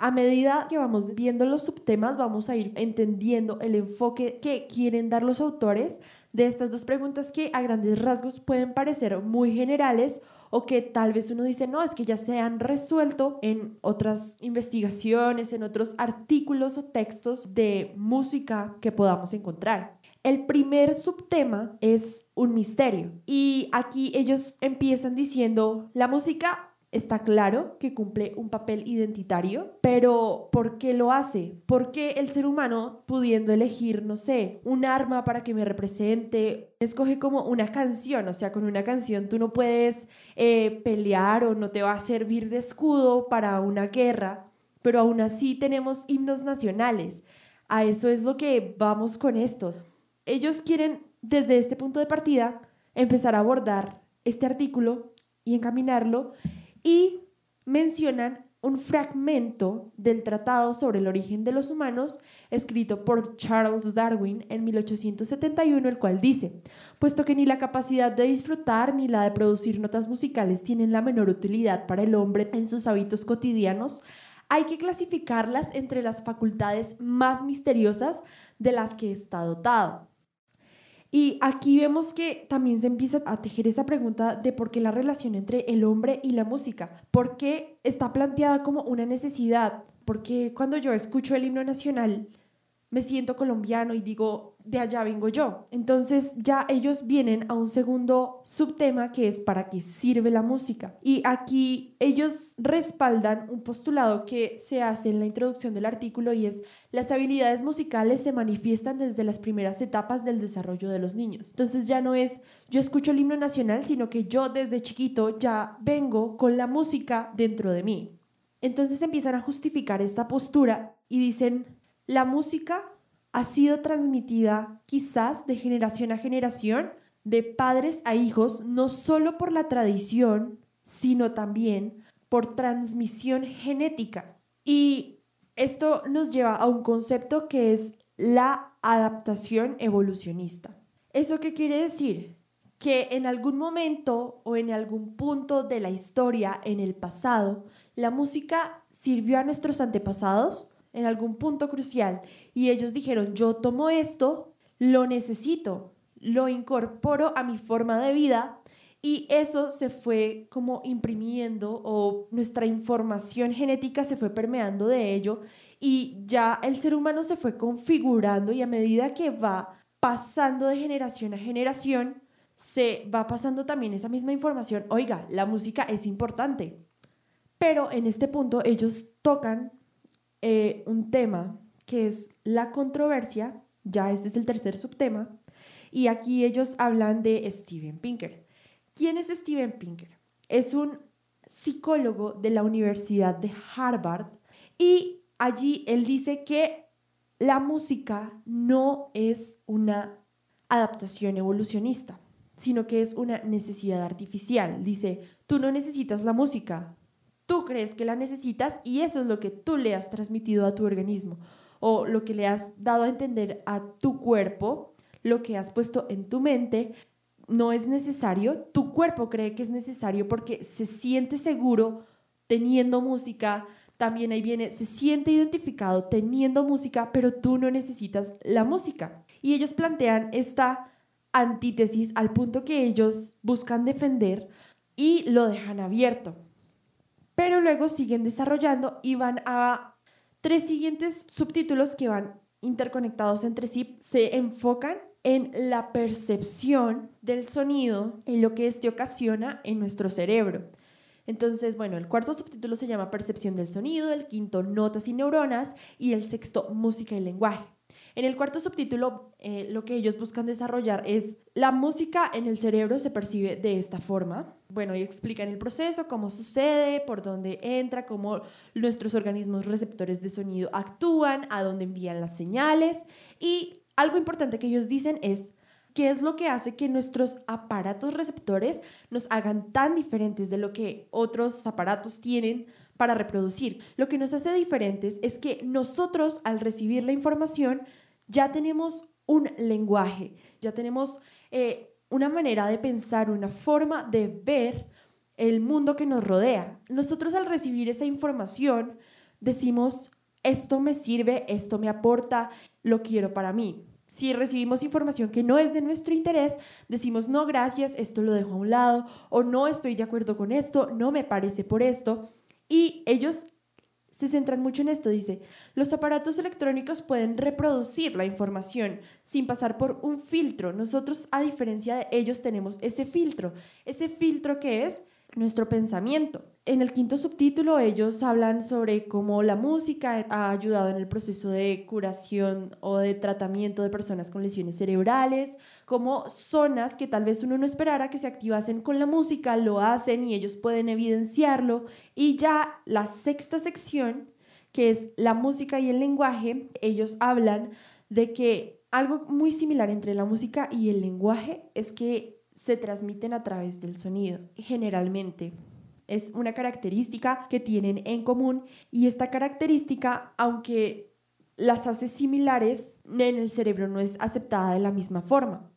A 0.00 0.10
medida 0.10 0.66
que 0.68 0.78
vamos 0.78 1.14
viendo 1.14 1.44
los 1.44 1.62
subtemas, 1.62 2.16
vamos 2.16 2.48
a 2.48 2.56
ir 2.56 2.72
entendiendo 2.76 3.60
el 3.60 3.74
enfoque 3.74 4.40
que 4.40 4.66
quieren 4.66 5.10
dar 5.10 5.22
los 5.22 5.42
autores 5.42 6.00
de 6.32 6.46
estas 6.46 6.70
dos 6.70 6.86
preguntas 6.86 7.30
que 7.30 7.50
a 7.52 7.60
grandes 7.60 8.00
rasgos 8.00 8.40
pueden 8.40 8.72
parecer 8.72 9.20
muy 9.20 9.54
generales 9.54 10.22
o 10.48 10.64
que 10.64 10.80
tal 10.80 11.12
vez 11.12 11.30
uno 11.30 11.44
dice, 11.44 11.66
no, 11.66 11.82
es 11.82 11.94
que 11.94 12.06
ya 12.06 12.16
se 12.16 12.38
han 12.38 12.60
resuelto 12.60 13.38
en 13.42 13.78
otras 13.82 14.36
investigaciones, 14.40 15.52
en 15.52 15.62
otros 15.62 15.94
artículos 15.98 16.78
o 16.78 16.84
textos 16.86 17.54
de 17.54 17.92
música 17.94 18.76
que 18.80 18.92
podamos 18.92 19.34
encontrar. 19.34 20.00
El 20.22 20.46
primer 20.46 20.94
subtema 20.94 21.76
es 21.82 22.26
un 22.34 22.54
misterio 22.54 23.12
y 23.26 23.68
aquí 23.72 24.12
ellos 24.14 24.54
empiezan 24.62 25.14
diciendo, 25.14 25.90
la 25.92 26.08
música 26.08 26.69
Está 26.92 27.20
claro 27.20 27.76
que 27.78 27.94
cumple 27.94 28.32
un 28.36 28.48
papel 28.48 28.82
identitario, 28.88 29.78
pero 29.80 30.48
¿por 30.50 30.76
qué 30.76 30.92
lo 30.92 31.12
hace? 31.12 31.54
¿Por 31.66 31.92
qué 31.92 32.12
el 32.12 32.28
ser 32.28 32.46
humano, 32.46 33.04
pudiendo 33.06 33.52
elegir, 33.52 34.04
no 34.04 34.16
sé, 34.16 34.60
un 34.64 34.84
arma 34.84 35.22
para 35.22 35.44
que 35.44 35.54
me 35.54 35.64
represente, 35.64 36.74
escoge 36.80 37.20
como 37.20 37.44
una 37.44 37.70
canción? 37.70 38.26
O 38.26 38.34
sea, 38.34 38.50
con 38.50 38.64
una 38.64 38.82
canción 38.82 39.28
tú 39.28 39.38
no 39.38 39.52
puedes 39.52 40.08
eh, 40.34 40.80
pelear 40.84 41.44
o 41.44 41.54
no 41.54 41.70
te 41.70 41.82
va 41.82 41.92
a 41.92 42.00
servir 42.00 42.48
de 42.48 42.56
escudo 42.56 43.28
para 43.28 43.60
una 43.60 43.86
guerra, 43.86 44.50
pero 44.82 44.98
aún 44.98 45.20
así 45.20 45.54
tenemos 45.54 46.06
himnos 46.08 46.42
nacionales. 46.42 47.22
A 47.68 47.84
eso 47.84 48.08
es 48.08 48.24
lo 48.24 48.36
que 48.36 48.74
vamos 48.78 49.16
con 49.16 49.36
estos. 49.36 49.84
Ellos 50.26 50.60
quieren, 50.60 51.06
desde 51.22 51.58
este 51.58 51.76
punto 51.76 52.00
de 52.00 52.06
partida, 52.06 52.62
empezar 52.96 53.36
a 53.36 53.38
abordar 53.38 54.00
este 54.24 54.46
artículo 54.46 55.12
y 55.44 55.54
encaminarlo 55.54 56.32
y 56.82 57.20
mencionan 57.64 58.50
un 58.62 58.78
fragmento 58.78 59.90
del 59.96 60.22
Tratado 60.22 60.74
sobre 60.74 60.98
el 60.98 61.08
origen 61.08 61.44
de 61.44 61.52
los 61.52 61.70
humanos 61.70 62.18
escrito 62.50 63.04
por 63.04 63.36
Charles 63.36 63.94
Darwin 63.94 64.44
en 64.50 64.64
1871, 64.64 65.88
el 65.88 65.98
cual 65.98 66.20
dice, 66.20 66.60
puesto 66.98 67.24
que 67.24 67.34
ni 67.34 67.46
la 67.46 67.58
capacidad 67.58 68.12
de 68.12 68.24
disfrutar 68.24 68.94
ni 68.94 69.08
la 69.08 69.22
de 69.22 69.30
producir 69.30 69.80
notas 69.80 70.08
musicales 70.08 70.62
tienen 70.62 70.92
la 70.92 71.00
menor 71.00 71.30
utilidad 71.30 71.86
para 71.86 72.02
el 72.02 72.14
hombre 72.14 72.50
en 72.52 72.66
sus 72.66 72.86
hábitos 72.86 73.24
cotidianos, 73.24 74.02
hay 74.50 74.64
que 74.64 74.78
clasificarlas 74.78 75.74
entre 75.74 76.02
las 76.02 76.22
facultades 76.22 76.96
más 76.98 77.42
misteriosas 77.42 78.22
de 78.58 78.72
las 78.72 78.94
que 78.94 79.10
está 79.10 79.42
dotado. 79.42 80.09
Y 81.10 81.38
aquí 81.40 81.78
vemos 81.78 82.14
que 82.14 82.46
también 82.48 82.80
se 82.80 82.86
empieza 82.86 83.22
a 83.26 83.42
tejer 83.42 83.66
esa 83.66 83.84
pregunta 83.84 84.36
de 84.36 84.52
por 84.52 84.70
qué 84.70 84.80
la 84.80 84.92
relación 84.92 85.34
entre 85.34 85.60
el 85.68 85.82
hombre 85.84 86.20
y 86.22 86.32
la 86.32 86.44
música, 86.44 87.02
por 87.10 87.36
qué 87.36 87.80
está 87.82 88.12
planteada 88.12 88.62
como 88.62 88.82
una 88.82 89.06
necesidad, 89.06 89.82
porque 90.04 90.54
cuando 90.54 90.76
yo 90.76 90.92
escucho 90.92 91.34
el 91.34 91.44
himno 91.44 91.64
nacional 91.64 92.28
me 92.90 93.02
siento 93.02 93.36
colombiano 93.36 93.94
y 93.94 94.00
digo, 94.00 94.56
de 94.64 94.78
allá 94.78 95.04
vengo 95.04 95.28
yo. 95.28 95.66
Entonces 95.70 96.34
ya 96.36 96.66
ellos 96.68 97.06
vienen 97.06 97.50
a 97.50 97.54
un 97.54 97.68
segundo 97.68 98.40
subtema 98.44 99.12
que 99.12 99.28
es 99.28 99.40
para 99.40 99.68
qué 99.68 99.80
sirve 99.80 100.30
la 100.30 100.42
música. 100.42 100.94
Y 101.02 101.22
aquí 101.24 101.96
ellos 101.98 102.54
respaldan 102.58 103.48
un 103.50 103.62
postulado 103.62 104.24
que 104.24 104.58
se 104.58 104.82
hace 104.82 105.10
en 105.10 105.20
la 105.20 105.26
introducción 105.26 105.74
del 105.74 105.86
artículo 105.86 106.32
y 106.32 106.46
es 106.46 106.62
las 106.92 107.10
habilidades 107.12 107.62
musicales 107.62 108.22
se 108.22 108.32
manifiestan 108.32 108.98
desde 108.98 109.24
las 109.24 109.38
primeras 109.38 109.80
etapas 109.80 110.24
del 110.24 110.40
desarrollo 110.40 110.88
de 110.88 110.98
los 110.98 111.14
niños. 111.14 111.50
Entonces 111.50 111.86
ya 111.86 112.00
no 112.00 112.14
es 112.14 112.40
yo 112.68 112.80
escucho 112.80 113.10
el 113.10 113.18
himno 113.18 113.36
nacional, 113.36 113.84
sino 113.84 114.08
que 114.10 114.24
yo 114.24 114.48
desde 114.48 114.80
chiquito 114.80 115.38
ya 115.38 115.76
vengo 115.80 116.36
con 116.36 116.56
la 116.56 116.66
música 116.66 117.32
dentro 117.36 117.72
de 117.72 117.82
mí. 117.82 118.16
Entonces 118.60 119.00
empiezan 119.02 119.34
a 119.34 119.40
justificar 119.40 120.02
esta 120.02 120.28
postura 120.28 120.96
y 121.08 121.18
dicen, 121.18 121.66
la 122.06 122.24
música 122.24 122.84
ha 123.32 123.44
sido 123.44 123.80
transmitida 123.80 124.82
quizás 124.86 125.46
de 125.46 125.56
generación 125.56 126.12
a 126.12 126.18
generación, 126.18 126.92
de 127.24 127.42
padres 127.42 128.02
a 128.04 128.14
hijos, 128.14 128.64
no 128.64 128.88
solo 128.88 129.38
por 129.38 129.52
la 129.52 129.68
tradición, 129.68 130.58
sino 130.82 131.32
también 131.32 132.02
por 132.28 132.54
transmisión 132.56 133.44
genética. 133.44 134.38
Y 134.64 135.20
esto 135.56 136.02
nos 136.08 136.30
lleva 136.30 136.56
a 136.56 136.66
un 136.66 136.82
concepto 136.82 137.48
que 137.48 137.72
es 137.74 137.94
la 138.16 138.72
adaptación 138.82 139.76
evolucionista. 139.78 140.76
¿Eso 141.12 141.40
qué 141.40 141.54
quiere 141.54 141.82
decir? 141.82 142.36
Que 142.78 143.08
en 143.10 143.26
algún 143.26 143.58
momento 143.58 144.40
o 144.44 144.56
en 144.56 144.70
algún 144.70 145.16
punto 145.16 145.64
de 145.64 145.80
la 145.80 145.90
historia, 145.90 146.60
en 146.64 146.80
el 146.80 146.94
pasado, 146.94 147.64
la 147.94 148.10
música 148.10 148.84
sirvió 148.90 149.38
a 149.38 149.44
nuestros 149.44 149.80
antepasados 149.80 150.69
en 150.92 151.06
algún 151.06 151.36
punto 151.36 151.68
crucial 151.68 152.22
y 152.54 152.70
ellos 152.70 152.92
dijeron, 152.92 153.34
yo 153.34 153.56
tomo 153.56 153.90
esto, 153.90 154.54
lo 154.78 155.06
necesito, 155.06 155.94
lo 156.16 156.48
incorporo 156.48 157.32
a 157.36 157.42
mi 157.42 157.58
forma 157.58 157.98
de 157.98 158.12
vida 158.12 158.60
y 159.02 159.26
eso 159.30 159.70
se 159.70 159.88
fue 159.88 160.46
como 160.50 160.82
imprimiendo 160.84 161.80
o 161.84 162.28
nuestra 162.30 162.66
información 162.66 163.52
genética 163.52 164.04
se 164.04 164.16
fue 164.16 164.30
permeando 164.30 164.88
de 164.88 165.14
ello 165.14 165.40
y 165.78 166.18
ya 166.26 166.60
el 166.62 166.76
ser 166.76 166.94
humano 166.94 167.24
se 167.24 167.36
fue 167.36 167.56
configurando 167.56 168.52
y 168.52 168.60
a 168.60 168.66
medida 168.66 169.14
que 169.14 169.30
va 169.30 169.80
pasando 170.00 170.66
de 170.66 170.78
generación 170.78 171.34
a 171.34 171.38
generación, 171.38 172.22
se 172.56 173.08
va 173.14 173.26
pasando 173.26 173.64
también 173.64 173.94
esa 173.94 174.08
misma 174.08 174.32
información. 174.32 174.84
Oiga, 174.88 175.26
la 175.30 175.46
música 175.46 175.82
es 175.84 176.06
importante. 176.06 176.78
Pero 177.58 177.90
en 177.90 178.06
este 178.06 178.26
punto 178.26 178.62
ellos 178.64 179.06
tocan 179.22 179.72
eh, 180.42 180.82
un 180.86 181.10
tema 181.10 181.60
que 181.86 182.06
es 182.06 182.36
la 182.44 182.70
controversia, 182.70 183.62
ya 183.84 184.10
este 184.10 184.28
es 184.28 184.36
el 184.36 184.46
tercer 184.46 184.76
subtema, 184.76 185.40
y 185.90 186.06
aquí 186.06 186.44
ellos 186.44 186.76
hablan 186.78 187.22
de 187.22 187.50
Steven 187.50 187.98
Pinker. 187.98 188.46
¿Quién 188.94 189.18
es 189.18 189.28
Steven 189.28 189.72
Pinker? 189.72 190.18
Es 190.48 190.74
un 190.74 190.98
psicólogo 191.46 192.32
de 192.32 192.50
la 192.50 192.62
Universidad 192.62 193.36
de 193.36 193.50
Harvard 193.74 194.26
y 194.78 195.24
allí 195.38 195.84
él 195.88 196.04
dice 196.04 196.44
que 196.44 196.86
la 197.40 197.58
música 197.58 198.32
no 198.44 199.10
es 199.14 199.62
una 199.66 200.18
adaptación 200.68 201.38
evolucionista, 201.38 202.20
sino 202.56 202.86
que 202.86 203.02
es 203.02 203.14
una 203.14 203.38
necesidad 203.42 204.02
artificial. 204.02 204.84
Dice, 204.84 205.22
tú 205.46 205.58
no 205.58 205.72
necesitas 205.72 206.22
la 206.22 206.32
música, 206.32 206.96
tú 207.50 207.64
crees 207.64 207.96
que 207.96 208.04
la 208.04 208.14
necesitas 208.14 208.80
y 208.84 209.00
eso 209.00 209.22
es 209.22 209.26
lo 209.26 209.40
que 209.40 209.50
tú 209.50 209.76
le 209.76 209.96
has 209.96 210.08
transmitido 210.08 210.64
a 210.66 210.76
tu 210.76 210.84
organismo 210.84 211.36
o 211.80 212.06
lo 212.06 212.24
que 212.24 212.32
le 212.32 212.46
has 212.46 212.68
dado 212.76 213.02
a 213.02 213.08
entender 213.08 213.64
a 213.66 213.82
tu 213.98 214.20
cuerpo, 214.20 214.94
lo 215.24 215.42
que 215.42 215.58
has 215.58 215.72
puesto 215.72 216.06
en 216.10 216.28
tu 216.28 216.38
mente, 216.38 216.92
no 217.48 217.72
es 217.72 217.88
necesario, 217.88 218.68
tu 218.72 218.92
cuerpo 218.92 219.28
cree 219.28 219.56
que 219.56 219.64
es 219.64 219.70
necesario 219.70 220.28
porque 220.28 220.62
se 220.62 220.86
siente 220.86 221.38
seguro 221.38 222.04
teniendo 222.46 223.00
música, 223.00 223.66
también 223.96 224.30
ahí 224.30 224.42
viene, 224.42 224.70
se 224.70 224.86
siente 224.86 225.32
identificado 225.32 226.04
teniendo 226.04 226.62
música, 226.62 227.10
pero 227.10 227.34
tú 227.34 227.58
no 227.58 227.68
necesitas 227.68 228.34
la 228.44 228.62
música. 228.62 229.24
Y 229.42 229.54
ellos 229.54 229.74
plantean 229.74 230.28
esta 230.32 230.92
antítesis 231.32 232.12
al 232.14 232.32
punto 232.32 232.64
que 232.64 232.84
ellos 232.84 233.38
buscan 233.42 233.84
defender 233.84 234.46
y 234.94 235.28
lo 235.28 235.48
dejan 235.48 235.80
abierto 235.80 236.36
pero 237.40 237.62
luego 237.62 237.88
siguen 237.88 238.22
desarrollando 238.22 239.00
y 239.02 239.14
van 239.14 239.40
a 239.46 239.96
tres 240.42 240.66
siguientes 240.66 241.24
subtítulos 241.30 241.96
que 241.96 242.06
van 242.06 242.38
interconectados 242.60 243.44
entre 243.44 243.66
sí, 243.66 243.96
se 243.98 244.36
enfocan 244.36 244.98
en 245.22 245.50
la 245.70 245.90
percepción 245.90 247.10
del 247.22 247.48
sonido, 247.48 248.20
en 248.26 248.42
lo 248.42 248.54
que 248.54 248.66
éste 248.66 248.90
ocasiona 248.90 249.62
en 249.64 249.78
nuestro 249.78 250.10
cerebro. 250.10 250.70
Entonces, 251.26 251.78
bueno, 251.78 251.96
el 251.96 252.08
cuarto 252.08 252.34
subtítulo 252.34 252.76
se 252.76 252.86
llama 252.86 253.10
Percepción 253.10 253.56
del 253.56 253.68
sonido, 253.68 254.12
el 254.12 254.26
quinto 254.26 254.62
Notas 254.62 255.08
y 255.08 255.14
neuronas 255.14 255.76
y 255.96 256.12
el 256.12 256.22
sexto 256.22 256.68
Música 256.74 257.16
y 257.16 257.20
lenguaje. 257.20 257.64
En 258.16 258.26
el 258.26 258.36
cuarto 258.36 258.60
subtítulo, 258.60 259.32
eh, 259.38 259.66
lo 259.70 259.86
que 259.86 259.94
ellos 259.94 260.18
buscan 260.18 260.44
desarrollar 260.44 261.04
es 261.06 261.38
la 261.54 261.72
música 261.72 262.30
en 262.34 262.46
el 262.46 262.58
cerebro 262.58 262.98
se 262.98 263.10
percibe 263.10 263.56
de 263.56 263.78
esta 263.78 263.98
forma. 263.98 264.59
Bueno, 264.72 264.94
y 264.94 265.02
explican 265.02 265.48
el 265.48 265.58
proceso, 265.58 266.06
cómo 266.06 266.30
sucede, 266.30 267.00
por 267.00 267.22
dónde 267.22 267.58
entra, 267.62 268.06
cómo 268.06 268.42
nuestros 268.74 269.14
organismos 269.14 269.66
receptores 269.66 270.20
de 270.20 270.30
sonido 270.30 270.70
actúan, 270.72 271.46
a 271.50 271.62
dónde 271.62 271.84
envían 271.84 272.20
las 272.20 272.36
señales. 272.36 273.04
Y 273.38 273.82
algo 273.96 274.16
importante 274.16 274.58
que 274.58 274.68
ellos 274.68 274.88
dicen 274.88 275.18
es 275.22 275.54
qué 275.94 276.10
es 276.10 276.22
lo 276.22 276.36
que 276.36 276.48
hace 276.48 276.76
que 276.76 276.88
nuestros 276.88 277.38
aparatos 277.46 278.14
receptores 278.14 278.82
nos 279.10 279.26
hagan 279.30 279.72
tan 279.72 279.94
diferentes 279.94 280.50
de 280.50 280.58
lo 280.58 280.72
que 280.72 281.08
otros 281.10 281.66
aparatos 281.66 282.20
tienen 282.20 282.66
para 282.96 283.14
reproducir. 283.14 283.82
Lo 283.96 284.08
que 284.08 284.18
nos 284.18 284.32
hace 284.34 284.52
diferentes 284.54 285.18
es 285.22 285.38
que 285.38 285.60
nosotros 285.64 286.40
al 286.44 286.60
recibir 286.60 287.02
la 287.02 287.12
información 287.12 287.82
ya 288.28 288.52
tenemos 288.52 289.04
un 289.26 289.50
lenguaje, 289.58 290.34
ya 290.60 290.72
tenemos 290.72 291.20
eh, 291.50 291.89
una 292.10 292.28
manera 292.28 292.66
de 292.66 292.78
pensar, 292.78 293.30
una 293.30 293.48
forma 293.48 294.02
de 294.02 294.28
ver 294.28 294.86
el 295.36 295.60
mundo 295.60 295.96
que 295.96 296.06
nos 296.06 296.22
rodea. 296.22 296.78
Nosotros 296.88 297.34
al 297.34 297.46
recibir 297.46 297.88
esa 297.88 298.04
información 298.04 298.98
decimos, 299.40 300.10
esto 300.42 300.80
me 300.80 300.92
sirve, 300.92 301.46
esto 301.48 301.78
me 301.78 301.88
aporta, 301.88 302.50
lo 302.82 303.02
quiero 303.02 303.32
para 303.32 303.52
mí. 303.52 303.86
Si 304.06 304.32
recibimos 304.32 304.82
información 304.82 305.30
que 305.30 305.44
no 305.44 305.58
es 305.58 305.72
de 305.72 305.82
nuestro 305.82 306.12
interés, 306.12 306.56
decimos 306.88 307.28
no, 307.28 307.46
gracias, 307.46 307.94
esto 307.96 308.22
lo 308.22 308.32
dejo 308.32 308.54
a 308.54 308.56
un 308.56 308.70
lado, 308.70 309.06
o 309.28 309.44
no 309.44 309.68
estoy 309.68 309.94
de 309.94 310.02
acuerdo 310.02 310.36
con 310.36 310.50
esto, 310.50 310.90
no 310.90 311.12
me 311.12 311.22
parece 311.22 311.62
por 311.62 311.80
esto. 311.80 312.28
Y 312.68 313.04
ellos 313.06 313.46
se 314.20 314.28
centran 314.28 314.60
mucho 314.60 314.82
en 314.82 314.90
esto. 314.90 315.08
Dice, 315.08 315.40
los 315.74 315.94
aparatos 315.94 316.38
electrónicos 316.38 317.00
pueden 317.00 317.38
reproducir 317.38 318.14
la 318.16 318.26
información 318.26 319.00
sin 319.22 319.46
pasar 319.46 319.78
por 319.78 319.98
un 320.02 320.18
filtro. 320.18 320.74
Nosotros, 320.74 321.26
a 321.30 321.40
diferencia 321.40 321.96
de 321.96 322.08
ellos, 322.12 322.42
tenemos 322.42 322.78
ese 322.82 323.06
filtro. 323.06 323.54
Ese 323.86 324.10
filtro 324.10 324.60
que 324.60 324.84
es 324.84 325.00
nuestro 325.36 325.68
pensamiento. 325.68 326.44
En 326.66 326.82
el 326.82 326.92
quinto 326.92 327.16
subtítulo 327.16 327.78
ellos 327.78 328.22
hablan 328.22 328.62
sobre 328.62 329.06
cómo 329.08 329.42
la 329.42 329.56
música 329.56 330.26
ha 330.28 330.50
ayudado 330.50 330.90
en 330.90 330.96
el 330.96 331.08
proceso 331.08 331.50
de 331.50 331.86
curación 331.86 332.76
o 332.80 332.98
de 332.98 333.14
tratamiento 333.14 333.82
de 333.82 333.90
personas 333.90 334.30
con 334.30 334.42
lesiones 334.42 334.76
cerebrales, 334.76 335.56
como 335.84 336.28
zonas 336.28 336.96
que 336.96 337.06
tal 337.06 337.24
vez 337.24 337.42
uno 337.42 337.58
no 337.58 337.66
esperara 337.66 338.10
que 338.10 338.18
se 338.18 338.26
activasen 338.26 338.82
con 338.82 338.98
la 338.98 339.06
música, 339.06 339.56
lo 339.56 339.80
hacen 339.80 340.24
y 340.24 340.34
ellos 340.34 340.56
pueden 340.56 340.88
evidenciarlo. 340.88 341.86
Y 342.14 342.36
ya 342.36 342.80
la 342.84 343.06
sexta 343.06 343.58
sección, 343.58 344.30
que 344.72 344.90
es 344.90 345.12
la 345.16 345.34
música 345.34 345.80
y 345.80 345.90
el 345.90 345.98
lenguaje, 345.98 346.70
ellos 346.80 347.16
hablan 347.20 347.70
de 348.08 348.32
que 348.32 348.84
algo 348.90 349.24
muy 349.28 349.52
similar 349.52 349.90
entre 349.90 350.14
la 350.14 350.24
música 350.24 350.68
y 350.70 350.90
el 350.90 351.00
lenguaje 351.00 351.70
es 351.74 351.92
que 351.92 352.39
se 352.60 352.76
transmiten 352.76 353.32
a 353.32 353.42
través 353.42 353.80
del 353.80 353.96
sonido, 353.96 354.38
generalmente. 354.54 355.54
Es 356.06 356.30
una 356.34 356.52
característica 356.52 357.46
que 357.48 357.58
tienen 357.58 358.02
en 358.04 358.22
común 358.22 358.64
y 358.90 359.06
esta 359.06 359.30
característica, 359.30 360.34
aunque 360.36 361.14
las 361.56 361.86
hace 361.86 362.06
similares, 362.06 363.00
en 363.06 363.38
el 363.38 363.48
cerebro 363.50 363.88
no 363.88 363.98
es 363.98 364.18
aceptada 364.20 364.74
de 364.74 364.80
la 364.80 364.92
misma 364.92 365.22
forma. 365.22 365.70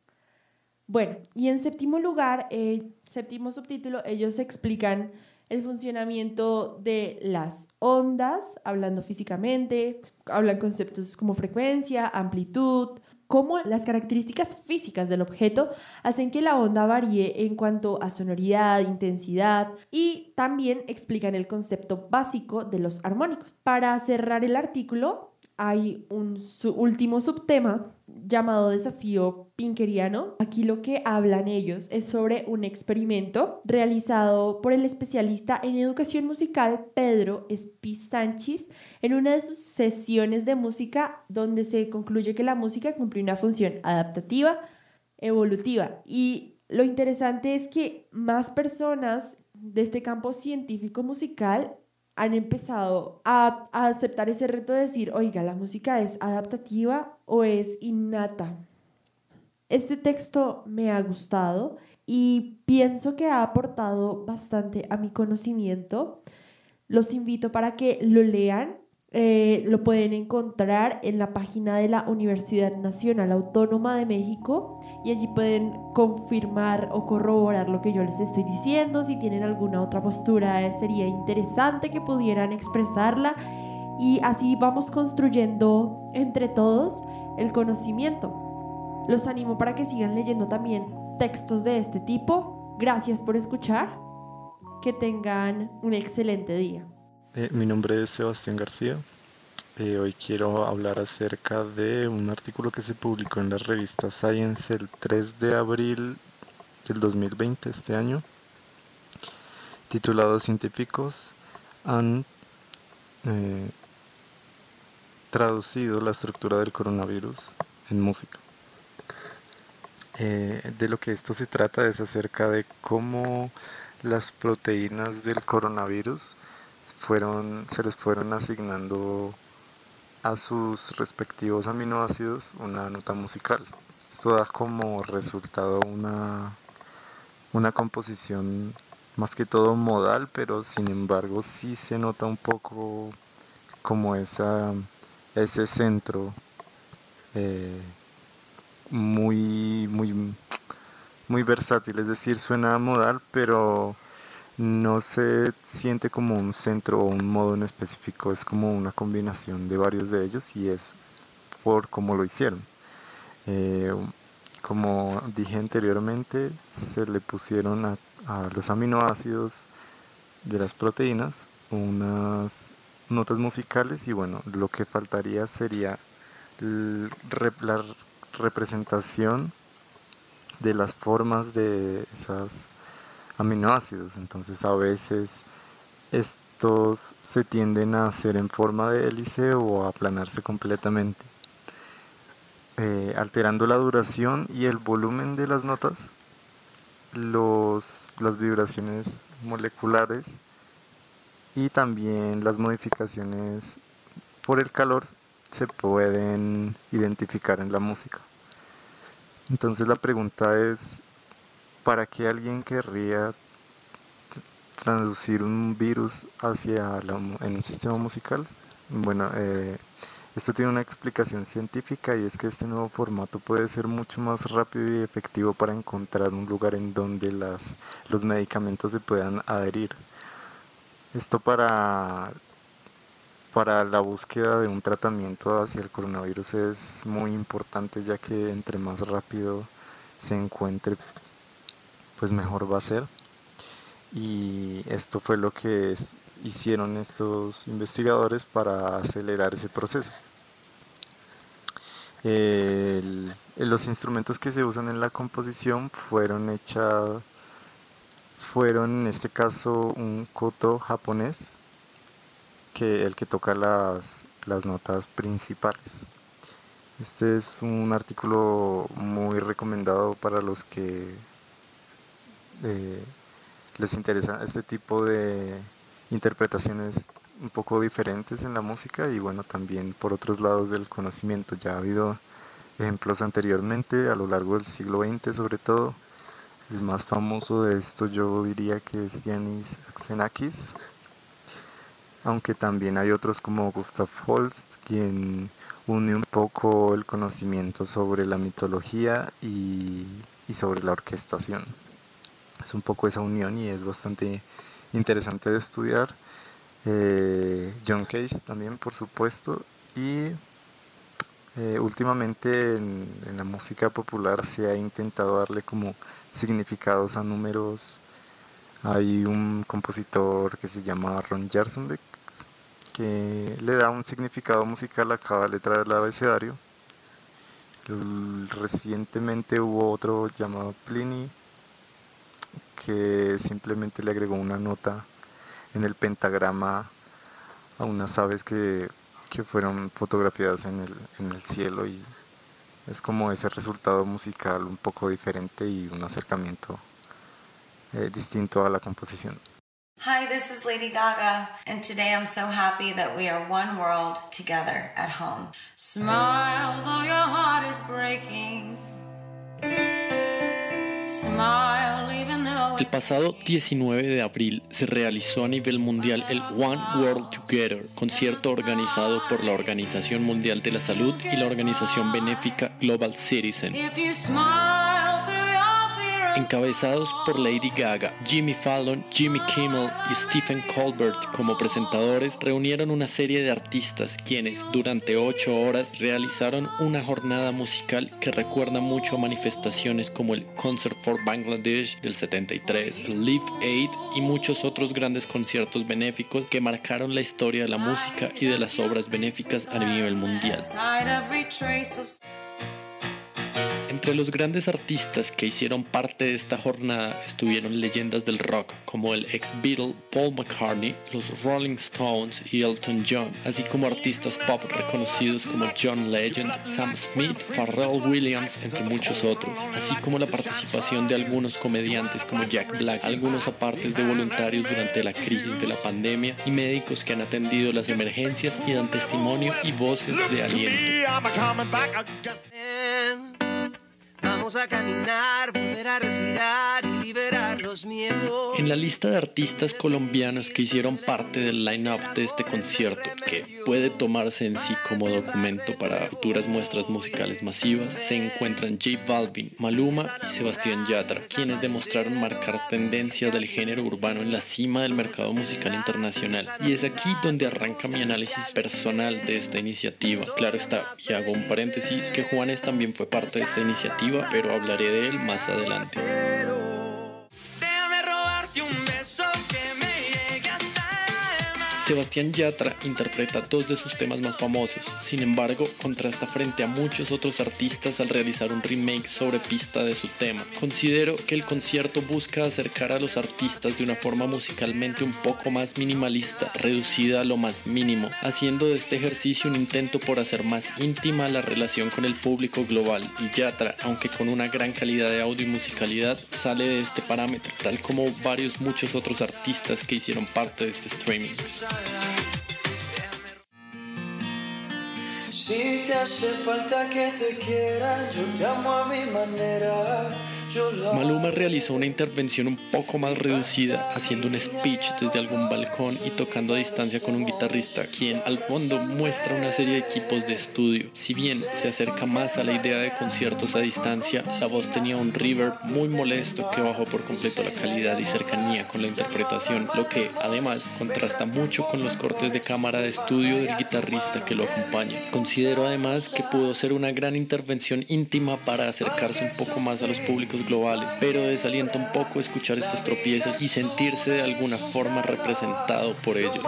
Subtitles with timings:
[0.86, 5.14] Bueno, y en séptimo lugar, eh, séptimo subtítulo, ellos explican
[5.48, 13.00] el funcionamiento de las ondas, hablando físicamente, hablan conceptos como frecuencia, amplitud,
[13.34, 15.72] cómo las características físicas del objeto
[16.04, 22.08] hacen que la onda varíe en cuanto a sonoridad, intensidad y también explican el concepto
[22.12, 23.56] básico de los armónicos.
[23.64, 25.33] Para cerrar el artículo,
[25.66, 26.38] hay un
[26.76, 27.96] último subtema
[28.28, 30.36] llamado desafío pinkeriano.
[30.40, 36.26] Aquí lo que hablan ellos es sobre un experimento realizado por el especialista en educación
[36.26, 38.68] musical Pedro Espiz Sánchez
[39.02, 43.38] en una de sus sesiones de música donde se concluye que la música cumple una
[43.38, 44.60] función adaptativa,
[45.18, 46.02] evolutiva.
[46.06, 51.78] Y lo interesante es que más personas de este campo científico musical
[52.16, 57.78] han empezado a, aceptar ese reto de decir, oiga, la música es adaptativa o es
[57.82, 58.56] innata.
[59.70, 66.22] Este texto me ha gustado y pienso que ha aportado bastante a mi conocimiento.
[66.88, 68.78] Los invito para que lo lean
[69.16, 75.12] eh, lo pueden encontrar en la página de la Universidad Nacional Autónoma de México y
[75.12, 79.04] allí pueden confirmar o corroborar lo que yo les estoy diciendo.
[79.04, 83.36] Si tienen alguna otra postura, eh, sería interesante que pudieran expresarla
[84.00, 87.08] y así vamos construyendo entre todos
[87.38, 89.06] el conocimiento.
[89.08, 90.88] Los animo para que sigan leyendo también
[91.20, 92.76] textos de este tipo.
[92.80, 94.02] Gracias por escuchar.
[94.82, 96.86] Que tengan un excelente día.
[97.36, 98.96] Eh, mi nombre es Sebastián García.
[99.78, 104.72] Eh, hoy quiero hablar acerca de un artículo que se publicó en la revista Science
[104.72, 106.18] el 3 de abril
[106.88, 108.22] del 2020, este año,
[109.88, 111.34] titulado Científicos
[111.86, 112.24] han
[113.24, 113.68] eh,
[115.32, 117.54] traducido la estructura del coronavirus
[117.90, 118.38] en música.
[120.20, 123.50] de lo que esto se trata es acerca de cómo
[124.04, 126.36] las proteínas del coronavirus
[127.04, 129.36] fueron, se les fueron asignando
[130.24, 133.62] a sus respectivos aminoácidos una nota musical.
[134.10, 136.56] Esto da como resultado una,
[137.52, 138.74] una composición
[139.18, 143.10] más que todo modal, pero sin embargo sí se nota un poco
[143.82, 144.72] como esa,
[145.36, 146.34] ese centro
[147.36, 147.82] eh,
[148.90, 150.34] muy, muy,
[151.28, 153.98] muy versátil, es decir, suena modal, pero
[154.58, 159.68] no se siente como un centro o un modo en específico, es como una combinación
[159.68, 160.94] de varios de ellos y es
[161.64, 162.62] por cómo lo hicieron.
[163.48, 163.94] Eh,
[164.62, 167.98] como dije anteriormente, se le pusieron a,
[168.56, 169.66] los aminoácidos
[170.46, 172.68] de las proteínas unas
[173.10, 176.00] notas musicales y bueno, lo que faltaría sería
[176.62, 177.84] la
[178.40, 179.52] representación
[180.60, 182.70] de las formas de esas
[183.38, 184.18] aminoácidos.
[184.18, 185.46] Entonces a veces
[186.12, 191.24] estos se tienden a hacer en forma de hélice o a aplanarse completamente,
[192.78, 196.10] eh, alterando la duración y el volumen de las notas,
[197.14, 200.40] los, las vibraciones moleculares
[201.56, 203.80] y también las modificaciones
[204.46, 205.06] por el calor
[205.50, 208.20] se pueden identificar en la música.
[209.50, 211.02] Entonces la pregunta es,
[211.84, 213.34] ¿para qué alguien querría
[214.76, 218.48] traducir un virus hacia en un sistema musical?
[218.90, 219.78] Bueno, eh,
[220.36, 224.50] esto tiene una explicación científica y es que este nuevo formato puede ser mucho más
[224.52, 227.78] rápido y efectivo para encontrar un lugar en donde las,
[228.10, 229.92] los medicamentos se puedan adherir.
[231.14, 232.32] Esto para
[233.54, 238.80] para la búsqueda de un tratamiento hacia el coronavirus es muy importante ya que entre
[238.80, 239.64] más rápido
[240.18, 240.98] se encuentre
[242.24, 243.06] pues mejor va a ser
[244.14, 245.94] y esto fue lo que
[246.46, 250.14] hicieron estos investigadores para acelerar ese proceso.
[252.24, 257.22] los instrumentos que se usan en la composición fueron hechos
[258.38, 261.58] fueron en este caso un koto japonés
[262.74, 266.06] que el que toca las, las notas principales.
[267.02, 271.33] Este es un artículo muy recomendado para los que
[272.64, 273.04] eh,
[273.78, 275.60] les interesa este tipo de
[276.12, 277.08] interpretaciones
[277.42, 281.56] un poco diferentes en la música y bueno también por otros lados del conocimiento.
[281.56, 282.18] Ya ha habido
[282.80, 285.94] ejemplos anteriormente a lo largo del siglo XX sobre todo.
[286.72, 290.74] El más famoso de esto yo diría que es Yanis Xenakis,
[292.24, 295.50] aunque también hay otros como Gustav Holst, quien
[295.88, 300.06] une un poco el conocimiento sobre la mitología y,
[300.50, 301.66] sobre la orquestación.
[302.62, 304.42] Es un poco esa unión y es bastante
[304.92, 306.14] interesante de estudiar.
[306.86, 309.64] Eh, John Cage también, por supuesto.
[309.96, 310.28] Y
[311.56, 315.96] eh, últimamente en, en, la música popular se ha intentado darle como
[316.32, 318.00] significados a números.
[318.84, 322.02] Hay un compositor que se llama Ron Jarsonbeck
[322.94, 326.58] que le da un significado musical a cada letra del abecedario.
[328.62, 331.28] Recientemente hubo otro llamado Pliny
[332.86, 335.06] que simplemente le agregó una nota
[335.74, 336.90] en el pentagrama
[337.80, 338.90] a unas aves que,
[339.30, 342.04] que fueron fotografiadas en el, en el cielo y
[342.88, 346.80] es como ese resultado musical un poco diferente y un acercamiento
[347.94, 349.40] eh, distinto a la composición.
[350.06, 354.18] Hi, this is Lady Gaga, and today I'm so happy that we are one world
[354.32, 355.48] together at home.
[355.76, 358.78] Smile though your heart is breaking.
[361.06, 362.08] Smile
[362.80, 368.52] El pasado 19 de abril se realizó a nivel mundial el One World Together, concierto
[368.52, 373.74] organizado por la Organización Mundial de la Salud y la organización benéfica Global Citizen.
[376.36, 383.08] Encabezados por Lady Gaga, Jimmy Fallon, Jimmy Kimmel y Stephen Colbert como presentadores, reunieron una
[383.08, 389.20] serie de artistas quienes durante ocho horas realizaron una jornada musical que recuerda mucho a
[389.20, 395.26] manifestaciones como el Concert for Bangladesh del 73, el Live Aid y muchos otros grandes
[395.26, 399.80] conciertos benéficos que marcaron la historia de la música y de las obras benéficas a
[399.80, 400.64] nivel mundial.
[403.94, 409.14] Entre los grandes artistas que hicieron parte de esta jornada estuvieron leyendas del rock como
[409.14, 414.64] el ex Beatle Paul McCartney, los Rolling Stones y Elton John, así como artistas pop
[414.68, 421.08] reconocidos como John Legend, Sam Smith, Pharrell Williams, entre muchos otros, así como la participación
[421.08, 425.76] de algunos comediantes como Jack Black, algunos apartes de voluntarios durante la crisis de la
[425.76, 431.04] pandemia y médicos que han atendido las emergencias y dan testimonio y voces de aliento.
[434.24, 438.58] Vamos a caminar, volver a respirar y liberar los miedos.
[438.58, 443.46] En la lista de artistas colombianos que hicieron parte del line-up de este concierto, que
[443.66, 449.54] puede tomarse en sí como documento para futuras muestras musicales masivas, se encuentran J Balvin,
[449.58, 454.94] Maluma y Sebastián Yatra, quienes demostraron marcar tendencias del género urbano en la cima del
[454.94, 456.48] mercado musical internacional.
[456.66, 460.26] Y es aquí donde arranca mi análisis personal de esta iniciativa.
[460.38, 464.54] Claro está, y hago un paréntesis, que Juanes también fue parte de esta iniciativa pero
[464.54, 466.83] hablaré de él más adelante.
[471.86, 477.12] Sebastián Yatra interpreta dos de sus temas más famosos, sin embargo, contrasta frente a muchos
[477.12, 480.46] otros artistas al realizar un remake sobre pista de su tema.
[480.62, 485.52] Considero que el concierto busca acercar a los artistas de una forma musicalmente un poco
[485.52, 490.44] más minimalista, reducida a lo más mínimo, haciendo de este ejercicio un intento por hacer
[490.44, 493.04] más íntima la relación con el público global.
[493.20, 497.52] Y Yatra, aunque con una gran calidad de audio y musicalidad, sale de este parámetro,
[497.62, 501.32] tal como varios muchos otros artistas que hicieron parte de este streaming.
[505.32, 510.08] Si te hace falta que te quiera, yo te amo a mi manera.
[510.94, 516.12] Maluma realizó una intervención un poco más reducida, haciendo un speech desde algún balcón y
[516.12, 520.34] tocando a distancia con un guitarrista, quien al fondo muestra una serie de equipos de
[520.34, 520.90] estudio.
[520.94, 524.98] Si bien se acerca más a la idea de conciertos a distancia, la voz tenía
[524.98, 529.68] un reverb muy molesto que bajó por completo la calidad y cercanía con la interpretación,
[529.76, 534.36] lo que además contrasta mucho con los cortes de cámara de estudio del guitarrista que
[534.36, 535.00] lo acompaña.
[535.12, 539.88] Considero además que pudo ser una gran intervención íntima para acercarse un poco más a
[539.88, 545.02] los públicos globales, pero desalienta un poco escuchar estos tropiezos y sentirse de alguna forma
[545.02, 546.46] representado por ellos.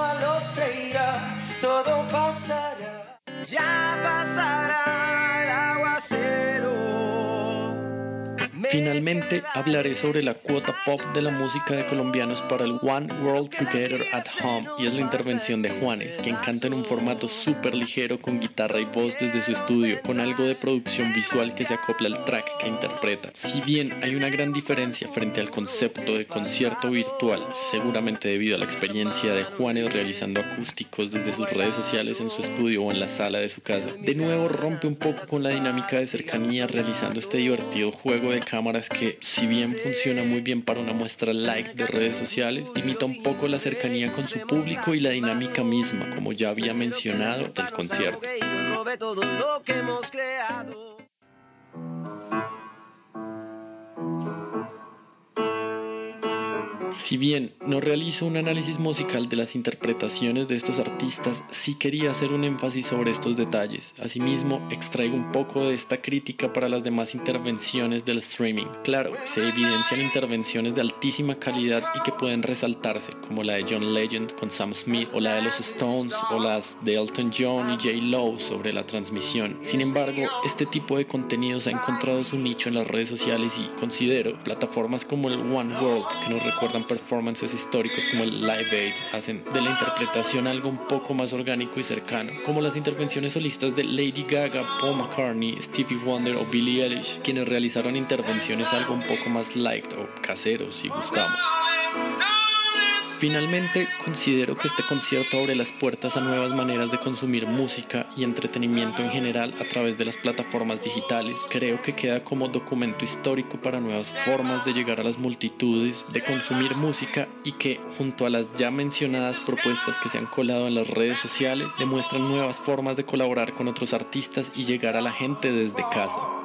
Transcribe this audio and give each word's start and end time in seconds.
Finalmente 8.76 9.42
hablaré 9.54 9.96
sobre 9.96 10.22
la 10.22 10.34
cuota 10.34 10.76
pop 10.86 11.00
de 11.14 11.22
la 11.22 11.32
música 11.32 11.74
de 11.76 11.86
colombianos 11.86 12.42
para 12.42 12.66
el 12.66 12.78
One 12.82 13.08
World 13.24 13.50
Together 13.50 14.06
at 14.12 14.26
Home 14.44 14.68
y 14.78 14.86
es 14.86 14.94
la 14.94 15.00
intervención 15.00 15.62
de 15.62 15.70
Juanes, 15.70 16.18
quien 16.22 16.36
canta 16.36 16.68
en 16.68 16.74
un 16.74 16.84
formato 16.84 17.30
súper 17.30 17.74
ligero 17.74 18.20
con 18.20 18.42
guitarra 18.42 18.82
y 18.82 18.84
voz 18.84 19.18
desde 19.18 19.42
su 19.42 19.54
estudio, 19.54 20.02
con 20.02 20.20
algo 20.20 20.44
de 20.44 20.56
producción 20.56 21.14
visual 21.14 21.56
que 21.56 21.64
se 21.64 21.74
acopla 21.74 22.10
al 22.10 22.26
track 22.26 22.46
que 22.60 22.68
interpreta. 22.68 23.32
Si 23.36 23.62
bien 23.62 23.98
hay 24.04 24.14
una 24.14 24.28
gran 24.28 24.52
diferencia 24.52 25.08
frente 25.08 25.40
al 25.40 25.52
concepto 25.52 26.18
de 26.18 26.26
concierto 26.26 26.92
virtual, 26.92 27.48
seguramente 27.72 28.28
debido 28.28 28.58
a 28.58 28.60
la 28.60 28.66
experiencia 28.66 29.34
de 29.34 29.46
Juanes 29.46 29.94
realizando 29.94 30.42
acústicos 30.42 31.14
desde 31.14 31.34
sus 31.34 31.50
redes 31.50 31.76
sociales 31.76 32.20
en 32.20 32.30
su 32.30 32.42
estudio 32.42 32.84
o 32.84 32.92
en 32.92 33.00
la 33.00 33.08
sala 33.08 33.40
de 33.40 33.48
su 33.48 33.62
casa, 33.62 33.88
de 33.98 34.16
nuevo 34.16 34.50
rompe 34.50 34.86
un 34.86 34.98
poco 34.98 35.26
con 35.30 35.44
la 35.44 35.52
dinámica 35.52 35.98
de 35.98 36.08
cercanía 36.08 36.68
realizando 36.68 37.22
este 37.22 37.38
divertido 37.38 37.94
juego 37.94 38.32
de 38.32 38.42
cámaras 38.66 38.90
que, 38.90 39.20
si 39.22 39.46
bien 39.46 39.76
funciona 39.76 40.24
muy 40.24 40.42
bien 40.42 40.64
para 40.64 40.80
una 40.80 40.92
muestra 40.92 41.34
like 41.34 41.76
de 41.76 41.86
redes 41.86 42.18
sociales, 42.18 42.68
limita 42.74 43.06
un 43.06 43.22
poco 43.22 43.48
la 43.48 43.60
cercanía 43.60 44.12
con 44.12 44.26
su 44.26 44.40
público 44.40 44.96
y 44.96 45.02
la 45.02 45.12
dinámica 45.12 45.64
misma, 45.64 46.10
como 46.10 46.34
ya 46.34 46.50
había 46.50 46.74
mencionado, 46.74 47.50
del 47.50 47.70
concierto. 47.70 48.28
Si 57.02 57.18
bien 57.18 57.54
no 57.66 57.80
realizo 57.80 58.26
un 58.26 58.38
análisis 58.38 58.80
musical 58.80 59.30
de 59.30 59.36
las 59.36 59.56
interpretaciones 59.56 60.48
de 60.48 60.56
estos 60.56 60.80
artistas, 60.80 61.44
sí 61.52 61.76
quería 61.76 62.12
hacer 62.12 62.32
un 62.32 62.44
énfasis 62.44 62.88
sobre 62.88 63.12
estos 63.12 63.38
detalles. 63.38 63.94
Asimismo, 64.00 64.68
extraigo 64.72 65.16
un 65.16 65.32
poco 65.32 65.66
de 65.66 65.76
esta 65.76 66.02
crítica 66.02 66.52
para 66.52 66.70
las 66.70 66.84
demás 66.84 67.14
intervenciones 67.14 68.06
del 68.06 68.20
streaming. 68.20 68.66
Claro, 68.84 69.14
se 69.28 69.48
evidencian 69.48 70.02
intervenciones 70.02 70.74
de 70.74 70.82
altísima 70.82 71.36
calidad 71.36 71.84
y 71.96 72.02
que 72.04 72.12
pueden 72.12 72.42
resaltarse, 72.42 73.14
como 73.28 73.44
la 73.44 73.54
de 73.54 73.66
John 73.70 73.94
Legend 73.94 74.34
con 74.34 74.50
Sam 74.50 74.74
Smith, 74.74 75.10
o 75.14 75.20
la 75.20 75.36
de 75.36 75.44
los 75.44 75.60
Stones, 75.60 76.14
o 76.32 76.40
las 76.40 76.84
de 76.84 76.96
Elton 76.96 77.32
John 77.38 77.72
y 77.72 77.76
J. 77.76 77.90
Lowe 78.02 78.40
sobre 78.40 78.74
la 78.74 78.86
transmisión. 78.86 79.58
Sin 79.64 79.82
embargo, 79.82 80.24
este 80.44 80.66
tipo 80.66 80.98
de 80.98 81.06
contenidos 81.06 81.68
ha 81.68 81.72
encontrado 81.72 82.24
su 82.24 82.38
nicho 82.38 82.70
en 82.70 82.76
las 82.76 82.88
redes 82.88 83.10
sociales 83.10 83.54
y 83.60 83.68
considero 83.80 84.42
plataformas 84.44 85.06
como 85.06 85.30
el 85.30 85.40
One 85.40 85.78
World, 85.80 86.06
que 86.24 86.34
nos 86.34 86.44
recuerdan 86.44 86.85
performances 86.86 87.54
históricos 87.54 88.04
como 88.12 88.24
el 88.24 88.42
Live 88.42 88.70
Aid 88.72 88.94
hacen 89.14 89.44
de 89.54 89.62
la 89.62 89.72
interpretación 89.72 90.48
algo 90.48 90.70
un 90.70 90.88
poco 90.88 91.14
más 91.14 91.34
orgánico 91.34 91.80
y 91.80 91.84
cercano, 91.84 92.32
como 92.46 92.62
las 92.62 92.76
intervenciones 92.76 93.34
solistas 93.34 93.76
de 93.76 93.84
Lady 93.84 94.26
Gaga, 94.30 94.78
Paul 94.80 94.98
McCartney, 94.98 95.62
Stevie 95.62 95.98
Wonder 95.98 96.36
o 96.36 96.46
Billie 96.46 96.84
Eilish, 96.84 97.20
quienes 97.22 97.48
realizaron 97.48 97.96
intervenciones 97.96 98.68
algo 98.74 98.94
un 98.94 99.02
poco 99.02 99.30
más 99.30 99.56
light 99.56 99.92
o 99.94 100.08
caseros 100.22 100.76
si 100.76 100.90
gustamos. 100.90 101.38
Finalmente, 103.26 103.88
considero 104.04 104.56
que 104.56 104.68
este 104.68 104.84
concierto 104.84 105.40
abre 105.40 105.56
las 105.56 105.72
puertas 105.72 106.16
a 106.16 106.22
nuevas 106.22 106.54
maneras 106.54 106.92
de 106.92 107.00
consumir 107.00 107.48
música 107.48 108.06
y 108.16 108.24
entretenimiento 108.24 109.02
en 109.02 109.10
general 109.10 109.52
a 109.60 109.64
través 109.68 109.98
de 109.98 110.06
las 110.06 110.16
plataformas 110.16 110.84
digitales. 110.84 111.36
Creo 111.50 111.82
que 111.82 111.96
queda 111.96 112.24
como 112.24 112.50
documento 112.50 113.04
histórico 113.04 113.58
para 113.58 113.80
nuevas 113.80 114.06
formas 114.26 114.64
de 114.64 114.74
llegar 114.74 115.00
a 115.00 115.04
las 115.04 115.18
multitudes, 115.18 116.14
de 116.14 116.22
consumir 116.22 116.76
música 116.76 117.28
y 117.44 117.54
que, 117.54 117.80
junto 117.98 118.28
a 118.28 118.30
las 118.30 118.60
ya 118.60 118.70
mencionadas 118.70 119.40
propuestas 119.40 119.98
que 119.98 120.10
se 120.10 120.20
han 120.20 120.28
colado 120.28 120.68
en 120.68 120.76
las 120.76 120.88
redes 120.88 121.18
sociales, 121.18 121.68
demuestran 121.80 122.30
nuevas 122.30 122.60
formas 122.60 122.96
de 122.96 123.06
colaborar 123.06 123.54
con 123.54 123.68
otros 123.68 123.94
artistas 123.94 124.52
y 124.56 124.66
llegar 124.66 124.96
a 124.98 125.02
la 125.02 125.12
gente 125.12 125.52
desde 125.52 125.82
casa. 125.82 126.45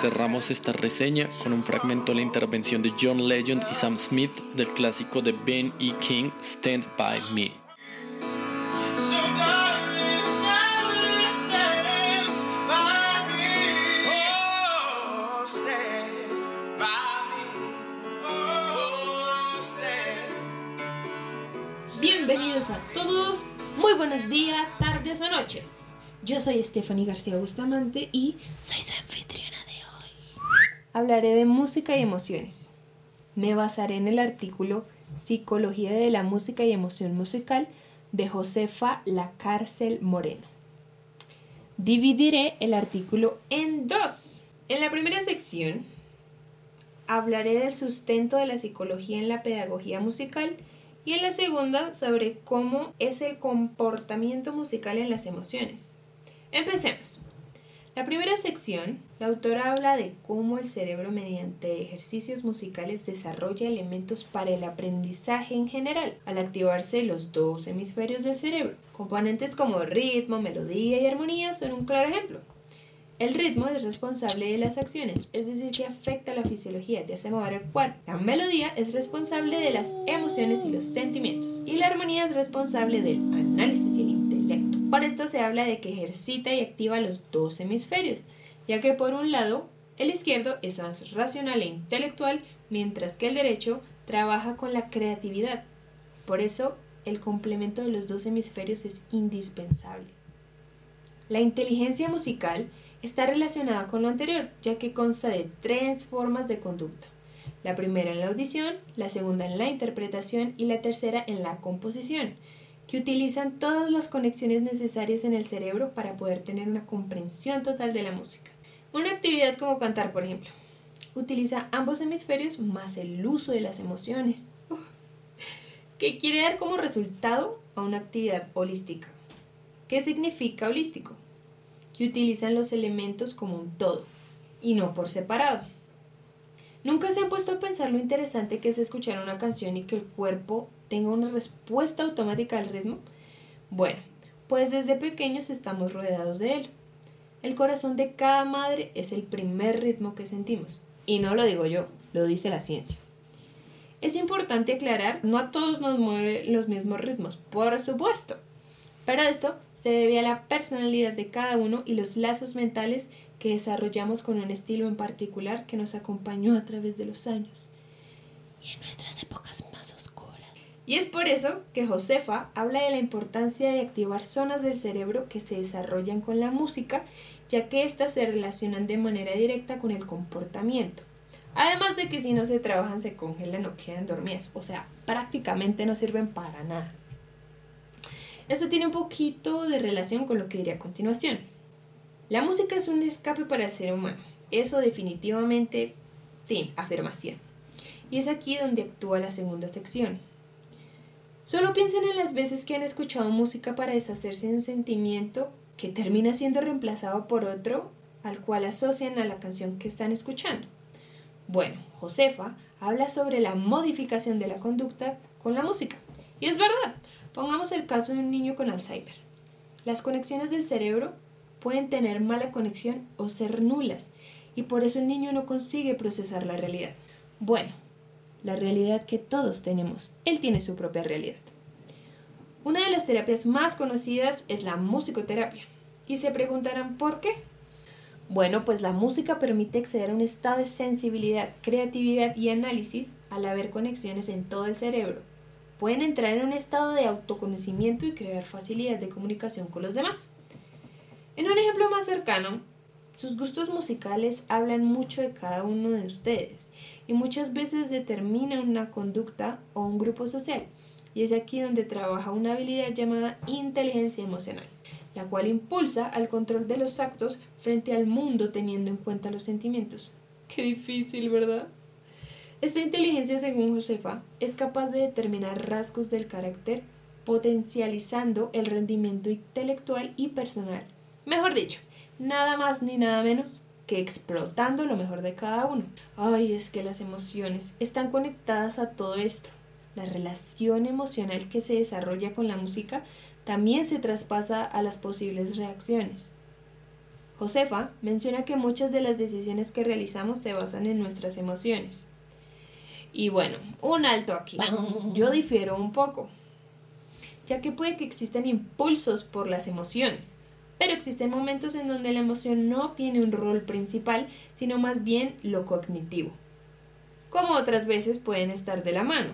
Cerramos 0.00 0.50
esta 0.50 0.72
reseña 0.72 1.28
con 1.42 1.52
un 1.52 1.62
fragmento 1.62 2.12
de 2.12 2.16
la 2.16 2.22
intervención 2.22 2.80
de 2.80 2.94
John 2.98 3.28
Legend 3.28 3.62
y 3.70 3.74
Sam 3.74 3.96
Smith 3.96 4.30
del 4.54 4.72
clásico 4.72 5.20
de 5.20 5.32
Ben 5.32 5.74
E. 5.78 5.94
King, 5.98 6.30
Stand 6.40 6.86
By 6.96 7.20
Me. 7.32 7.52
Bienvenidos 22.00 22.70
a 22.70 22.78
todos, 22.94 23.46
muy 23.76 23.92
buenos 23.92 24.30
días, 24.30 24.66
tardes 24.78 25.20
o 25.20 25.30
noches. 25.30 25.89
Yo 26.22 26.38
soy 26.38 26.62
Stephanie 26.62 27.06
García 27.06 27.38
Bustamante 27.38 28.10
y 28.12 28.36
soy 28.62 28.82
su 28.82 28.92
anfitriona 29.00 29.56
de 29.64 29.72
hoy. 29.72 30.42
Hablaré 30.92 31.34
de 31.34 31.46
música 31.46 31.96
y 31.96 32.02
emociones. 32.02 32.68
Me 33.36 33.54
basaré 33.54 33.96
en 33.96 34.06
el 34.06 34.18
artículo 34.18 34.84
Psicología 35.16 35.92
de 35.92 36.10
la 36.10 36.22
música 36.22 36.62
y 36.62 36.72
emoción 36.72 37.16
musical 37.16 37.68
de 38.12 38.28
Josefa 38.28 39.00
Lacárcel 39.06 40.02
Moreno. 40.02 40.46
Dividiré 41.78 42.54
el 42.60 42.74
artículo 42.74 43.38
en 43.48 43.88
dos. 43.88 44.42
En 44.68 44.82
la 44.82 44.90
primera 44.90 45.22
sección 45.22 45.86
hablaré 47.06 47.58
del 47.58 47.72
sustento 47.72 48.36
de 48.36 48.46
la 48.46 48.58
psicología 48.58 49.16
en 49.16 49.30
la 49.30 49.42
pedagogía 49.42 50.00
musical 50.00 50.54
y 51.06 51.14
en 51.14 51.22
la 51.22 51.32
segunda 51.32 51.94
sobre 51.94 52.40
cómo 52.40 52.92
es 52.98 53.22
el 53.22 53.38
comportamiento 53.38 54.52
musical 54.52 54.98
en 54.98 55.08
las 55.08 55.24
emociones. 55.24 55.94
Empecemos. 56.52 57.20
La 57.96 58.06
primera 58.06 58.36
sección, 58.36 59.00
la 59.18 59.26
autora 59.26 59.72
habla 59.72 59.96
de 59.96 60.14
cómo 60.26 60.58
el 60.58 60.64
cerebro 60.64 61.10
mediante 61.10 61.82
ejercicios 61.82 62.44
musicales 62.44 63.04
desarrolla 63.04 63.68
elementos 63.68 64.24
para 64.24 64.50
el 64.50 64.64
aprendizaje 64.64 65.54
en 65.54 65.68
general, 65.68 66.14
al 66.24 66.38
activarse 66.38 67.02
los 67.02 67.32
dos 67.32 67.66
hemisferios 67.66 68.22
del 68.22 68.36
cerebro. 68.36 68.76
Componentes 68.92 69.56
como 69.56 69.80
ritmo, 69.80 70.40
melodía 70.40 71.00
y 71.00 71.06
armonía 71.06 71.54
son 71.54 71.72
un 71.72 71.84
claro 71.84 72.08
ejemplo. 72.08 72.40
El 73.18 73.34
ritmo 73.34 73.66
es 73.66 73.82
responsable 73.82 74.50
de 74.50 74.56
las 74.56 74.78
acciones, 74.78 75.28
es 75.34 75.46
decir, 75.46 75.70
que 75.72 75.84
afecta 75.84 76.32
a 76.32 76.36
la 76.36 76.42
fisiología, 76.44 77.04
te 77.04 77.14
hace 77.14 77.30
mover 77.30 77.52
el 77.52 77.62
cuerpo. 77.70 77.98
La 78.06 78.16
melodía 78.16 78.68
es 78.76 78.94
responsable 78.94 79.60
de 79.60 79.72
las 79.72 79.94
emociones 80.06 80.64
y 80.64 80.70
los 80.70 80.84
sentimientos. 80.84 81.60
Y 81.66 81.76
la 81.76 81.88
armonía 81.88 82.24
es 82.24 82.34
responsable 82.34 83.02
del 83.02 83.18
análisis 83.18 83.94
y 83.94 84.02
el 84.02 84.08
intelecto. 84.08 84.59
Por 84.90 85.04
esto 85.04 85.28
se 85.28 85.38
habla 85.38 85.64
de 85.64 85.78
que 85.78 85.92
ejercita 85.92 86.52
y 86.52 86.60
activa 86.60 87.00
los 87.00 87.20
dos 87.30 87.60
hemisferios, 87.60 88.24
ya 88.66 88.80
que 88.80 88.92
por 88.92 89.14
un 89.14 89.30
lado, 89.30 89.68
el 89.98 90.10
izquierdo 90.10 90.56
es 90.62 90.80
más 90.80 91.12
racional 91.12 91.62
e 91.62 91.66
intelectual, 91.66 92.42
mientras 92.70 93.12
que 93.12 93.28
el 93.28 93.34
derecho 93.34 93.82
trabaja 94.04 94.56
con 94.56 94.72
la 94.72 94.90
creatividad. 94.90 95.62
Por 96.26 96.40
eso, 96.40 96.76
el 97.04 97.20
complemento 97.20 97.82
de 97.82 97.90
los 97.90 98.08
dos 98.08 98.26
hemisferios 98.26 98.84
es 98.84 99.00
indispensable. 99.12 100.08
La 101.28 101.40
inteligencia 101.40 102.08
musical 102.08 102.68
está 103.02 103.26
relacionada 103.26 103.86
con 103.86 104.02
lo 104.02 104.08
anterior, 104.08 104.48
ya 104.62 104.76
que 104.78 104.92
consta 104.92 105.28
de 105.28 105.48
tres 105.60 106.04
formas 106.04 106.48
de 106.48 106.58
conducta. 106.58 107.06
La 107.62 107.76
primera 107.76 108.10
en 108.10 108.20
la 108.20 108.26
audición, 108.26 108.74
la 108.96 109.08
segunda 109.08 109.46
en 109.46 109.58
la 109.58 109.68
interpretación 109.68 110.54
y 110.56 110.64
la 110.64 110.80
tercera 110.80 111.22
en 111.24 111.42
la 111.42 111.58
composición, 111.58 112.34
que 112.90 112.98
utilizan 112.98 113.60
todas 113.60 113.88
las 113.88 114.08
conexiones 114.08 114.62
necesarias 114.62 115.22
en 115.22 115.32
el 115.32 115.44
cerebro 115.44 115.94
para 115.94 116.16
poder 116.16 116.42
tener 116.42 116.68
una 116.68 116.86
comprensión 116.86 117.62
total 117.62 117.92
de 117.92 118.02
la 118.02 118.10
música. 118.10 118.50
Una 118.92 119.12
actividad 119.12 119.56
como 119.56 119.78
cantar, 119.78 120.12
por 120.12 120.24
ejemplo, 120.24 120.50
utiliza 121.14 121.68
ambos 121.70 122.00
hemisferios 122.00 122.58
más 122.58 122.96
el 122.96 123.24
uso 123.24 123.52
de 123.52 123.60
las 123.60 123.78
emociones, 123.78 124.44
que 125.98 126.18
quiere 126.18 126.42
dar 126.42 126.58
como 126.58 126.78
resultado 126.78 127.60
a 127.76 127.82
una 127.82 127.98
actividad 127.98 128.48
holística. 128.54 129.06
¿Qué 129.86 130.02
significa 130.02 130.66
holístico? 130.66 131.14
que 131.96 132.06
utilizan 132.06 132.54
los 132.54 132.72
elementos 132.72 133.34
como 133.34 133.56
un 133.56 133.70
todo 133.72 134.04
y 134.60 134.74
no 134.74 134.94
por 134.94 135.08
separado. 135.08 135.64
¿Nunca 136.82 137.12
se 137.12 137.20
han 137.20 137.28
puesto 137.28 137.52
a 137.52 137.60
pensar 137.60 137.90
lo 137.90 137.98
interesante 137.98 138.58
que 138.58 138.70
es 138.70 138.78
escuchar 138.78 139.22
una 139.22 139.38
canción 139.38 139.76
y 139.76 139.82
que 139.82 139.96
el 139.96 140.02
cuerpo 140.02 140.70
tenga 140.90 141.10
una 141.10 141.30
respuesta 141.30 142.02
automática 142.02 142.58
al 142.58 142.68
ritmo? 142.68 142.98
Bueno, 143.70 144.00
pues 144.48 144.72
desde 144.72 144.96
pequeños 144.96 145.48
estamos 145.48 145.92
rodeados 145.92 146.40
de 146.40 146.54
él. 146.54 146.70
El 147.42 147.54
corazón 147.54 147.96
de 147.96 148.12
cada 148.14 148.44
madre 148.44 148.90
es 148.94 149.12
el 149.12 149.22
primer 149.22 149.80
ritmo 149.80 150.14
que 150.14 150.26
sentimos. 150.26 150.80
Y 151.06 151.20
no 151.20 151.34
lo 151.34 151.44
digo 151.44 151.64
yo, 151.64 151.86
lo 152.12 152.24
dice 152.26 152.50
la 152.50 152.60
ciencia. 152.60 152.98
Es 154.00 154.16
importante 154.16 154.74
aclarar, 154.74 155.20
no 155.24 155.38
a 155.38 155.52
todos 155.52 155.80
nos 155.80 155.98
mueven 155.98 156.52
los 156.52 156.68
mismos 156.68 157.00
ritmos, 157.00 157.36
por 157.36 157.78
supuesto. 157.78 158.36
Pero 159.06 159.22
esto 159.22 159.56
se 159.76 159.90
debe 159.90 160.18
a 160.18 160.22
la 160.22 160.48
personalidad 160.48 161.12
de 161.12 161.28
cada 161.28 161.56
uno 161.56 161.82
y 161.86 161.94
los 161.94 162.16
lazos 162.16 162.56
mentales 162.56 163.08
que 163.38 163.50
desarrollamos 163.50 164.22
con 164.22 164.40
un 164.40 164.50
estilo 164.50 164.88
en 164.88 164.96
particular 164.96 165.66
que 165.66 165.76
nos 165.76 165.94
acompañó 165.94 166.56
a 166.56 166.64
través 166.64 166.96
de 166.98 167.06
los 167.06 167.26
años 167.26 167.70
y 168.62 168.72
en 168.72 168.80
nuestras 168.80 169.22
épocas. 169.22 169.69
Y 170.90 170.96
es 170.96 171.06
por 171.06 171.28
eso 171.28 171.62
que 171.72 171.86
Josefa 171.86 172.50
habla 172.56 172.82
de 172.82 172.90
la 172.90 172.98
importancia 172.98 173.70
de 173.70 173.78
activar 173.78 174.24
zonas 174.24 174.60
del 174.60 174.74
cerebro 174.74 175.28
que 175.28 175.38
se 175.38 175.54
desarrollan 175.54 176.20
con 176.20 176.40
la 176.40 176.50
música, 176.50 177.04
ya 177.48 177.68
que 177.68 177.84
éstas 177.84 178.14
se 178.14 178.26
relacionan 178.26 178.88
de 178.88 178.98
manera 178.98 179.36
directa 179.36 179.78
con 179.78 179.92
el 179.92 180.04
comportamiento. 180.04 181.04
Además 181.54 181.94
de 181.94 182.08
que 182.08 182.20
si 182.20 182.32
no 182.32 182.44
se 182.44 182.58
trabajan 182.58 183.02
se 183.02 183.14
congelan 183.14 183.66
o 183.66 183.76
quedan 183.76 184.08
dormidas, 184.08 184.50
o 184.52 184.64
sea, 184.64 184.88
prácticamente 185.06 185.86
no 185.86 185.94
sirven 185.94 186.26
para 186.26 186.64
nada. 186.64 186.92
Esto 188.48 188.68
tiene 188.68 188.86
un 188.86 188.92
poquito 188.92 189.68
de 189.68 189.78
relación 189.78 190.26
con 190.26 190.40
lo 190.40 190.48
que 190.48 190.58
diré 190.58 190.72
a 190.72 190.80
continuación. 190.80 191.38
La 192.28 192.42
música 192.42 192.74
es 192.74 192.88
un 192.88 193.04
escape 193.04 193.44
para 193.44 193.66
el 193.66 193.70
ser 193.70 193.92
humano. 193.92 194.18
Eso 194.50 194.78
definitivamente 194.78 195.94
tiene 196.46 196.72
afirmación. 196.74 197.38
Y 198.10 198.18
es 198.18 198.26
aquí 198.26 198.56
donde 198.56 198.82
actúa 198.82 199.20
la 199.20 199.30
segunda 199.30 199.68
sección. 199.68 200.18
Solo 201.50 201.72
piensen 201.72 202.04
en 202.04 202.14
las 202.14 202.32
veces 202.32 202.64
que 202.64 202.76
han 202.76 202.84
escuchado 202.84 203.28
música 203.28 203.74
para 203.74 203.92
deshacerse 203.92 204.46
de 204.46 204.54
un 204.54 204.60
sentimiento 204.60 205.50
que 205.76 205.88
termina 205.88 206.32
siendo 206.32 206.60
reemplazado 206.60 207.26
por 207.26 207.44
otro 207.44 207.90
al 208.22 208.38
cual 208.38 208.64
asocian 208.64 209.18
a 209.18 209.24
la 209.24 209.40
canción 209.40 209.76
que 209.76 209.88
están 209.88 210.12
escuchando. 210.12 210.68
Bueno, 211.48 211.74
Josefa 211.98 212.56
habla 212.78 213.08
sobre 213.08 213.40
la 213.40 213.56
modificación 213.56 214.38
de 214.38 214.46
la 214.46 214.58
conducta 214.58 215.18
con 215.42 215.54
la 215.54 215.64
música. 215.64 215.96
Y 216.38 216.46
es 216.46 216.56
verdad, 216.56 216.94
pongamos 217.34 217.72
el 217.72 217.84
caso 217.84 218.12
de 218.12 218.20
un 218.20 218.30
niño 218.30 218.54
con 218.54 218.70
Alzheimer. 218.70 219.16
Las 219.84 220.02
conexiones 220.02 220.52
del 220.52 220.62
cerebro 220.62 221.14
pueden 221.58 221.90
tener 221.90 222.20
mala 222.20 222.52
conexión 222.52 223.08
o 223.16 223.28
ser 223.28 223.60
nulas, 223.60 224.12
y 224.54 224.62
por 224.62 224.84
eso 224.84 225.00
el 225.00 225.08
niño 225.08 225.32
no 225.32 225.46
consigue 225.46 225.96
procesar 225.96 226.46
la 226.46 226.56
realidad. 226.56 226.94
Bueno, 227.40 227.72
la 228.42 228.56
realidad 228.56 229.04
que 229.04 229.18
todos 229.18 229.62
tenemos. 229.62 230.14
Él 230.24 230.40
tiene 230.40 230.60
su 230.60 230.76
propia 230.76 231.02
realidad. 231.02 231.40
Una 232.64 232.84
de 232.84 232.90
las 232.90 233.06
terapias 233.06 233.46
más 233.46 233.74
conocidas 233.74 234.44
es 234.48 234.64
la 234.64 234.76
musicoterapia. 234.76 235.62
Y 236.06 236.18
se 236.18 236.30
preguntarán 236.30 236.98
por 236.98 237.20
qué. 237.20 237.30
Bueno, 238.28 238.64
pues 238.64 238.82
la 238.82 238.92
música 238.92 239.38
permite 239.38 239.78
acceder 239.78 240.10
a 240.10 240.14
un 240.14 240.20
estado 240.20 240.58
de 240.58 240.66
sensibilidad, 240.66 241.50
creatividad 241.62 242.36
y 242.36 242.48
análisis 242.48 243.08
al 243.28 243.46
haber 243.46 243.70
conexiones 243.70 244.28
en 244.28 244.44
todo 244.44 244.66
el 244.66 244.76
cerebro. 244.76 245.22
Pueden 245.78 246.02
entrar 246.02 246.36
en 246.36 246.44
un 246.44 246.52
estado 246.52 246.92
de 246.92 247.06
autoconocimiento 247.06 248.06
y 248.06 248.12
crear 248.12 248.44
facilidad 248.44 248.98
de 248.98 249.08
comunicación 249.08 249.66
con 249.66 249.82
los 249.82 249.94
demás. 249.94 250.28
En 251.36 251.50
un 251.50 251.56
ejemplo 251.56 251.88
más 251.88 252.04
cercano, 252.04 252.60
sus 253.16 253.36
gustos 253.36 253.70
musicales 253.70 254.44
hablan 254.48 254.84
mucho 254.84 255.22
de 255.22 255.32
cada 255.32 255.62
uno 255.62 255.90
de 255.90 256.06
ustedes 256.06 256.70
y 257.10 257.12
muchas 257.12 257.54
veces 257.54 257.90
determinan 257.90 258.68
una 258.68 258.92
conducta 258.92 259.58
o 259.74 259.82
un 259.82 259.98
grupo 259.98 260.28
social. 260.28 260.66
Y 261.12 261.24
es 261.24 261.32
aquí 261.32 261.60
donde 261.60 261.82
trabaja 261.82 262.30
una 262.30 262.52
habilidad 262.52 262.94
llamada 262.94 263.36
inteligencia 263.48 264.22
emocional 264.22 264.64
la 265.14 265.24
cual 265.24 265.48
impulsa 265.48 266.06
al 266.06 266.28
control 266.28 266.68
de 266.68 266.76
los 266.76 267.00
actos 267.00 267.40
frente 267.58 267.94
al 267.94 268.06
mundo 268.06 268.52
teniendo 268.52 268.90
en 268.90 268.96
cuenta 268.96 269.30
los 269.30 269.42
sentimientos. 269.42 270.14
Qué 270.48 270.62
difícil, 270.62 271.30
¿verdad? 271.30 271.68
Esta 272.60 272.80
inteligencia, 272.80 273.38
según 273.38 273.74
Josefa, 273.74 274.22
es 274.38 274.54
capaz 274.54 274.90
de 274.90 275.00
determinar 275.00 275.68
rasgos 275.68 276.10
del 276.10 276.28
carácter, 276.28 276.82
potencializando 277.24 278.50
el 278.52 278.66
rendimiento 278.66 279.30
intelectual 279.30 280.12
y 280.16 280.28
personal. 280.28 280.84
Mejor 281.26 281.54
dicho, 281.54 281.80
nada 282.18 282.56
más 282.56 282.82
ni 282.82 282.98
nada 282.98 283.22
menos 283.22 283.62
que 283.90 283.98
explotando 283.98 284.84
lo 284.84 284.96
mejor 284.96 285.20
de 285.20 285.34
cada 285.34 285.66
uno. 285.66 285.82
Ay, 286.16 286.52
es 286.52 286.70
que 286.70 286.84
las 286.84 287.00
emociones 287.00 287.74
están 287.80 288.12
conectadas 288.12 288.78
a 288.78 288.90
todo 288.92 289.16
esto. 289.16 289.50
La 289.96 290.04
relación 290.04 290.86
emocional 290.86 291.48
que 291.48 291.60
se 291.60 291.74
desarrolla 291.74 292.32
con 292.32 292.46
la 292.46 292.56
música 292.56 293.02
también 293.42 293.84
se 293.84 293.98
traspasa 293.98 294.62
a 294.64 294.80
las 294.82 294.96
posibles 294.96 295.56
reacciones. 295.56 296.30
Josefa 297.36 297.90
menciona 298.00 298.44
que 298.44 298.54
muchas 298.54 298.92
de 298.92 299.00
las 299.00 299.18
decisiones 299.18 299.72
que 299.72 299.82
realizamos 299.82 300.38
se 300.38 300.52
basan 300.52 300.86
en 300.86 301.00
nuestras 301.00 301.36
emociones. 301.36 302.06
Y 303.12 303.28
bueno, 303.28 303.58
un 303.82 304.06
alto 304.06 304.34
aquí. 304.34 304.56
Yo 305.14 305.32
difiero 305.32 305.74
un 305.74 305.90
poco, 305.90 306.28
ya 307.48 307.60
que 307.60 307.72
puede 307.72 307.96
que 307.96 308.04
existan 308.04 308.46
impulsos 308.46 309.24
por 309.24 309.50
las 309.50 309.66
emociones, 309.66 310.36
pero 310.80 310.94
existen 310.94 311.28
momentos 311.28 311.74
en 311.74 311.88
donde 311.88 312.10
la 312.10 312.20
emoción 312.20 312.70
no 312.70 312.92
tiene 312.92 313.22
un 313.22 313.32
rol 313.32 313.60
principal, 313.60 314.28
sino 314.54 314.78
más 314.78 315.04
bien 315.04 315.36
lo 315.42 315.66
cognitivo, 315.66 316.30
como 317.28 317.52
otras 317.52 317.86
veces 317.86 318.18
pueden 318.18 318.50
estar 318.50 318.82
de 318.82 318.92
la 318.92 319.04
mano. 319.04 319.32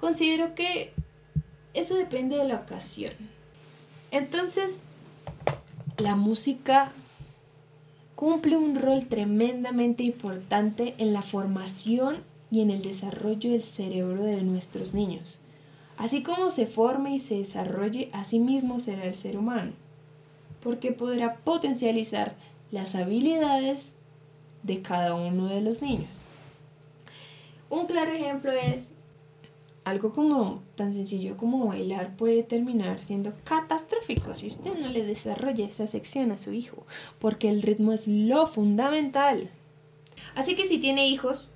Considero 0.00 0.56
que 0.56 0.92
eso 1.74 1.94
depende 1.94 2.36
de 2.36 2.48
la 2.48 2.56
ocasión. 2.56 3.12
Entonces, 4.10 4.82
la 5.96 6.16
música 6.16 6.90
cumple 8.16 8.56
un 8.56 8.74
rol 8.74 9.06
tremendamente 9.06 10.02
importante 10.02 10.96
en 10.98 11.12
la 11.12 11.22
formación 11.22 12.16
y 12.50 12.62
en 12.62 12.72
el 12.72 12.82
desarrollo 12.82 13.52
del 13.52 13.62
cerebro 13.62 14.24
de 14.24 14.42
nuestros 14.42 14.92
niños. 14.92 15.36
Así 15.96 16.24
como 16.24 16.50
se 16.50 16.66
forme 16.66 17.14
y 17.14 17.20
se 17.20 17.36
desarrolle, 17.36 18.10
así 18.12 18.40
mismo 18.40 18.80
será 18.80 19.04
el 19.04 19.14
ser 19.14 19.36
humano, 19.36 19.70
porque 20.64 20.90
podrá 20.90 21.36
potencializar 21.36 22.34
las 22.70 22.96
habilidades 22.96 23.96
de 24.64 24.82
cada 24.82 25.14
uno 25.14 25.46
de 25.46 25.60
los 25.60 25.82
niños. 25.82 26.22
Un 27.70 27.86
claro 27.86 28.10
ejemplo 28.10 28.50
es 28.50 28.96
algo 29.84 30.14
como 30.14 30.62
tan 30.76 30.94
sencillo 30.94 31.36
como 31.36 31.66
bailar 31.66 32.16
puede 32.16 32.42
terminar 32.42 33.00
siendo 33.00 33.34
catastrófico 33.44 34.34
si 34.34 34.46
usted 34.46 34.78
no 34.78 34.88
le 34.88 35.04
desarrolla 35.04 35.66
esa 35.66 35.86
sección 35.86 36.32
a 36.32 36.38
su 36.38 36.52
hijo, 36.54 36.86
porque 37.18 37.50
el 37.50 37.60
ritmo 37.60 37.92
es 37.92 38.08
lo 38.08 38.46
fundamental. 38.46 39.50
Así 40.34 40.56
que 40.56 40.66
si 40.66 40.78
tiene 40.78 41.06
hijos, 41.06 41.50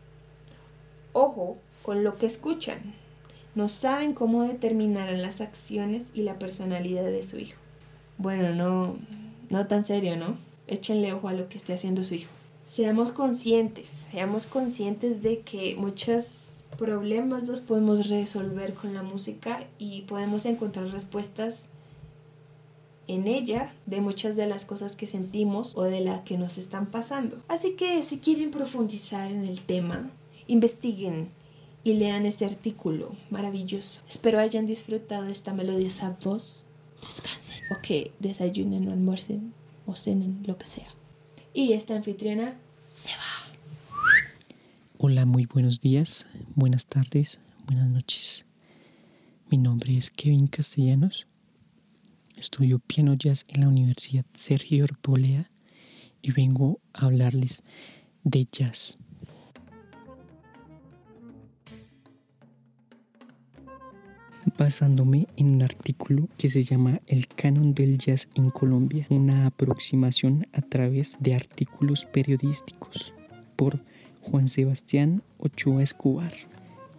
ojo 1.14 1.56
con 1.82 2.04
lo 2.04 2.16
que 2.16 2.26
escuchan. 2.26 2.94
No 3.54 3.68
saben 3.68 4.12
cómo 4.12 4.42
determinarán 4.42 5.22
las 5.22 5.40
acciones 5.40 6.08
y 6.12 6.22
la 6.22 6.38
personalidad 6.38 7.04
de 7.04 7.24
su 7.24 7.38
hijo. 7.38 7.58
Bueno, 8.18 8.54
no, 8.54 8.96
no 9.48 9.66
tan 9.66 9.84
serio, 9.84 10.16
¿no? 10.16 10.36
Échenle 10.66 11.12
ojo 11.12 11.28
a 11.28 11.32
lo 11.32 11.48
que 11.48 11.56
esté 11.56 11.72
haciendo 11.72 12.02
su 12.04 12.14
hijo. 12.14 12.30
Seamos 12.66 13.12
conscientes, 13.12 13.88
seamos 14.10 14.46
conscientes 14.46 15.22
de 15.22 15.40
que 15.40 15.74
muchas 15.76 16.64
problemas 16.76 17.44
los 17.44 17.60
podemos 17.60 18.08
resolver 18.08 18.74
con 18.74 18.92
la 18.94 19.02
música 19.02 19.64
y 19.78 20.02
podemos 20.02 20.44
encontrar 20.44 20.88
respuestas 20.88 21.62
en 23.06 23.26
ella 23.26 23.72
de 23.86 24.00
muchas 24.00 24.36
de 24.36 24.46
las 24.46 24.64
cosas 24.64 24.94
que 24.94 25.06
sentimos 25.06 25.74
o 25.76 25.84
de 25.84 26.00
las 26.00 26.20
que 26.20 26.36
nos 26.38 26.58
están 26.58 26.86
pasando. 26.86 27.38
Así 27.48 27.72
que 27.72 28.02
si 28.02 28.18
quieren 28.18 28.50
profundizar 28.50 29.30
en 29.30 29.46
el 29.46 29.62
tema, 29.62 30.10
investiguen 30.46 31.30
y 31.84 31.94
lean 31.94 32.26
este 32.26 32.44
artículo 32.44 33.12
maravilloso. 33.30 34.02
Espero 34.10 34.38
hayan 34.38 34.66
disfrutado 34.66 35.26
esta 35.26 35.54
melodiosa 35.54 36.16
voz. 36.22 36.67
Descansen 37.02 37.56
o 37.70 37.80
que 37.82 38.12
desayunen 38.18 38.88
o 38.88 38.92
almuercen 38.92 39.52
o 39.86 39.94
cenen, 39.96 40.42
lo 40.46 40.58
que 40.58 40.66
sea. 40.66 40.88
Y 41.54 41.72
esta 41.72 41.94
anfitriona 41.94 42.56
se 42.90 43.10
va. 43.12 43.48
Hola, 44.98 45.24
muy 45.24 45.46
buenos 45.46 45.80
días, 45.80 46.26
buenas 46.54 46.86
tardes, 46.86 47.40
buenas 47.66 47.88
noches. 47.88 48.46
Mi 49.50 49.56
nombre 49.56 49.96
es 49.96 50.10
Kevin 50.10 50.46
Castellanos. 50.46 51.26
Estudio 52.36 52.78
piano 52.78 53.14
jazz 53.14 53.44
en 53.48 53.62
la 53.62 53.68
Universidad 53.68 54.24
Sergio 54.34 54.84
Arboleda 54.84 55.50
y 56.20 56.32
vengo 56.32 56.80
a 56.92 57.06
hablarles 57.06 57.62
de 58.24 58.44
jazz. 58.44 58.98
Basándome 64.58 65.28
en 65.36 65.50
un 65.50 65.62
artículo 65.62 66.28
que 66.36 66.48
se 66.48 66.64
llama 66.64 67.00
El 67.06 67.28
canon 67.28 67.74
del 67.74 67.96
jazz 67.96 68.28
en 68.34 68.50
Colombia, 68.50 69.06
una 69.08 69.46
aproximación 69.46 70.48
a 70.52 70.60
través 70.60 71.16
de 71.20 71.34
artículos 71.34 72.04
periodísticos 72.06 73.14
por 73.54 73.80
Juan 74.20 74.48
Sebastián 74.48 75.22
Ochoa 75.38 75.84
Escobar. 75.84 76.32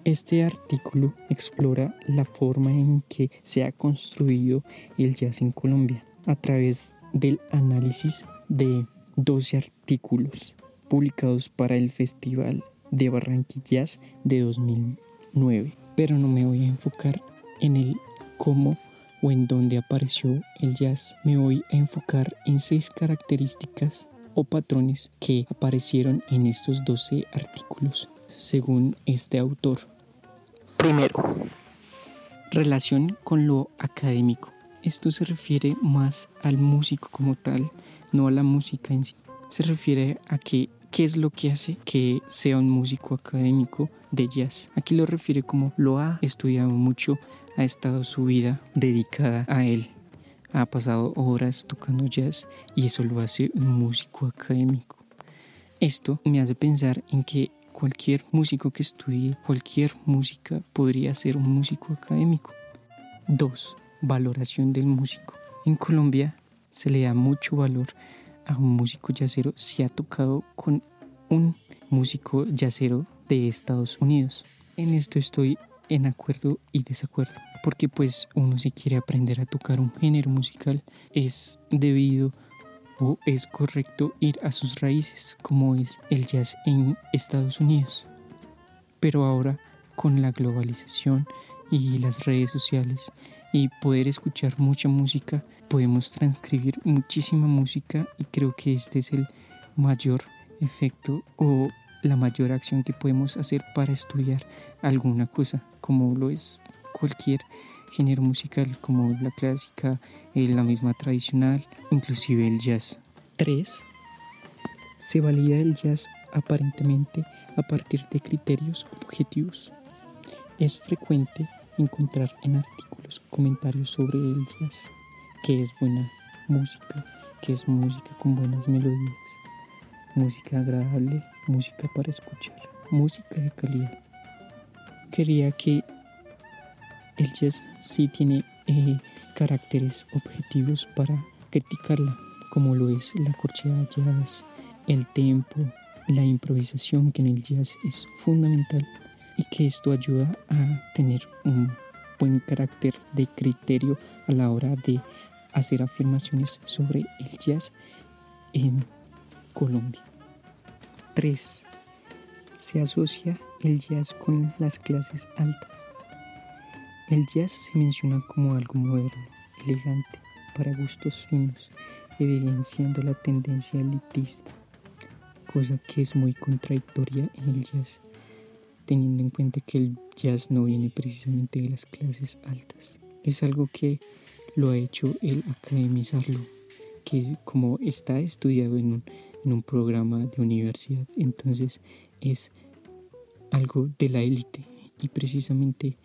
Este 0.05 0.45
artículo 0.45 1.13
explora 1.29 1.93
la 2.07 2.23
forma 2.23 2.71
en 2.71 3.03
que 3.09 3.29
se 3.43 3.65
ha 3.65 3.73
construido 3.73 4.63
el 4.97 5.13
jazz 5.13 5.41
en 5.41 5.51
Colombia 5.51 6.01
a 6.25 6.37
través 6.37 6.95
del 7.11 7.41
análisis 7.51 8.25
de 8.47 8.85
12 9.17 9.57
artículos 9.57 10.55
publicados 10.87 11.49
para 11.49 11.75
el 11.75 11.89
Festival 11.89 12.63
de 12.91 13.09
Barranquillas 13.09 13.99
de 14.23 14.39
2009. 14.39 15.73
Pero 15.97 16.17
no 16.17 16.29
me 16.29 16.45
voy 16.45 16.63
a 16.63 16.67
enfocar 16.67 17.21
en 17.61 17.77
el 17.77 17.97
cómo 18.37 18.77
o 19.21 19.31
en 19.31 19.47
dónde 19.47 19.77
apareció 19.77 20.41
el 20.59 20.75
jazz. 20.75 21.15
Me 21.23 21.37
voy 21.37 21.63
a 21.71 21.77
enfocar 21.77 22.35
en 22.45 22.59
seis 22.59 22.89
características 22.89 24.09
o 24.35 24.43
patrones 24.43 25.11
que 25.19 25.45
aparecieron 25.49 26.23
en 26.29 26.47
estos 26.47 26.83
12 26.85 27.25
artículos, 27.33 28.09
según 28.27 28.95
este 29.05 29.39
autor. 29.39 29.79
Primero, 30.77 31.35
relación 32.51 33.17
con 33.23 33.47
lo 33.47 33.69
académico. 33.77 34.51
Esto 34.81 35.11
se 35.11 35.25
refiere 35.25 35.75
más 35.81 36.29
al 36.41 36.57
músico 36.57 37.09
como 37.11 37.35
tal, 37.35 37.69
no 38.13 38.27
a 38.27 38.31
la 38.31 38.43
música 38.43 38.93
en 38.93 39.03
sí. 39.03 39.15
Se 39.49 39.63
refiere 39.63 40.19
a 40.27 40.37
que 40.37 40.69
qué 40.91 41.03
es 41.03 41.17
lo 41.17 41.29
que 41.29 41.51
hace 41.51 41.77
que 41.85 42.21
sea 42.27 42.57
un 42.57 42.69
músico 42.69 43.15
académico 43.15 43.89
de 44.11 44.27
jazz. 44.27 44.71
Aquí 44.75 44.95
lo 44.95 45.05
refiere 45.05 45.43
como 45.43 45.73
lo 45.77 45.99
ha 45.99 46.19
estudiado 46.21 46.69
mucho, 46.69 47.17
ha 47.59 47.65
estado 47.65 48.05
su 48.05 48.23
vida 48.23 48.61
dedicada 48.73 49.45
a 49.49 49.65
él. 49.65 49.89
Ha 50.53 50.65
pasado 50.65 51.11
horas 51.17 51.65
tocando 51.67 52.05
jazz 52.05 52.47
y 52.73 52.85
eso 52.85 53.03
lo 53.03 53.19
hace 53.19 53.51
un 53.53 53.67
músico 53.67 54.27
académico. 54.27 54.95
Esto 55.81 56.21
me 56.23 56.39
hace 56.39 56.55
pensar 56.55 57.03
en 57.09 57.25
que 57.25 57.51
cualquier 57.73 58.23
músico 58.31 58.71
que 58.71 58.83
estudie 58.83 59.37
cualquier 59.45 59.93
música 60.05 60.61
podría 60.71 61.13
ser 61.13 61.35
un 61.35 61.51
músico 61.51 61.91
académico. 61.91 62.53
2. 63.27 63.75
Valoración 64.03 64.71
del 64.71 64.85
músico. 64.85 65.33
En 65.65 65.75
Colombia 65.75 66.37
se 66.71 66.89
le 66.89 67.01
da 67.01 67.13
mucho 67.13 67.57
valor 67.57 67.87
a 68.45 68.57
un 68.57 68.69
músico 68.69 69.11
jazzero 69.11 69.51
si 69.57 69.83
ha 69.83 69.89
tocado 69.89 70.45
con 70.55 70.81
un 71.27 71.53
músico 71.89 72.45
jazzero 72.45 73.05
de 73.27 73.49
Estados 73.49 73.97
Unidos. 73.99 74.45
En 74.77 74.93
esto 74.93 75.19
estoy 75.19 75.57
en 75.89 76.05
acuerdo 76.05 76.59
y 76.71 76.83
desacuerdo, 76.83 77.35
porque 77.63 77.89
pues 77.89 78.27
uno 78.35 78.57
si 78.57 78.71
quiere 78.71 78.97
aprender 78.97 79.41
a 79.41 79.45
tocar 79.45 79.79
un 79.79 79.91
género 79.99 80.29
musical 80.29 80.81
es 81.13 81.59
debido 81.71 82.31
o 82.99 83.17
es 83.25 83.47
correcto 83.47 84.13
ir 84.19 84.39
a 84.43 84.51
sus 84.51 84.79
raíces, 84.81 85.37
como 85.41 85.75
es 85.75 85.99
el 86.09 86.25
jazz 86.25 86.55
en 86.65 86.97
Estados 87.13 87.59
Unidos. 87.59 88.07
Pero 88.99 89.25
ahora 89.25 89.57
con 89.95 90.21
la 90.21 90.31
globalización 90.31 91.27
y 91.71 91.97
las 91.97 92.25
redes 92.25 92.51
sociales 92.51 93.11
y 93.51 93.69
poder 93.81 94.07
escuchar 94.07 94.53
mucha 94.59 94.87
música, 94.87 95.43
podemos 95.67 96.11
transcribir 96.11 96.75
muchísima 96.83 97.47
música 97.47 98.07
y 98.17 98.25
creo 98.25 98.53
que 98.55 98.73
este 98.73 98.99
es 98.99 99.11
el 99.11 99.27
mayor 99.75 100.21
efecto 100.61 101.23
o 101.37 101.69
la 102.01 102.15
mayor 102.15 102.51
acción 102.51 102.83
que 102.83 102.93
podemos 102.93 103.37
hacer 103.37 103.63
para 103.75 103.93
estudiar 103.93 104.41
alguna 104.81 105.27
cosa, 105.27 105.61
como 105.81 106.15
lo 106.15 106.29
es 106.29 106.59
cualquier 106.93 107.41
género 107.91 108.21
musical, 108.21 108.77
como 108.81 109.09
la 109.21 109.31
clásica, 109.31 109.99
eh, 110.35 110.47
la 110.47 110.63
misma 110.63 110.93
tradicional, 110.93 111.65
inclusive 111.91 112.47
el 112.47 112.59
jazz. 112.59 112.99
3. 113.37 113.73
Se 114.99 115.21
valida 115.21 115.57
el 115.57 115.75
jazz 115.75 116.07
aparentemente 116.33 117.23
a 117.57 117.63
partir 117.63 118.05
de 118.11 118.19
criterios 118.19 118.85
objetivos. 119.03 119.71
Es 120.59 120.79
frecuente 120.79 121.47
encontrar 121.77 122.29
en 122.43 122.57
artículos 122.57 123.21
comentarios 123.29 123.91
sobre 123.91 124.19
el 124.19 124.45
jazz, 124.59 124.89
que 125.43 125.61
es 125.61 125.69
buena 125.79 126.09
música, 126.47 127.05
que 127.41 127.53
es 127.53 127.67
música 127.67 128.11
con 128.19 128.35
buenas 128.35 128.67
melodías, 128.67 129.15
música 130.15 130.59
agradable, 130.59 131.23
música 131.49 131.89
para 131.95 132.09
escuchar, 132.09 132.55
música 132.91 133.41
de 133.41 133.51
calidad. 133.51 133.99
Quería 135.11 135.51
que 135.51 135.83
el 137.17 137.33
jazz 137.33 137.61
sí 137.81 138.07
tiene 138.07 138.43
eh, 138.67 138.97
caracteres 139.35 140.05
objetivos 140.13 140.87
para 140.95 141.21
criticarla, 141.49 142.15
como 142.51 142.75
lo 142.75 142.89
es 142.89 143.13
la 143.15 143.33
corchea 143.33 143.87
jazz, 143.89 144.45
el 144.87 145.05
tempo, 145.07 145.59
la 146.07 146.23
improvisación 146.23 147.11
que 147.11 147.21
en 147.23 147.29
el 147.29 147.43
jazz 147.43 147.75
es 147.85 148.05
fundamental 148.19 148.87
y 149.37 149.43
que 149.45 149.67
esto 149.67 149.91
ayuda 149.91 150.31
a 150.49 150.93
tener 150.93 151.21
un 151.45 151.71
buen 152.19 152.39
carácter 152.41 152.93
de 153.13 153.25
criterio 153.27 153.97
a 154.27 154.33
la 154.33 154.51
hora 154.51 154.75
de 154.85 155.01
hacer 155.53 155.81
afirmaciones 155.81 156.59
sobre 156.65 156.99
el 156.99 157.37
jazz 157.39 157.71
en 158.53 158.85
Colombia. 159.53 160.08
3. 161.19 161.63
Se 162.57 162.79
asocia 162.79 163.37
el 163.63 163.77
jazz 163.77 164.13
con 164.13 164.53
las 164.57 164.79
clases 164.79 165.27
altas. 165.35 165.69
El 167.09 167.25
jazz 167.27 167.51
se 167.51 167.77
menciona 167.77 168.23
como 168.29 168.55
algo 168.55 168.75
moderno, 168.75 169.27
elegante, 169.65 170.19
para 170.55 170.73
gustos 170.77 171.27
finos, 171.27 171.71
evidenciando 172.19 173.01
la 173.01 173.15
tendencia 173.15 173.81
elitista, 173.81 174.53
cosa 175.53 175.77
que 175.89 176.03
es 176.03 176.15
muy 176.15 176.33
contradictoria 176.35 177.29
en 177.33 177.49
el 177.49 177.65
jazz 177.65 177.99
teniendo 178.85 179.21
en 179.21 179.29
cuenta 179.29 179.59
que 179.59 179.77
el 179.77 179.99
jazz 180.15 180.49
no 180.49 180.63
viene 180.63 180.89
precisamente 180.89 181.61
de 181.61 181.67
las 181.67 181.85
clases 181.85 182.39
altas. 182.45 183.01
Es 183.25 183.43
algo 183.43 183.69
que 183.73 183.99
lo 184.55 184.69
ha 184.69 184.77
hecho 184.77 185.13
el 185.21 185.43
academizarlo, 185.49 186.39
que 187.03 187.35
como 187.43 187.77
está 187.81 188.19
estudiado 188.19 188.77
en 188.77 188.93
un, 188.93 189.03
en 189.45 189.53
un 189.53 189.63
programa 189.63 190.25
de 190.25 190.41
universidad, 190.41 191.07
entonces 191.15 191.81
es 192.21 192.51
algo 193.51 193.89
de 193.97 194.09
la 194.09 194.21
élite 194.21 194.63
y 195.01 195.07
precisamente 195.07 195.97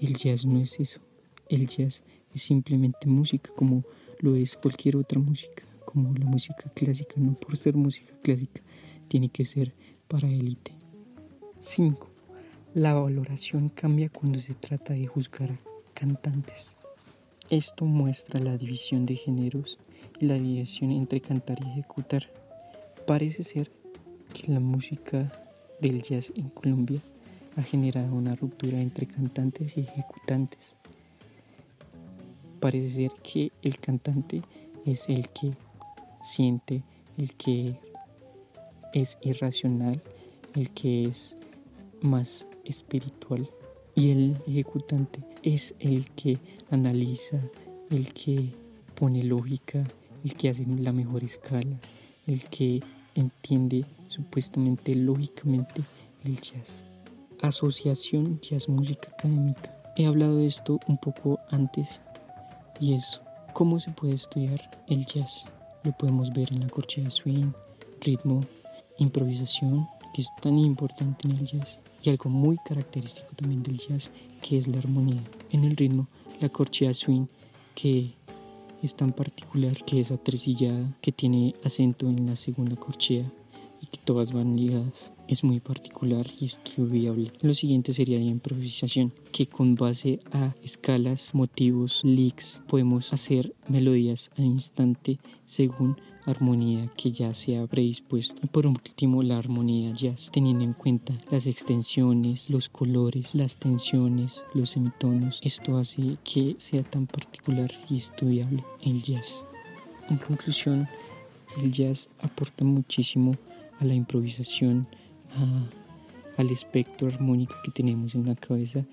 el 0.00 0.14
jazz 0.16 0.44
no 0.46 0.60
es 0.60 0.80
eso. 0.80 1.00
El 1.48 1.66
jazz 1.66 2.02
es 2.34 2.42
simplemente 2.42 3.06
música 3.06 3.50
como 3.54 3.84
lo 4.18 4.36
es 4.36 4.56
cualquier 4.56 4.96
otra 4.96 5.20
música, 5.20 5.64
como 5.84 6.14
la 6.14 6.24
música 6.24 6.70
clásica, 6.74 7.14
no 7.18 7.34
por 7.34 7.56
ser 7.56 7.76
música 7.76 8.14
clásica, 8.22 8.62
tiene 9.08 9.28
que 9.28 9.44
ser 9.44 9.74
para 10.08 10.28
élite. 10.28 10.72
5. 11.60 12.08
La 12.74 12.94
valoración 12.94 13.68
cambia 13.68 14.08
cuando 14.08 14.38
se 14.38 14.54
trata 14.54 14.94
de 14.94 15.06
juzgar 15.06 15.50
a 15.50 15.58
cantantes. 15.92 16.76
Esto 17.50 17.84
muestra 17.84 18.40
la 18.40 18.56
división 18.56 19.04
de 19.04 19.14
géneros 19.14 19.78
y 20.18 20.26
la 20.26 20.34
división 20.34 20.90
entre 20.90 21.20
cantar 21.20 21.58
y 21.62 21.68
ejecutar. 21.68 22.30
Parece 23.12 23.44
ser 23.44 23.70
que 24.32 24.50
la 24.50 24.58
música 24.58 25.30
del 25.82 26.00
jazz 26.00 26.32
en 26.34 26.48
Colombia 26.48 26.98
ha 27.56 27.62
generado 27.62 28.14
una 28.14 28.34
ruptura 28.34 28.80
entre 28.80 29.06
cantantes 29.06 29.76
y 29.76 29.80
ejecutantes. 29.80 30.78
Parece 32.58 32.88
ser 32.88 33.10
que 33.22 33.52
el 33.60 33.78
cantante 33.78 34.40
es 34.86 35.10
el 35.10 35.28
que 35.28 35.52
siente, 36.22 36.82
el 37.18 37.34
que 37.34 37.76
es 38.94 39.18
irracional, 39.20 40.00
el 40.54 40.70
que 40.70 41.04
es 41.04 41.36
más 42.00 42.46
espiritual 42.64 43.46
y 43.94 44.08
el 44.12 44.38
ejecutante 44.46 45.20
es 45.42 45.74
el 45.80 46.10
que 46.12 46.38
analiza, 46.70 47.42
el 47.90 48.10
que 48.14 48.54
pone 48.94 49.22
lógica, 49.22 49.86
el 50.24 50.34
que 50.34 50.48
hace 50.48 50.64
la 50.64 50.92
mejor 50.92 51.22
escala, 51.22 51.78
el 52.26 52.48
que 52.48 52.80
entiende 53.14 53.84
supuestamente 54.08 54.94
lógicamente 54.94 55.82
el 56.24 56.40
jazz. 56.40 56.84
Asociación 57.40 58.40
Jazz 58.40 58.68
Música 58.68 59.08
Académica. 59.12 59.74
He 59.96 60.06
hablado 60.06 60.36
de 60.36 60.46
esto 60.46 60.78
un 60.86 60.96
poco 60.98 61.38
antes 61.50 62.00
y 62.80 62.94
es 62.94 63.20
cómo 63.52 63.80
se 63.80 63.90
puede 63.90 64.14
estudiar 64.14 64.60
el 64.88 65.04
jazz. 65.06 65.46
Lo 65.84 65.92
podemos 65.92 66.32
ver 66.32 66.52
en 66.52 66.60
la 66.60 66.68
corchea 66.68 67.10
swing, 67.10 67.52
ritmo, 68.00 68.40
improvisación, 68.98 69.86
que 70.14 70.22
es 70.22 70.28
tan 70.40 70.58
importante 70.58 71.28
en 71.28 71.36
el 71.36 71.46
jazz 71.46 71.80
y 72.02 72.10
algo 72.10 72.30
muy 72.30 72.56
característico 72.64 73.28
también 73.36 73.62
del 73.62 73.78
jazz 73.78 74.10
que 74.40 74.58
es 74.58 74.68
la 74.68 74.78
armonía. 74.78 75.22
En 75.50 75.64
el 75.64 75.76
ritmo, 75.76 76.06
la 76.40 76.48
corchea 76.48 76.94
swing 76.94 77.26
que 77.74 78.12
es 78.82 78.96
tan 78.96 79.12
particular, 79.12 79.76
que 79.84 80.00
es 80.00 80.10
atresillada, 80.10 80.96
que 81.00 81.12
tiene 81.12 81.54
acento 81.64 82.08
en 82.08 82.26
la 82.26 82.36
segunda 82.36 82.76
corchea 82.76 83.30
y 83.80 83.86
que 83.86 83.98
todas 84.04 84.32
van 84.32 84.56
ligadas. 84.56 85.12
es 85.28 85.44
muy 85.44 85.60
particular 85.60 86.26
y 86.38 86.44
estudiable. 86.44 87.32
Lo 87.40 87.54
siguiente 87.54 87.92
sería 87.94 88.18
la 88.18 88.24
improvisación, 88.24 89.12
que 89.32 89.46
con 89.46 89.76
base 89.76 90.20
a 90.30 90.54
escalas, 90.62 91.34
motivos, 91.34 92.00
licks, 92.04 92.60
podemos 92.68 93.12
hacer 93.12 93.54
melodías 93.68 94.30
al 94.36 94.44
instante 94.44 95.18
según 95.46 95.96
armonía 96.26 96.88
que 96.96 97.10
ya 97.10 97.34
se 97.34 97.58
ha 97.58 97.66
predispuesto. 97.66 98.46
Por 98.48 98.66
último, 98.66 99.22
la 99.22 99.38
armonía 99.38 99.92
jazz, 99.92 100.30
teniendo 100.32 100.64
en 100.64 100.72
cuenta 100.72 101.14
las 101.30 101.46
extensiones, 101.46 102.50
los 102.50 102.68
colores, 102.68 103.34
las 103.34 103.56
tensiones, 103.56 104.44
los 104.54 104.70
semitonos. 104.70 105.40
Esto 105.42 105.78
hace 105.78 106.16
que 106.24 106.54
sea 106.58 106.82
tan 106.82 107.06
particular 107.06 107.70
y 107.88 107.96
estudiable 107.96 108.64
el 108.82 109.02
jazz. 109.02 109.46
En 110.10 110.18
conclusión, 110.18 110.88
el 111.62 111.72
jazz 111.72 112.08
aporta 112.20 112.64
muchísimo 112.64 113.32
a 113.80 113.84
la 113.84 113.94
improvisación, 113.94 114.86
al 116.36 116.50
espectro 116.50 117.08
armónico 117.08 117.54
que 117.64 117.70
tenemos 117.70 118.14
en 118.14 118.26
la 118.26 118.34
cabeza 118.34 118.84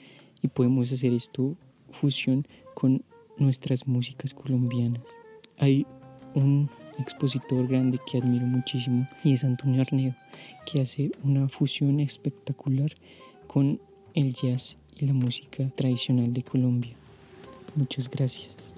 y 0.41 0.47
podemos 0.47 0.91
hacer 0.91 1.13
esto 1.13 1.55
fusión 1.91 2.45
con 2.73 3.03
nuestras 3.37 3.87
músicas 3.87 4.33
colombianas. 4.33 5.03
Hay 5.57 5.85
un 6.35 6.69
expositor 6.99 7.67
grande 7.67 7.99
que 8.09 8.17
admiro 8.17 8.45
muchísimo 8.45 9.07
y 9.23 9.33
es 9.33 9.43
Antonio 9.43 9.81
Arnedo, 9.81 10.15
que 10.65 10.81
hace 10.81 11.11
una 11.23 11.47
fusión 11.49 11.99
espectacular 11.99 12.91
con 13.47 13.79
el 14.13 14.33
jazz 14.33 14.77
y 14.97 15.05
la 15.05 15.13
música 15.13 15.69
tradicional 15.75 16.33
de 16.33 16.43
Colombia. 16.43 16.93
Muchas 17.75 18.09
gracias. 18.09 18.73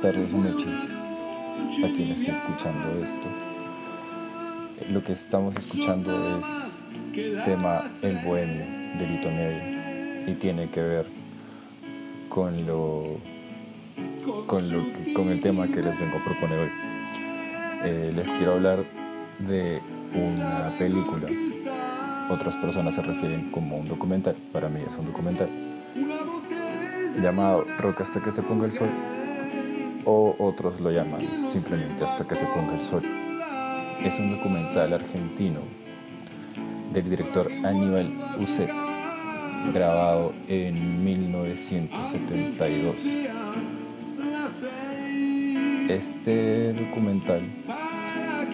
Tardes 0.00 0.32
o 0.32 0.38
noches 0.38 0.88
a 1.84 1.88
quien 1.94 2.12
esté 2.12 2.30
escuchando 2.30 3.04
esto. 3.04 3.26
Lo 4.90 5.04
que 5.04 5.12
estamos 5.12 5.54
escuchando 5.56 6.38
es 6.38 7.44
tema 7.44 7.84
El 8.00 8.16
Bohemio 8.24 8.64
de 8.98 9.06
Lito 9.06 9.28
y 10.30 10.34
tiene 10.36 10.70
que 10.70 10.80
ver 10.80 11.06
con 12.30 12.66
lo, 12.66 13.18
con, 14.46 14.72
lo, 14.72 14.84
con 15.12 15.28
el 15.28 15.40
tema 15.42 15.66
que 15.66 15.82
les 15.82 15.98
vengo 15.98 16.16
a 16.16 16.24
proponer 16.24 16.58
hoy. 16.58 16.70
Eh, 17.84 18.12
les 18.14 18.28
quiero 18.30 18.54
hablar 18.54 18.82
de 19.38 19.80
una 20.14 20.72
película. 20.78 21.28
Otras 22.30 22.56
personas 22.56 22.94
se 22.94 23.02
refieren 23.02 23.50
como 23.50 23.76
un 23.76 23.88
documental. 23.88 24.34
Para 24.50 24.70
mí 24.70 24.80
es 24.86 24.96
un 24.96 25.06
documental 25.06 25.48
llamado 27.20 27.64
Rock 27.80 28.00
hasta 28.00 28.22
que 28.22 28.30
se 28.30 28.40
ponga 28.40 28.64
el 28.64 28.72
sol 28.72 28.88
otros 30.10 30.80
lo 30.80 30.90
llaman 30.90 31.48
simplemente 31.48 32.04
hasta 32.04 32.26
que 32.26 32.36
se 32.36 32.46
ponga 32.46 32.74
el 32.74 32.84
sol. 32.84 33.02
Es 34.04 34.18
un 34.18 34.36
documental 34.36 34.92
argentino 34.92 35.60
del 36.92 37.08
director 37.08 37.50
Aníbal 37.64 38.12
Uset, 38.40 38.70
grabado 39.72 40.32
en 40.48 41.04
1972. 41.04 42.96
Este 45.88 46.72
documental 46.72 47.42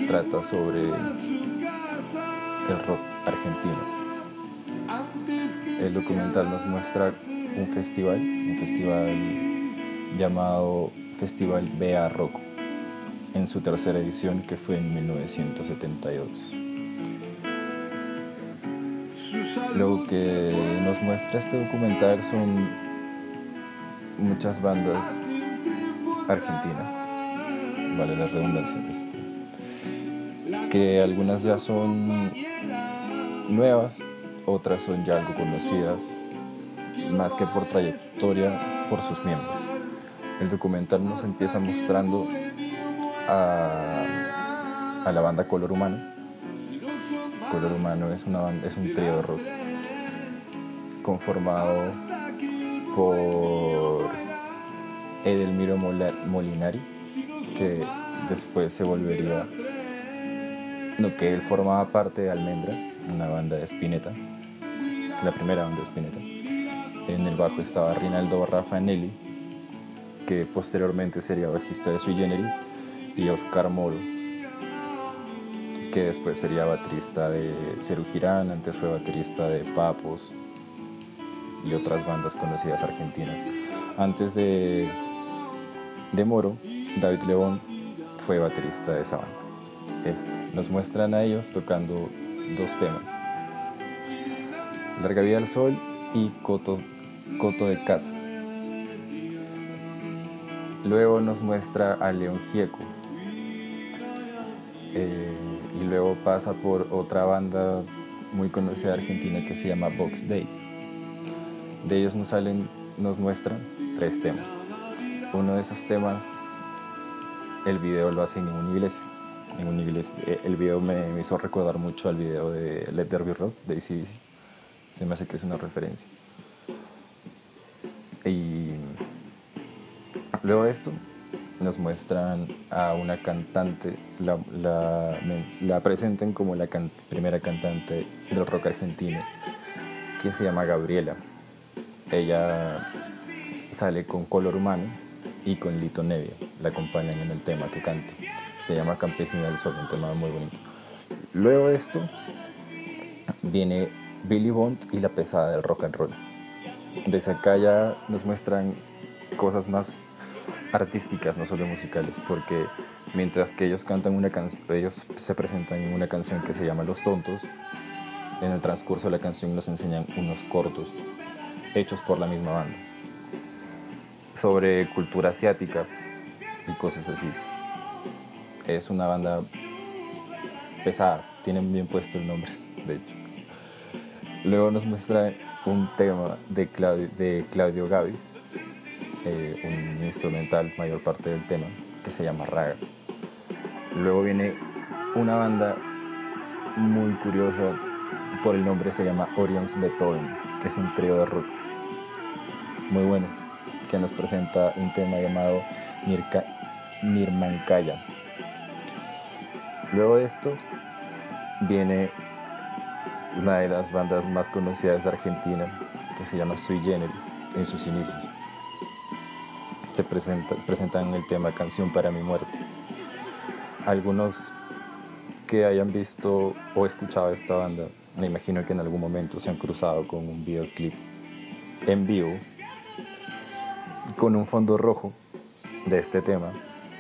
trata 0.07 0.43
sobre 0.43 0.83
el 0.83 2.79
rock 2.87 3.01
argentino. 3.27 3.97
El 5.81 5.95
documental 5.95 6.51
nos 6.51 6.67
muestra 6.67 7.13
un 7.27 7.69
festival, 7.69 8.19
un 8.19 8.57
festival 8.59 9.15
llamado 10.19 10.91
Festival 11.19 11.67
Bea 11.79 12.09
Rocco 12.11 12.41
en 13.35 13.49
su 13.49 13.61
tercera 13.61 13.99
edición 13.99 14.43
que 14.43 14.57
fue 14.57 14.77
en 14.77 14.95
1972. 14.95 16.29
Lo 19.75 20.07
que 20.07 20.81
nos 20.85 21.01
muestra 21.03 21.41
este 21.41 21.65
documental 21.65 22.23
son 22.23 22.69
muchas 24.19 24.61
bandas 24.61 25.05
argentinas, 26.29 26.93
vale 27.99 28.17
la 28.17 28.27
redundancia, 28.27 28.77
este, 28.91 30.69
que 30.71 31.01
algunas 31.03 31.43
ya 31.43 31.59
son 31.59 32.33
nuevas, 33.49 33.99
otras 34.47 34.83
son 34.83 35.05
ya 35.05 35.19
algo 35.19 35.35
conocidas, 35.35 36.03
más 37.11 37.35
que 37.35 37.47
por 37.47 37.67
trayectoria, 37.67 38.87
por 38.89 39.03
sus 39.03 39.23
miembros. 39.25 39.66
El 40.41 40.51
documental 40.51 41.03
nos 41.03 41.25
empieza 41.25 41.59
mostrando 41.59 42.29
a, 43.27 44.05
la 45.11 45.21
banda 45.21 45.49
Color 45.49 45.73
Humano. 45.73 45.99
Color 47.51 47.73
Humano 47.73 48.13
es, 48.13 48.25
una 48.27 48.41
banda, 48.41 48.67
es 48.67 48.77
un 48.77 48.93
trío 48.93 49.23
rock 49.23 49.41
conformado 51.03 51.93
por 52.95 54.11
Edelmiro 55.25 55.77
Molinari, 55.77 56.81
que 57.57 57.85
después 58.29 58.73
se 58.73 58.85
volvería, 58.85 59.47
no, 60.99 61.17
que 61.17 61.33
él 61.33 61.41
formaba 61.43 61.87
parte 61.87 62.23
de 62.23 62.31
Almendra, 62.31 62.75
una 63.09 63.29
banda 63.29 63.57
de 63.57 63.65
Spinetta, 63.65 64.13
la 65.25 65.33
primera 65.33 65.65
banda 65.65 65.79
de 65.79 65.85
Spinetta. 65.85 66.19
En 67.09 67.27
el 67.27 67.37
bajo 67.37 67.63
estaba 67.63 67.95
Rinaldo 67.95 68.45
Raffanelli, 68.45 69.26
que 70.27 70.45
posteriormente 70.45 71.21
sería 71.21 71.49
bajista 71.49 71.91
de 71.91 71.99
Sui 71.99 72.15
Generis, 72.15 72.53
y 73.17 73.29
Oscar 73.31 73.71
Moro, 73.71 73.97
que 75.93 76.05
después 76.05 76.39
sería 76.39 76.67
baterista 76.67 77.31
de 77.31 77.55
Ceru 77.81 78.05
Girán, 78.05 78.51
antes 78.51 78.77
fue 78.77 78.91
baterista 78.91 79.49
de 79.49 79.61
Papos 79.73 80.33
y 81.65 81.73
otras 81.73 82.07
bandas 82.07 82.35
conocidas 82.35 82.83
argentinas. 82.83 83.39
Antes 83.97 84.35
de, 84.35 84.91
de 86.13 86.25
Moro, 86.27 86.59
David 87.01 87.23
León 87.23 87.61
fue 88.19 88.39
baterista 88.39 88.93
de 88.93 89.03
esa 89.03 89.17
banda. 89.17 90.53
nos 90.53 90.69
muestran 90.69 91.15
a 91.15 91.23
ellos 91.23 91.47
tocando 91.49 91.95
dos 92.59 92.79
temas. 92.79 93.05
Larga 95.03 95.23
Vida 95.23 95.39
al 95.39 95.47
Sol 95.47 95.79
y 96.13 96.29
Coto, 96.43 96.79
Coto 97.39 97.67
de 97.69 97.83
Casa. 97.85 98.16
Luego 100.87 101.21
nos 101.21 101.43
muestra 101.43 101.95
a 101.95 102.13
León 102.13 102.39
Gieco. 102.53 102.79
Eh, 104.95 105.35
y 105.81 105.85
luego 105.85 106.17
pasa 106.23 106.53
por 106.53 106.87
otra 106.93 107.25
banda 107.25 107.83
muy 108.33 108.51
conocida 108.51 108.95
argentina 108.95 109.45
que 109.45 109.57
se 109.57 109.67
llama 109.67 109.89
Box 109.89 110.29
Day. 110.29 110.49
De 111.89 111.99
ellos 111.99 112.15
nos 112.15 112.29
salen, 112.29 112.69
nos 112.99 113.19
muestran 113.19 113.59
tres 113.97 114.23
temas. 114.23 114.47
Uno 115.33 115.57
de 115.57 115.63
esos 115.63 115.85
temas, 115.89 116.25
el 117.67 117.81
video 117.81 118.13
lo 118.13 118.23
hacen 118.23 118.47
en 118.47 118.55
una 118.55 118.71
iglesia. 118.71 119.03
En 119.59 119.67
una 119.67 119.83
iglesia. 119.83 120.15
Eh, 120.25 120.41
el 120.45 120.55
video 120.55 120.81
me, 120.81 121.19
hizo 121.19 121.37
recordar 121.37 121.79
mucho 121.79 122.09
al 122.09 122.15
video 122.15 122.53
de 122.53 122.89
Let 122.93 123.07
There 123.07 123.25
Be 123.25 123.35
Rock 123.35 123.55
de 123.67 123.75
ACDC. 123.75 124.07
Se 124.97 125.05
me 125.05 125.15
hace 125.15 125.27
que 125.27 125.37
es 125.37 125.43
una 125.43 125.57
referencia. 125.57 126.07
Y 128.25 128.56
Luego 130.47 130.63
de 130.63 130.71
esto, 130.71 130.93
nos 131.59 131.77
muestran 131.77 132.47
a 132.71 132.95
una 132.95 133.21
cantante, 133.21 133.97
la, 134.21 134.39
la, 134.53 135.19
la 135.61 135.81
presentan 135.81 136.33
como 136.33 136.55
la 136.55 136.69
primera 137.09 137.41
cantante 137.41 138.07
del 138.31 138.47
rock 138.47 138.67
argentino, 138.67 139.19
que 140.23 140.31
se 140.31 140.45
llama 140.45 140.65
Gabriela. 140.65 141.17
Ella 142.13 142.93
sale 143.73 144.07
con 144.07 144.25
Color 144.27 144.55
Humano 144.55 144.85
y 145.45 145.57
con 145.57 145.81
Lito 145.81 146.05
Nevia, 146.05 146.35
la 146.63 146.69
acompañan 146.69 147.19
en 147.19 147.33
el 147.33 147.43
tema 147.43 147.67
que 147.67 147.83
canta. 147.83 148.13
Se 148.69 148.77
llama 148.77 148.99
Campesina 148.99 149.49
del 149.49 149.59
Sol, 149.59 149.75
un 149.81 149.89
tema 149.89 150.15
muy 150.15 150.31
bonito. 150.31 150.59
Luego 151.33 151.71
de 151.71 151.75
esto 151.75 152.09
viene 153.43 153.89
Billy 154.23 154.51
Bond 154.51 154.79
y 154.93 155.01
la 155.01 155.09
pesada 155.09 155.51
del 155.51 155.65
rock 155.65 155.83
and 155.83 155.97
roll. 155.97 156.15
Desde 157.05 157.33
acá 157.33 157.57
ya 157.57 157.97
nos 158.07 158.25
muestran 158.25 158.75
cosas 159.37 159.69
más 159.69 159.97
artísticas, 160.77 161.37
no 161.37 161.47
solo 161.47 161.67
musicales, 161.67 162.17
porque 162.29 162.67
mientras 163.15 163.53
que 163.53 163.67
ellos 163.67 163.85
cantan 163.85 164.15
una 164.15 164.31
canción, 164.31 164.63
ellos 164.71 165.07
se 165.17 165.35
presentan 165.35 165.83
en 165.83 165.95
una 165.95 166.09
canción 166.09 166.43
que 166.43 166.55
se 166.55 166.65
llama 166.65 166.85
Los 166.85 167.03
Tontos, 167.03 167.43
en 168.41 168.53
el 168.53 168.61
transcurso 168.61 169.09
de 169.09 169.17
la 169.17 169.19
canción 169.19 169.55
nos 169.57 169.67
enseñan 169.67 170.07
unos 170.17 170.43
cortos 170.45 170.93
hechos 171.75 172.01
por 172.03 172.19
la 172.19 172.27
misma 172.27 172.53
banda 172.53 172.77
sobre 174.35 174.89
cultura 174.95 175.31
asiática 175.31 175.87
y 176.69 176.73
cosas 176.75 177.09
así. 177.09 177.29
Es 178.67 178.91
una 178.91 179.07
banda 179.07 179.43
pesada, 180.85 181.25
tienen 181.45 181.73
bien 181.73 181.87
puesto 181.87 182.19
el 182.19 182.27
nombre, 182.27 182.51
de 182.87 182.97
hecho. 182.97 183.15
Luego 184.45 184.71
nos 184.71 184.85
muestra 184.85 185.33
un 185.65 185.89
tema 185.97 186.37
de 186.49 186.67
Claudio, 186.67 187.09
de 187.17 187.47
Claudio 187.51 187.89
Gavis, 187.89 188.36
eh, 189.27 189.61
un 189.65 190.05
instrumental, 190.05 190.73
mayor 190.79 191.03
parte 191.03 191.31
del 191.31 191.45
tema, 191.49 191.67
que 192.05 192.13
se 192.13 192.23
llama 192.23 192.47
Raga. 192.47 192.77
Luego 193.97 194.23
viene 194.23 194.55
una 195.17 195.35
banda 195.35 195.77
muy 196.77 197.13
curiosa, 197.15 197.77
por 198.45 198.55
el 198.55 198.65
nombre 198.65 198.93
se 198.93 199.05
llama 199.05 199.29
Orion's 199.37 199.79
Beethoven, 199.81 200.31
es 200.65 200.77
un 200.77 200.95
trío 200.95 201.17
de 201.19 201.27
rock 201.27 201.47
muy 202.91 203.05
bueno, 203.05 203.27
que 203.91 203.99
nos 203.99 204.13
presenta 204.13 204.73
un 204.77 204.93
tema 204.93 205.19
llamado 205.19 205.61
Nirka, 206.07 206.45
Nirmankaya. 207.03 207.97
Luego 209.93 210.19
de 210.19 210.25
esto 210.27 210.57
viene 211.63 212.11
una 213.37 213.59
de 213.59 213.69
las 213.69 213.91
bandas 213.91 214.25
más 214.27 214.49
conocidas 214.49 215.03
de 215.03 215.11
Argentina, 215.11 215.67
que 216.17 216.25
se 216.25 216.37
llama 216.37 216.57
Sui 216.57 216.79
Generis, 216.81 217.33
en 217.57 217.67
sus 217.67 217.89
inicios 217.89 218.36
se 219.97 220.05
presenta, 220.05 220.55
presentan 220.67 221.15
el 221.15 221.27
tema 221.27 221.53
Canción 221.53 221.91
para 221.91 222.11
mi 222.11 222.23
muerte. 222.23 222.53
Algunos 223.87 224.53
que 225.47 225.65
hayan 225.65 225.91
visto 225.91 226.55
o 226.75 226.85
escuchado 226.85 227.33
esta 227.33 227.55
banda, 227.55 227.89
me 228.15 228.27
imagino 228.27 228.63
que 228.67 228.75
en 228.75 228.81
algún 228.81 229.01
momento 229.01 229.41
se 229.41 229.49
han 229.49 229.57
cruzado 229.57 230.07
con 230.07 230.29
un 230.29 230.45
videoclip 230.45 230.93
en 231.87 232.07
vivo 232.07 232.39
con 234.19 234.37
un 234.37 234.47
fondo 234.47 234.77
rojo 234.77 235.15
de 235.87 235.99
este 235.99 236.21
tema 236.21 236.53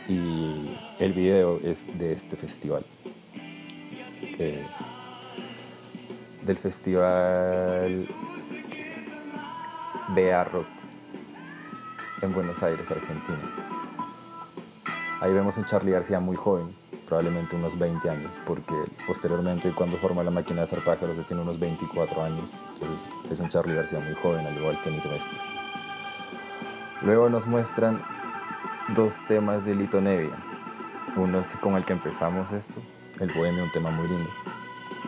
y 0.08 0.74
el 0.98 1.12
video 1.12 1.60
es 1.62 1.86
de 1.98 2.14
este 2.14 2.34
festival. 2.36 2.84
del 6.46 6.56
festival 6.56 8.08
Bea 10.14 10.44
Rock 10.44 10.75
en 12.22 12.32
Buenos 12.32 12.62
Aires, 12.62 12.90
Argentina. 12.90 13.38
Ahí 15.20 15.32
vemos 15.32 15.56
un 15.56 15.64
Charlie 15.64 15.92
García 15.92 16.20
muy 16.20 16.36
joven, 16.36 16.74
probablemente 17.06 17.56
unos 17.56 17.78
20 17.78 18.08
años, 18.08 18.38
porque 18.46 18.74
posteriormente 19.06 19.72
cuando 19.72 19.96
forma 19.98 20.22
la 20.22 20.30
máquina 20.30 20.58
de 20.58 20.62
hacer 20.64 20.84
pájaros 20.84 21.16
tiene 21.26 21.42
unos 21.42 21.58
24 21.58 22.22
años, 22.22 22.50
entonces 22.74 23.08
es 23.30 23.40
un 23.40 23.48
Charlie 23.48 23.74
García 23.74 23.98
muy 24.00 24.14
joven, 24.14 24.46
al 24.46 24.56
igual 24.56 24.80
que 24.82 24.90
Nito 24.90 25.08
Mestre. 25.08 25.38
Luego 27.02 27.28
nos 27.28 27.46
muestran 27.46 28.02
dos 28.94 29.14
temas 29.26 29.64
de 29.64 29.74
Lito 29.74 30.00
Nevia, 30.00 30.36
uno 31.16 31.40
es 31.40 31.54
con 31.56 31.76
el 31.76 31.84
que 31.84 31.94
empezamos 31.94 32.52
esto, 32.52 32.80
el 33.20 33.32
bohemio, 33.32 33.64
un 33.64 33.72
tema 33.72 33.90
muy 33.90 34.08
lindo, 34.08 34.30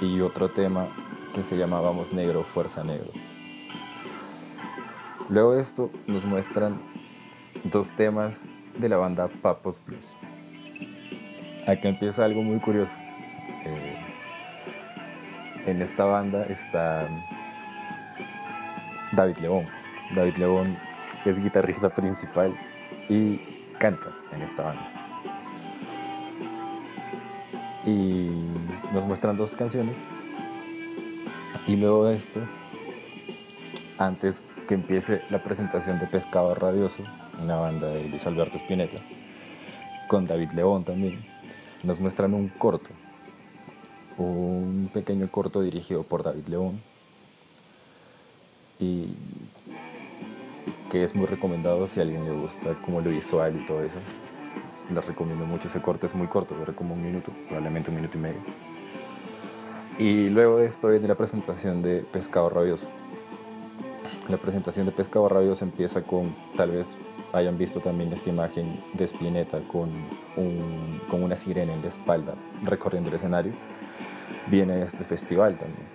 y 0.01 0.21
otro 0.21 0.51
tema 0.51 0.89
que 1.35 1.43
se 1.43 1.57
llama 1.57 1.81
Vamos 1.81 2.13
Negro, 2.13 2.45
Fuerza 2.45 2.83
Negro. 2.83 3.11
Luego 5.29 5.53
de 5.53 5.61
esto 5.61 5.91
nos 6.07 6.25
muestran 6.25 6.81
dos 7.71 7.93
temas 7.93 8.49
de 8.79 8.89
la 8.89 8.97
banda 8.97 9.29
Papos 9.43 9.81
Blues. 9.85 10.15
Aquí 11.67 11.87
empieza 11.89 12.25
algo 12.25 12.43
muy 12.43 12.59
curioso. 12.61 12.97
Eh, 13.65 13.97
en 15.67 15.83
esta 15.83 16.05
banda 16.05 16.45
está 16.45 17.09
David 19.13 19.37
León. 19.39 19.67
David 20.15 20.37
León 20.37 20.79
es 21.25 21.39
guitarrista 21.39 21.91
principal 21.91 22.55
y 23.09 23.39
canta 23.79 24.09
en 24.33 24.43
esta 24.43 24.63
banda. 24.63 24.89
Y 27.85 28.31
nos 28.93 29.05
muestran 29.05 29.37
dos 29.37 29.55
canciones. 29.55 30.03
Y 31.67 31.77
luego 31.77 32.07
de 32.07 32.17
esto, 32.17 32.41
antes 33.99 34.45
que 34.67 34.75
empiece 34.75 35.23
la 35.29 35.43
presentación 35.43 35.99
de 35.99 36.07
Pescado 36.07 36.55
Radioso, 36.55 37.03
una 37.43 37.57
banda 37.57 37.89
de 37.89 38.09
Luis 38.09 38.27
Alberto 38.27 38.59
Spinetta, 38.59 38.99
con 40.09 40.27
David 40.27 40.51
León 40.53 40.85
también. 40.85 41.25
Nos 41.83 42.01
muestran 42.01 42.35
un 42.35 42.49
corto, 42.49 42.91
un 44.17 44.91
pequeño 44.93 45.31
corto 45.31 45.63
dirigido 45.63 46.03
por 46.03 46.23
David 46.23 46.47
León 46.47 46.81
y 48.81 49.15
que 50.91 51.05
es 51.05 51.15
muy 51.15 51.27
recomendado 51.27 51.87
si 51.87 52.01
a 52.01 52.03
alguien 52.03 52.25
le 52.25 52.33
gusta 52.33 52.75
como 52.85 53.01
lo 53.01 53.11
visual 53.11 53.57
y 53.57 53.67
todo 53.67 53.83
eso. 53.83 53.99
Les 54.93 55.07
recomiendo 55.07 55.45
mucho 55.45 55.69
ese 55.69 55.83
corto, 55.83 56.07
es 56.07 56.15
muy 56.15 56.27
corto, 56.29 56.55
dura 56.55 56.73
como 56.73 56.95
un 56.95 57.03
minuto, 57.03 57.31
probablemente 57.47 57.91
un 57.91 57.97
minuto 57.97 58.17
y 58.17 58.21
medio. 58.21 58.41
Y 59.99 60.31
luego 60.31 60.59
de 60.59 60.67
esto 60.67 60.89
viene 60.89 61.09
la 61.09 61.17
presentación 61.17 61.83
de 61.83 62.01
Pescado 62.01 62.49
Rabioso. 62.49 62.89
La 64.29 64.39
presentación 64.39 64.87
de 64.87 64.93
Pescado 64.93 65.29
Rabioso 65.29 65.65
empieza 65.65 66.03
con 66.03 66.35
tal 66.57 66.71
vez 66.71 66.97
hayan 67.33 67.59
visto 67.59 67.81
también 67.81 68.13
esta 68.13 68.31
imagen 68.31 68.83
de 68.95 69.05
Spinetta 69.05 69.61
con, 69.69 69.91
con 71.11 71.23
una 71.23 71.37
sirena 71.37 71.73
en 71.73 71.83
la 71.83 71.89
espalda 71.89 72.35
recorriendo 72.65 73.11
el 73.11 73.17
escenario, 73.17 73.53
viene 74.47 74.83
este 74.83 75.05
festival 75.05 75.57
también. 75.57 75.87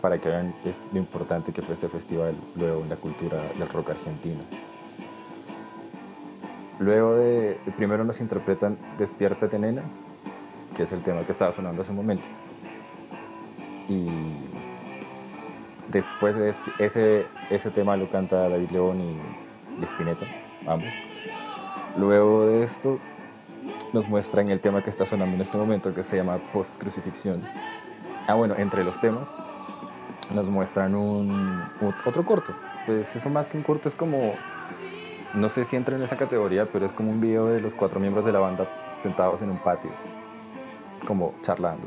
Para 0.00 0.18
que 0.18 0.28
vean 0.28 0.54
es 0.64 0.76
lo 0.92 0.98
importante 0.98 1.52
que 1.52 1.62
fue 1.62 1.74
este 1.74 1.88
festival 1.88 2.36
luego 2.56 2.82
en 2.82 2.88
la 2.88 2.96
cultura 2.96 3.42
del 3.58 3.68
rock 3.68 3.90
argentino. 3.90 4.40
Luego 6.78 7.16
de, 7.16 7.58
primero 7.76 8.04
nos 8.04 8.20
interpretan 8.20 8.78
Despiértate 8.98 9.58
nena, 9.58 9.82
que 10.76 10.84
es 10.84 10.92
el 10.92 11.02
tema 11.02 11.24
que 11.24 11.32
estaba 11.32 11.52
sonando 11.52 11.82
hace 11.82 11.90
un 11.90 11.96
momento. 11.96 12.24
Y 13.88 14.06
después 15.88 16.36
de 16.36 16.54
ese, 16.78 17.26
ese 17.50 17.70
tema 17.70 17.96
lo 17.96 18.08
canta 18.10 18.48
David 18.48 18.70
León 18.70 19.00
y 19.00 19.47
de 19.78 19.86
Spinetta, 19.86 20.26
ambos. 20.66 20.92
Luego 21.96 22.46
de 22.46 22.64
esto 22.64 22.98
nos 23.92 24.08
muestran 24.08 24.50
el 24.50 24.60
tema 24.60 24.82
que 24.82 24.90
está 24.90 25.06
sonando 25.06 25.34
en 25.34 25.42
este 25.42 25.56
momento 25.56 25.94
que 25.94 26.02
se 26.02 26.16
llama 26.16 26.38
Post 26.52 26.80
Crucifixión. 26.80 27.42
Ah, 28.26 28.34
bueno, 28.34 28.54
entre 28.56 28.84
los 28.84 29.00
temas 29.00 29.32
nos 30.34 30.48
muestran 30.48 30.94
un, 30.94 31.62
otro 32.04 32.24
corto. 32.24 32.52
Pues 32.86 33.14
eso 33.16 33.28
más 33.30 33.48
que 33.48 33.56
un 33.56 33.62
corto 33.62 33.88
es 33.88 33.94
como, 33.94 34.34
no 35.34 35.48
sé 35.48 35.64
si 35.64 35.76
entra 35.76 35.96
en 35.96 36.02
esa 36.02 36.16
categoría, 36.16 36.66
pero 36.66 36.86
es 36.86 36.92
como 36.92 37.10
un 37.10 37.20
video 37.20 37.46
de 37.46 37.60
los 37.60 37.74
cuatro 37.74 38.00
miembros 38.00 38.24
de 38.24 38.32
la 38.32 38.38
banda 38.38 38.68
sentados 39.02 39.40
en 39.42 39.50
un 39.50 39.58
patio, 39.58 39.90
como 41.06 41.34
charlando, 41.42 41.86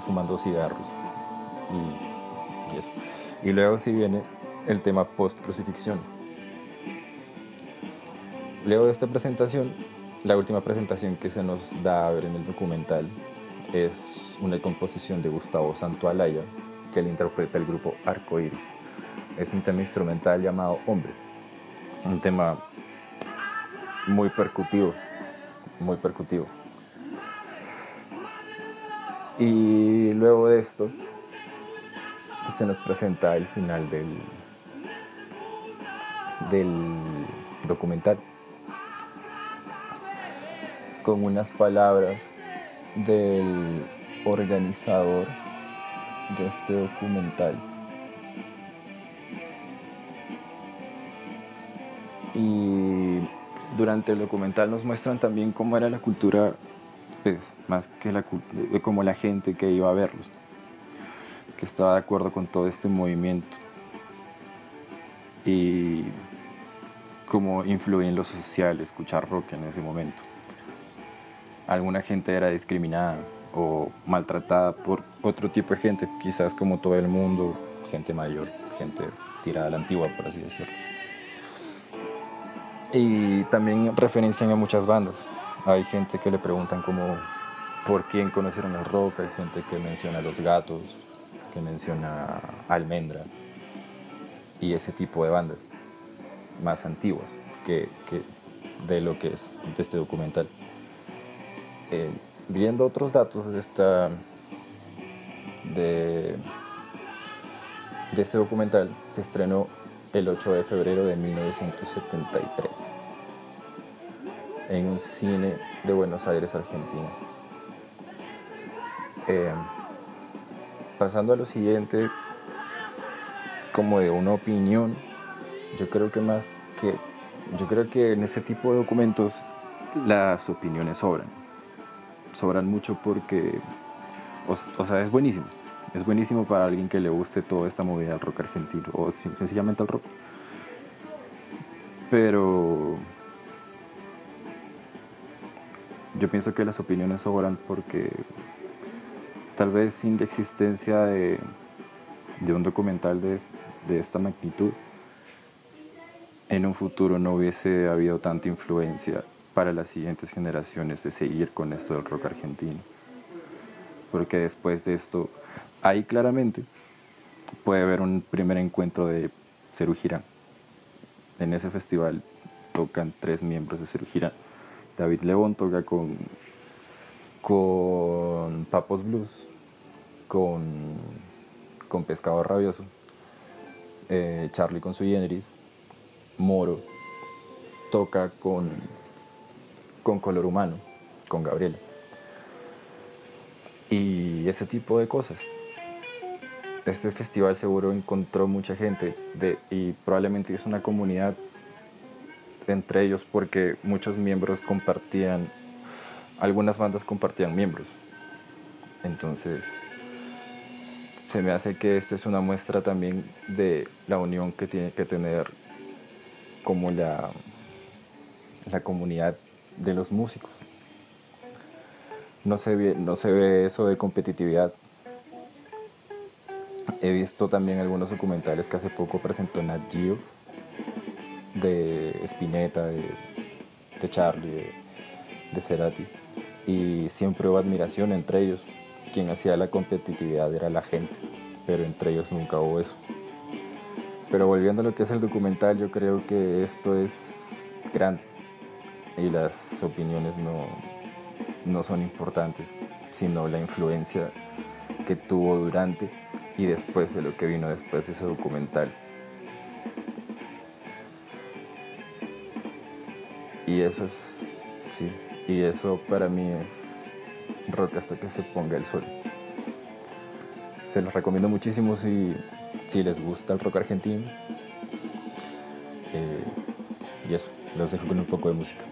fumando 0.00 0.38
cigarros 0.38 0.90
y, 1.70 2.74
y 2.74 2.78
eso. 2.78 2.90
Y 3.42 3.52
luego 3.52 3.78
si 3.78 3.92
viene 3.92 4.22
el 4.66 4.80
tema 4.82 5.04
post 5.04 5.40
crucifixión 5.42 6.15
Luego 8.66 8.86
de 8.86 8.90
esta 8.90 9.06
presentación, 9.06 9.72
la 10.24 10.36
última 10.36 10.60
presentación 10.60 11.14
que 11.16 11.30
se 11.30 11.40
nos 11.40 11.80
da 11.84 12.08
a 12.08 12.10
ver 12.10 12.24
en 12.24 12.34
el 12.34 12.44
documental 12.44 13.08
es 13.72 14.36
una 14.40 14.60
composición 14.60 15.22
de 15.22 15.28
Gustavo 15.28 15.72
Santualaya 15.72 16.40
que 16.92 17.00
le 17.00 17.08
interpreta 17.08 17.58
el 17.58 17.64
grupo 17.64 17.94
Arco 18.04 18.40
Iris. 18.40 18.60
Es 19.38 19.52
un 19.52 19.62
tema 19.62 19.82
instrumental 19.82 20.42
llamado 20.42 20.80
Hombre, 20.88 21.12
un 22.04 22.20
tema 22.20 22.58
muy 24.08 24.30
percutivo, 24.30 24.92
muy 25.78 25.96
percutivo. 25.98 26.46
Y 29.38 30.12
luego 30.12 30.48
de 30.48 30.58
esto 30.58 30.90
se 32.58 32.66
nos 32.66 32.78
presenta 32.78 33.36
el 33.36 33.46
final 33.46 33.88
del, 33.90 34.18
del 36.50 36.98
documental 37.68 38.18
con 41.06 41.22
unas 41.22 41.52
palabras 41.52 42.20
del 42.96 43.86
organizador 44.24 45.28
de 46.36 46.48
este 46.48 46.72
documental. 46.72 47.54
Y 52.34 53.20
durante 53.78 54.12
el 54.12 54.18
documental 54.18 54.68
nos 54.68 54.84
muestran 54.84 55.20
también 55.20 55.52
cómo 55.52 55.76
era 55.76 55.88
la 55.88 56.00
cultura, 56.00 56.54
pues, 57.22 57.38
más 57.68 57.86
que 58.00 58.10
la 58.10 58.24
como 58.82 59.04
la 59.04 59.14
gente 59.14 59.54
que 59.54 59.70
iba 59.70 59.88
a 59.88 59.94
verlos, 59.94 60.28
que 61.56 61.66
estaba 61.66 61.92
de 61.92 62.00
acuerdo 62.00 62.32
con 62.32 62.48
todo 62.48 62.66
este 62.66 62.88
movimiento 62.88 63.56
y 65.44 66.02
cómo 67.26 67.64
influye 67.64 68.08
en 68.08 68.16
lo 68.16 68.24
social 68.24 68.80
escuchar 68.80 69.30
rock 69.30 69.52
en 69.52 69.62
ese 69.66 69.80
momento. 69.80 70.25
Alguna 71.66 72.02
gente 72.02 72.32
era 72.32 72.50
discriminada 72.50 73.18
o 73.54 73.90
maltratada 74.06 74.72
por 74.72 75.02
otro 75.22 75.50
tipo 75.50 75.74
de 75.74 75.80
gente, 75.80 76.08
quizás 76.20 76.54
como 76.54 76.78
todo 76.78 76.94
el 76.94 77.08
mundo, 77.08 77.56
gente 77.90 78.12
mayor, 78.12 78.48
gente 78.78 79.04
tirada 79.42 79.68
a 79.68 79.70
la 79.70 79.76
antigua, 79.78 80.08
por 80.16 80.26
así 80.26 80.38
decirlo. 80.38 80.72
Y 82.92 83.44
también 83.44 83.96
referencian 83.96 84.50
a 84.50 84.56
muchas 84.56 84.86
bandas. 84.86 85.26
Hay 85.64 85.84
gente 85.84 86.18
que 86.18 86.30
le 86.30 86.38
preguntan 86.38 86.82
como 86.82 87.16
por 87.86 88.04
quién 88.04 88.30
conocieron 88.30 88.74
el 88.74 88.84
rock, 88.84 89.20
hay 89.20 89.28
gente 89.30 89.62
que 89.68 89.78
menciona 89.78 90.18
a 90.18 90.22
Los 90.22 90.38
Gatos, 90.40 90.96
que 91.52 91.60
menciona 91.60 92.40
Almendra 92.68 93.24
y 94.60 94.72
ese 94.72 94.92
tipo 94.92 95.24
de 95.24 95.30
bandas 95.30 95.68
más 96.62 96.84
antiguas 96.84 97.38
que, 97.64 97.88
de 98.86 99.00
lo 99.00 99.18
que 99.18 99.28
es 99.28 99.58
de 99.76 99.82
este 99.82 99.96
documental. 99.96 100.48
Eh, 101.90 102.10
viendo 102.48 102.84
otros 102.84 103.12
datos 103.12 103.46
de 103.52 103.58
esta 103.58 104.10
de, 105.74 106.36
este 108.16 108.38
documental 108.38 108.90
se 109.10 109.20
estrenó 109.20 109.68
el 110.12 110.28
8 110.28 110.52
de 110.52 110.64
febrero 110.64 111.04
de 111.04 111.16
1973 111.16 112.70
en 114.68 114.86
un 114.86 114.98
cine 114.98 115.54
de 115.84 115.92
Buenos 115.92 116.26
Aires, 116.26 116.54
Argentina. 116.54 117.08
Eh, 119.28 119.52
pasando 120.98 121.34
a 121.34 121.36
lo 121.36 121.44
siguiente, 121.44 122.10
como 123.72 124.00
de 124.00 124.10
una 124.10 124.32
opinión, 124.32 124.96
yo 125.78 125.88
creo 125.88 126.10
que 126.10 126.20
más 126.20 126.50
que, 126.80 126.96
yo 127.58 127.66
creo 127.68 127.88
que 127.88 128.12
en 128.12 128.24
este 128.24 128.40
tipo 128.40 128.72
de 128.72 128.78
documentos 128.78 129.44
las 130.04 130.48
opiniones 130.48 130.98
sobran. 130.98 131.35
Sobran 132.36 132.66
mucho 132.66 132.98
porque, 133.02 133.58
o, 134.46 134.84
sea, 134.84 135.00
es 135.00 135.10
buenísimo. 135.10 135.46
Es 135.94 136.04
buenísimo 136.04 136.44
para 136.44 136.66
alguien 136.66 136.86
que 136.86 137.00
le 137.00 137.08
guste 137.08 137.40
toda 137.40 137.66
esta 137.66 137.82
movida 137.82 138.10
del 138.10 138.20
rock 138.20 138.40
argentino 138.40 138.84
o 138.92 139.10
sencillamente 139.10 139.82
el 139.82 139.88
rock. 139.88 140.02
Pero 142.10 142.98
yo 146.20 146.28
pienso 146.28 146.52
que 146.52 146.66
las 146.66 146.78
opiniones 146.78 147.22
sobran 147.22 147.56
porque 147.66 148.12
tal 149.56 149.70
vez 149.70 149.94
sin 149.94 150.18
la 150.18 150.24
existencia 150.24 151.06
de, 151.06 151.40
de 152.40 152.52
un 152.52 152.62
documental 152.62 153.22
de, 153.22 153.40
de 153.88 153.98
esta 153.98 154.18
magnitud, 154.18 154.72
en 156.50 156.66
un 156.66 156.74
futuro 156.74 157.18
no 157.18 157.36
hubiese 157.36 157.88
habido 157.88 158.18
tanta 158.18 158.48
influencia 158.48 159.24
para 159.56 159.72
las 159.72 159.88
siguientes 159.88 160.28
generaciones 160.28 161.02
de 161.02 161.10
seguir 161.10 161.50
con 161.52 161.72
esto 161.72 161.94
del 161.94 162.04
rock 162.04 162.26
argentino. 162.26 162.76
Porque 164.12 164.36
después 164.36 164.84
de 164.84 164.92
esto, 164.92 165.30
ahí 165.80 166.04
claramente 166.04 166.62
puede 167.64 167.80
haber 167.80 168.02
un 168.02 168.20
primer 168.20 168.58
encuentro 168.58 169.06
de 169.06 169.30
Cerú 169.72 169.94
Girán. 169.94 170.22
En 171.38 171.54
ese 171.54 171.70
festival 171.70 172.22
tocan 172.74 173.14
tres 173.18 173.42
miembros 173.42 173.80
de 173.80 173.86
Cerú. 173.86 174.04
David 174.98 175.22
León 175.22 175.54
toca 175.54 175.82
con, 175.82 176.18
con 177.40 178.66
Papos 178.66 179.02
Blues, 179.04 179.48
con, 180.28 180.96
con 181.88 182.04
Pescado 182.04 182.42
Rabioso, 182.42 182.84
eh, 184.10 184.50
Charlie 184.52 184.82
con 184.82 184.92
su 184.92 185.04
generis, 185.04 185.50
Moro 186.36 186.82
toca 187.90 188.28
con, 188.38 188.68
con 190.06 190.20
Color 190.20 190.46
Humano, 190.46 190.76
con 191.26 191.42
Gabriela. 191.42 191.78
Y 193.90 194.48
ese 194.48 194.64
tipo 194.64 195.00
de 195.00 195.08
cosas. 195.08 195.36
Este 196.84 197.10
festival 197.10 197.56
seguro 197.56 197.92
encontró 197.92 198.46
mucha 198.46 198.76
gente 198.76 199.16
y 199.68 199.94
probablemente 200.04 200.54
es 200.54 200.64
una 200.64 200.80
comunidad 200.80 201.34
entre 202.68 203.02
ellos 203.02 203.26
porque 203.32 203.74
muchos 203.82 204.16
miembros 204.16 204.60
compartían, 204.60 205.50
algunas 206.38 206.78
bandas 206.78 207.02
compartían 207.02 207.56
miembros. 207.56 207.88
Entonces, 209.02 209.64
se 211.26 211.42
me 211.42 211.50
hace 211.50 211.76
que 211.76 211.96
esta 211.96 212.14
es 212.14 212.26
una 212.26 212.40
muestra 212.40 212.80
también 212.80 213.28
de 213.48 213.88
la 214.06 214.18
unión 214.18 214.52
que 214.52 214.68
tiene 214.68 214.92
que 214.92 215.04
tener 215.04 215.50
como 216.62 216.92
la, 216.92 217.32
la 218.70 218.84
comunidad 218.84 219.36
de 219.78 219.94
los 219.94 220.12
músicos. 220.12 220.50
No 222.44 222.58
se, 222.58 222.76
ve, 222.76 222.94
no 222.94 223.16
se 223.16 223.30
ve 223.30 223.66
eso 223.66 223.86
de 223.86 223.96
competitividad. 223.96 224.72
He 227.02 227.10
visto 227.10 227.48
también 227.48 227.78
algunos 227.78 228.10
documentales 228.10 228.68
que 228.68 228.76
hace 228.76 228.88
poco 228.88 229.18
presentó 229.18 229.62
Nat 229.62 229.80
Geo 229.90 230.16
de 231.54 232.20
Spinetta, 232.24 232.86
de, 232.86 233.04
Charlie, 234.08 234.50
de, 234.50 234.70
de 235.52 235.60
Cerati. 235.60 236.06
Y 236.66 237.08
siempre 237.08 237.48
hubo 237.48 237.58
admiración 237.58 238.12
entre 238.12 238.42
ellos. 238.42 238.64
Quien 239.12 239.30
hacía 239.30 239.56
la 239.56 239.68
competitividad 239.68 240.54
era 240.54 240.68
la 240.68 240.82
gente, 240.82 241.14
pero 241.66 241.84
entre 241.84 242.12
ellos 242.12 242.30
nunca 242.32 242.60
hubo 242.60 242.80
eso. 242.80 242.94
Pero 244.30 244.46
volviendo 244.46 244.82
a 244.82 244.84
lo 244.84 244.94
que 244.94 245.04
es 245.04 245.10
el 245.10 245.20
documental, 245.20 245.78
yo 245.78 245.90
creo 245.90 246.26
que 246.26 246.62
esto 246.62 246.96
es 246.96 247.12
grande 247.94 248.35
y 249.16 249.30
las 249.30 249.82
opiniones 249.82 250.36
no, 250.36 250.66
no 251.64 251.82
son 251.82 252.02
importantes, 252.02 252.66
sino 253.12 253.48
la 253.48 253.60
influencia 253.60 254.30
que 255.06 255.16
tuvo 255.16 255.56
durante 255.56 256.10
y 256.58 256.66
después 256.66 257.14
de 257.14 257.22
lo 257.22 257.36
que 257.36 257.46
vino 257.46 257.68
después 257.68 258.06
de 258.06 258.12
ese 258.12 258.24
documental. 258.24 258.92
Y 263.66 263.80
eso 263.80 264.04
es, 264.04 264.38
sí, 264.96 265.10
y 265.48 265.62
eso 265.62 266.00
para 266.08 266.28
mí 266.28 266.52
es 266.52 267.74
rock 267.74 267.96
hasta 267.96 268.16
que 268.16 268.28
se 268.28 268.42
ponga 268.42 268.76
el 268.76 268.84
sol. 268.84 269.04
Se 270.84 271.02
los 271.02 271.12
recomiendo 271.12 271.48
muchísimo 271.48 271.96
si 271.96 272.34
si 272.88 273.02
les 273.02 273.20
gusta 273.20 273.52
el 273.52 273.60
rock 273.60 273.76
argentino. 273.76 274.26
Eh, 276.12 276.44
y 277.28 277.34
eso, 277.34 277.50
los 277.76 277.90
dejo 277.90 278.06
con 278.06 278.18
un 278.18 278.26
poco 278.26 278.48
de 278.48 278.54
música. 278.54 278.84